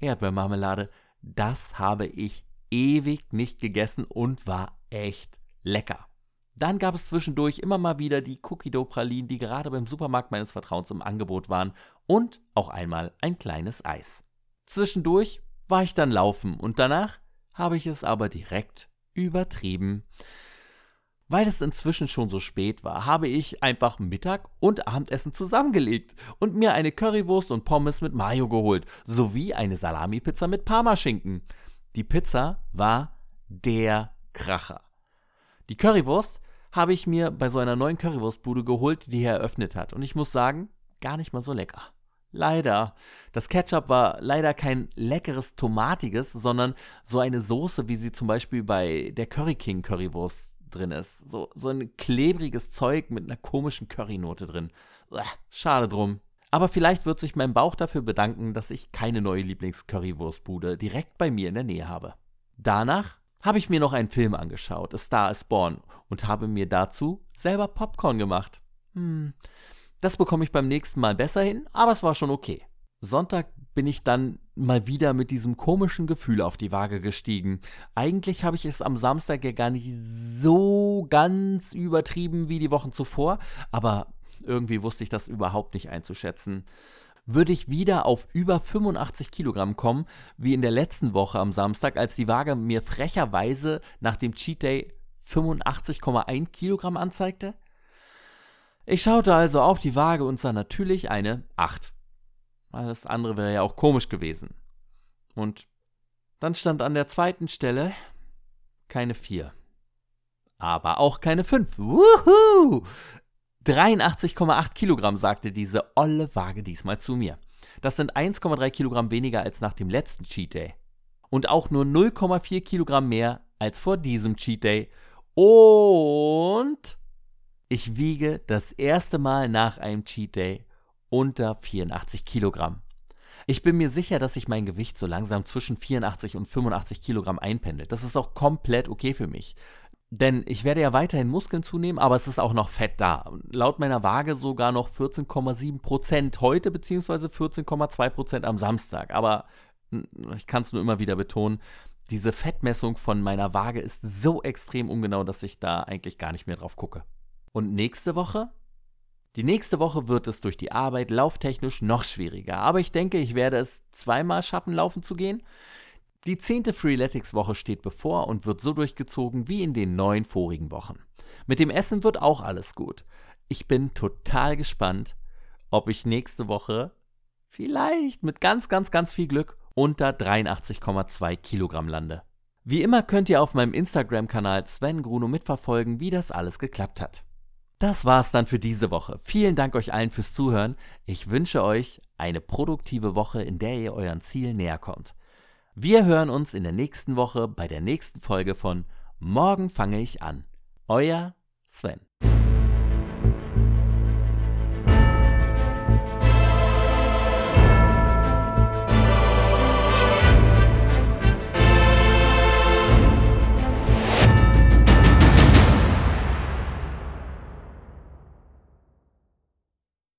Erdbeermarmelade. 0.00 0.88
Das 1.20 1.78
habe 1.78 2.06
ich 2.06 2.44
ewig 2.70 3.32
nicht 3.32 3.60
gegessen 3.60 4.04
und 4.04 4.46
war 4.46 4.78
echt 4.88 5.38
lecker. 5.62 6.06
Dann 6.56 6.78
gab 6.78 6.94
es 6.94 7.06
zwischendurch 7.08 7.58
immer 7.58 7.78
mal 7.78 7.98
wieder 7.98 8.22
die 8.22 8.40
Cookie 8.42 8.70
Dough 8.70 8.88
Pralinen, 8.88 9.28
die 9.28 9.38
gerade 9.38 9.70
beim 9.70 9.86
Supermarkt 9.86 10.30
meines 10.30 10.52
Vertrauens 10.52 10.90
im 10.90 11.02
Angebot 11.02 11.48
waren 11.48 11.74
und 12.06 12.40
auch 12.54 12.68
einmal 12.70 13.12
ein 13.20 13.38
kleines 13.38 13.84
Eis. 13.84 14.24
Zwischendurch 14.68 15.40
war 15.66 15.82
ich 15.82 15.94
dann 15.94 16.10
laufen 16.10 16.60
und 16.60 16.78
danach 16.78 17.20
habe 17.54 17.78
ich 17.78 17.86
es 17.86 18.04
aber 18.04 18.28
direkt 18.28 18.90
übertrieben. 19.14 20.04
Weil 21.26 21.48
es 21.48 21.62
inzwischen 21.62 22.06
schon 22.06 22.28
so 22.28 22.38
spät 22.38 22.84
war, 22.84 23.06
habe 23.06 23.28
ich 23.28 23.62
einfach 23.62 23.98
Mittag 23.98 24.50
und 24.60 24.86
Abendessen 24.86 25.32
zusammengelegt 25.32 26.14
und 26.38 26.54
mir 26.54 26.74
eine 26.74 26.92
Currywurst 26.92 27.50
und 27.50 27.64
Pommes 27.64 28.02
mit 28.02 28.12
Mayo 28.12 28.46
geholt, 28.46 28.84
sowie 29.06 29.54
eine 29.54 29.76
Salami-Pizza 29.76 30.48
mit 30.48 30.66
Parmaschinken. 30.66 31.42
Die 31.96 32.04
Pizza 32.04 32.62
war 32.72 33.18
der 33.48 34.12
Kracher. 34.34 34.82
Die 35.70 35.76
Currywurst 35.76 36.40
habe 36.72 36.92
ich 36.92 37.06
mir 37.06 37.30
bei 37.30 37.48
so 37.48 37.58
einer 37.58 37.76
neuen 37.76 37.96
Currywurstbude 37.96 38.64
geholt, 38.64 39.10
die 39.10 39.20
hier 39.20 39.30
eröffnet 39.30 39.76
hat. 39.76 39.94
Und 39.94 40.02
ich 40.02 40.14
muss 40.14 40.30
sagen, 40.30 40.68
gar 41.00 41.16
nicht 41.16 41.32
mal 41.32 41.42
so 41.42 41.54
lecker. 41.54 41.94
Leider. 42.30 42.94
Das 43.32 43.48
Ketchup 43.48 43.88
war 43.88 44.18
leider 44.20 44.52
kein 44.54 44.88
leckeres 44.94 45.54
tomatiges, 45.56 46.32
sondern 46.32 46.74
so 47.04 47.20
eine 47.20 47.40
Soße, 47.40 47.88
wie 47.88 47.96
sie 47.96 48.12
zum 48.12 48.26
Beispiel 48.26 48.62
bei 48.62 49.12
der 49.16 49.26
Curry 49.26 49.54
King 49.54 49.82
Currywurst 49.82 50.56
drin 50.70 50.90
ist. 50.90 51.18
So, 51.30 51.50
so 51.54 51.70
ein 51.70 51.96
klebriges 51.96 52.70
Zeug 52.70 53.10
mit 53.10 53.24
einer 53.24 53.36
komischen 53.36 53.88
Currynote 53.88 54.46
drin. 54.46 54.70
Uah, 55.10 55.24
schade 55.48 55.88
drum. 55.88 56.20
Aber 56.50 56.68
vielleicht 56.68 57.04
wird 57.06 57.20
sich 57.20 57.36
mein 57.36 57.52
Bauch 57.52 57.74
dafür 57.74 58.02
bedanken, 58.02 58.54
dass 58.54 58.70
ich 58.70 58.92
keine 58.92 59.20
neue 59.20 59.42
Lieblings-Currywurstbude 59.42 60.78
direkt 60.78 61.18
bei 61.18 61.30
mir 61.30 61.48
in 61.48 61.54
der 61.54 61.64
Nähe 61.64 61.88
habe. 61.88 62.14
Danach 62.56 63.18
habe 63.42 63.58
ich 63.58 63.68
mir 63.68 63.80
noch 63.80 63.92
einen 63.92 64.08
Film 64.08 64.34
angeschaut, 64.34 64.94
A 64.94 64.98
Star 64.98 65.30
is 65.30 65.44
Born, 65.44 65.82
und 66.08 66.26
habe 66.26 66.48
mir 66.48 66.66
dazu 66.66 67.22
selber 67.36 67.68
Popcorn 67.68 68.18
gemacht. 68.18 68.60
Hm, 68.94 69.34
das 70.00 70.16
bekomme 70.16 70.44
ich 70.44 70.52
beim 70.52 70.68
nächsten 70.68 71.00
Mal 71.00 71.14
besser 71.14 71.42
hin, 71.42 71.66
aber 71.72 71.92
es 71.92 72.02
war 72.02 72.14
schon 72.14 72.30
okay. 72.30 72.62
Sonntag 73.00 73.52
bin 73.74 73.86
ich 73.86 74.02
dann 74.02 74.40
mal 74.56 74.88
wieder 74.88 75.14
mit 75.14 75.30
diesem 75.30 75.56
komischen 75.56 76.08
Gefühl 76.08 76.40
auf 76.40 76.56
die 76.56 76.72
Waage 76.72 77.00
gestiegen. 77.00 77.60
Eigentlich 77.94 78.42
habe 78.42 78.56
ich 78.56 78.64
es 78.64 78.82
am 78.82 78.96
Samstag 78.96 79.44
ja 79.44 79.52
gar 79.52 79.70
nicht 79.70 79.88
so 80.02 81.06
ganz 81.08 81.74
übertrieben 81.74 82.48
wie 82.48 82.58
die 82.58 82.72
Wochen 82.72 82.92
zuvor, 82.92 83.38
aber 83.70 84.08
irgendwie 84.44 84.82
wusste 84.82 85.04
ich 85.04 85.10
das 85.10 85.28
überhaupt 85.28 85.74
nicht 85.74 85.90
einzuschätzen. 85.90 86.64
Würde 87.24 87.52
ich 87.52 87.68
wieder 87.68 88.06
auf 88.06 88.26
über 88.32 88.58
85 88.58 89.30
Kilogramm 89.30 89.76
kommen, 89.76 90.06
wie 90.36 90.54
in 90.54 90.62
der 90.62 90.70
letzten 90.70 91.12
Woche 91.12 91.38
am 91.38 91.52
Samstag, 91.52 91.96
als 91.96 92.16
die 92.16 92.26
Waage 92.26 92.56
mir 92.56 92.82
frecherweise 92.82 93.80
nach 94.00 94.16
dem 94.16 94.34
Cheat 94.34 94.62
Day 94.62 94.92
85,1 95.24 96.46
Kilogramm 96.46 96.96
anzeigte? 96.96 97.54
Ich 98.90 99.02
schaute 99.02 99.34
also 99.34 99.60
auf 99.60 99.80
die 99.80 99.94
Waage 99.94 100.24
und 100.24 100.40
sah 100.40 100.54
natürlich 100.54 101.10
eine 101.10 101.44
8. 101.56 101.92
Alles 102.72 103.04
andere 103.04 103.36
wäre 103.36 103.52
ja 103.52 103.60
auch 103.60 103.76
komisch 103.76 104.08
gewesen. 104.08 104.54
Und 105.34 105.68
dann 106.40 106.54
stand 106.54 106.80
an 106.80 106.94
der 106.94 107.06
zweiten 107.06 107.48
Stelle 107.48 107.92
keine 108.88 109.12
4. 109.12 109.52
Aber 110.56 111.00
auch 111.00 111.20
keine 111.20 111.44
5. 111.44 111.76
Wuhu! 111.76 112.82
83,8 113.66 114.72
Kilogramm, 114.72 115.18
sagte 115.18 115.52
diese 115.52 115.94
olle 115.94 116.34
Waage 116.34 116.62
diesmal 116.62 116.98
zu 116.98 117.14
mir. 117.14 117.38
Das 117.82 117.96
sind 117.96 118.16
1,3 118.16 118.70
Kilogramm 118.70 119.10
weniger 119.10 119.42
als 119.42 119.60
nach 119.60 119.74
dem 119.74 119.90
letzten 119.90 120.24
Cheat 120.24 120.54
Day. 120.54 120.74
Und 121.28 121.50
auch 121.50 121.68
nur 121.68 121.84
0,4 121.84 122.64
Kilogramm 122.64 123.10
mehr 123.10 123.42
als 123.58 123.80
vor 123.80 123.98
diesem 123.98 124.36
Cheat 124.36 124.64
Day. 124.64 124.90
Und 125.34 126.97
ich 127.68 127.96
wiege 127.96 128.40
das 128.46 128.72
erste 128.72 129.18
Mal 129.18 129.48
nach 129.48 129.78
einem 129.78 130.04
Cheat 130.04 130.36
Day 130.36 130.64
unter 131.10 131.54
84 131.54 132.24
Kilogramm. 132.24 132.82
Ich 133.46 133.62
bin 133.62 133.76
mir 133.76 133.90
sicher, 133.90 134.18
dass 134.18 134.34
sich 134.34 134.48
mein 134.48 134.66
Gewicht 134.66 134.98
so 134.98 135.06
langsam 135.06 135.44
zwischen 135.44 135.76
84 135.76 136.36
und 136.36 136.46
85 136.46 137.00
Kilogramm 137.00 137.38
einpendelt. 137.38 137.92
Das 137.92 138.04
ist 138.04 138.16
auch 138.16 138.34
komplett 138.34 138.88
okay 138.88 139.14
für 139.14 139.26
mich. 139.26 139.54
Denn 140.10 140.42
ich 140.46 140.64
werde 140.64 140.80
ja 140.80 140.94
weiterhin 140.94 141.28
Muskeln 141.28 141.62
zunehmen, 141.62 141.98
aber 141.98 142.16
es 142.16 142.28
ist 142.28 142.40
auch 142.40 142.54
noch 142.54 142.70
Fett 142.70 142.94
da. 142.98 143.30
Laut 143.50 143.78
meiner 143.78 144.02
Waage 144.02 144.36
sogar 144.36 144.72
noch 144.72 144.88
14,7 144.88 145.80
Prozent 145.80 146.40
heute, 146.40 146.70
beziehungsweise 146.70 147.28
14,2 147.28 148.10
Prozent 148.10 148.44
am 148.46 148.56
Samstag. 148.56 149.12
Aber 149.12 149.44
hm, 149.90 150.04
ich 150.34 150.46
kann 150.46 150.62
es 150.62 150.72
nur 150.72 150.80
immer 150.80 150.98
wieder 150.98 151.16
betonen, 151.16 151.60
diese 152.10 152.32
Fettmessung 152.32 152.96
von 152.96 153.20
meiner 153.20 153.52
Waage 153.52 153.80
ist 153.80 154.00
so 154.02 154.42
extrem 154.42 154.88
ungenau, 154.88 155.24
dass 155.24 155.42
ich 155.42 155.58
da 155.58 155.82
eigentlich 155.82 156.16
gar 156.16 156.32
nicht 156.32 156.46
mehr 156.46 156.56
drauf 156.56 156.76
gucke. 156.76 157.04
Und 157.58 157.74
nächste 157.74 158.14
Woche 158.14 158.50
die 159.36 159.44
nächste 159.44 159.78
Woche 159.78 160.08
wird 160.08 160.26
es 160.26 160.40
durch 160.40 160.56
die 160.56 160.72
Arbeit 160.72 161.10
lauftechnisch 161.10 161.82
noch 161.82 162.02
schwieriger, 162.02 162.56
aber 162.56 162.80
ich 162.80 162.90
denke, 162.90 163.18
ich 163.18 163.34
werde 163.34 163.58
es 163.58 163.82
zweimal 163.92 164.42
schaffen, 164.42 164.72
laufen 164.72 165.02
zu 165.02 165.14
gehen. 165.14 165.44
Die 166.24 166.38
zehnte 166.38 166.72
Freeletics-Woche 166.72 167.54
steht 167.54 167.82
bevor 167.82 168.26
und 168.26 168.46
wird 168.46 168.60
so 168.60 168.72
durchgezogen 168.72 169.46
wie 169.46 169.62
in 169.62 169.74
den 169.74 169.94
neun 169.94 170.24
vorigen 170.24 170.72
Wochen. 170.72 170.98
Mit 171.46 171.60
dem 171.60 171.70
Essen 171.70 172.02
wird 172.02 172.20
auch 172.20 172.40
alles 172.40 172.74
gut. 172.74 173.04
Ich 173.48 173.68
bin 173.68 173.94
total 173.94 174.56
gespannt, 174.56 175.14
ob 175.70 175.88
ich 175.88 176.06
nächste 176.06 176.48
Woche 176.48 176.90
vielleicht 177.48 178.24
mit 178.24 178.40
ganz, 178.40 178.68
ganz, 178.68 178.90
ganz 178.90 179.12
viel 179.12 179.28
Glück 179.28 179.56
unter 179.74 180.10
83,2 180.10 181.36
Kilogramm 181.36 181.86
lande. 181.86 182.22
Wie 182.64 182.82
immer 182.82 183.02
könnt 183.02 183.28
ihr 183.28 183.40
auf 183.40 183.54
meinem 183.54 183.72
Instagram-Kanal 183.72 184.66
Sven 184.66 185.02
Gruno 185.02 185.28
mitverfolgen, 185.28 186.00
wie 186.00 186.10
das 186.10 186.32
alles 186.32 186.58
geklappt 186.58 187.00
hat. 187.00 187.24
Das 187.78 188.04
war's 188.04 188.32
dann 188.32 188.46
für 188.46 188.58
diese 188.58 188.90
Woche. 188.90 189.20
Vielen 189.22 189.54
Dank 189.54 189.76
euch 189.76 189.92
allen 189.92 190.10
fürs 190.10 190.34
Zuhören. 190.34 190.76
Ich 191.06 191.30
wünsche 191.30 191.62
euch 191.62 192.00
eine 192.16 192.40
produktive 192.40 193.14
Woche, 193.14 193.42
in 193.42 193.60
der 193.60 193.76
ihr 193.78 193.94
euren 193.94 194.20
Ziel 194.20 194.52
näher 194.52 194.78
kommt. 194.78 195.14
Wir 195.76 196.04
hören 196.04 196.28
uns 196.28 196.54
in 196.54 196.64
der 196.64 196.72
nächsten 196.72 197.14
Woche 197.14 197.46
bei 197.46 197.68
der 197.68 197.80
nächsten 197.80 198.20
Folge 198.20 198.56
von 198.56 198.84
Morgen 199.20 199.70
fange 199.70 200.00
ich 200.00 200.22
an. 200.22 200.44
Euer 200.88 201.36
Sven. 201.66 202.07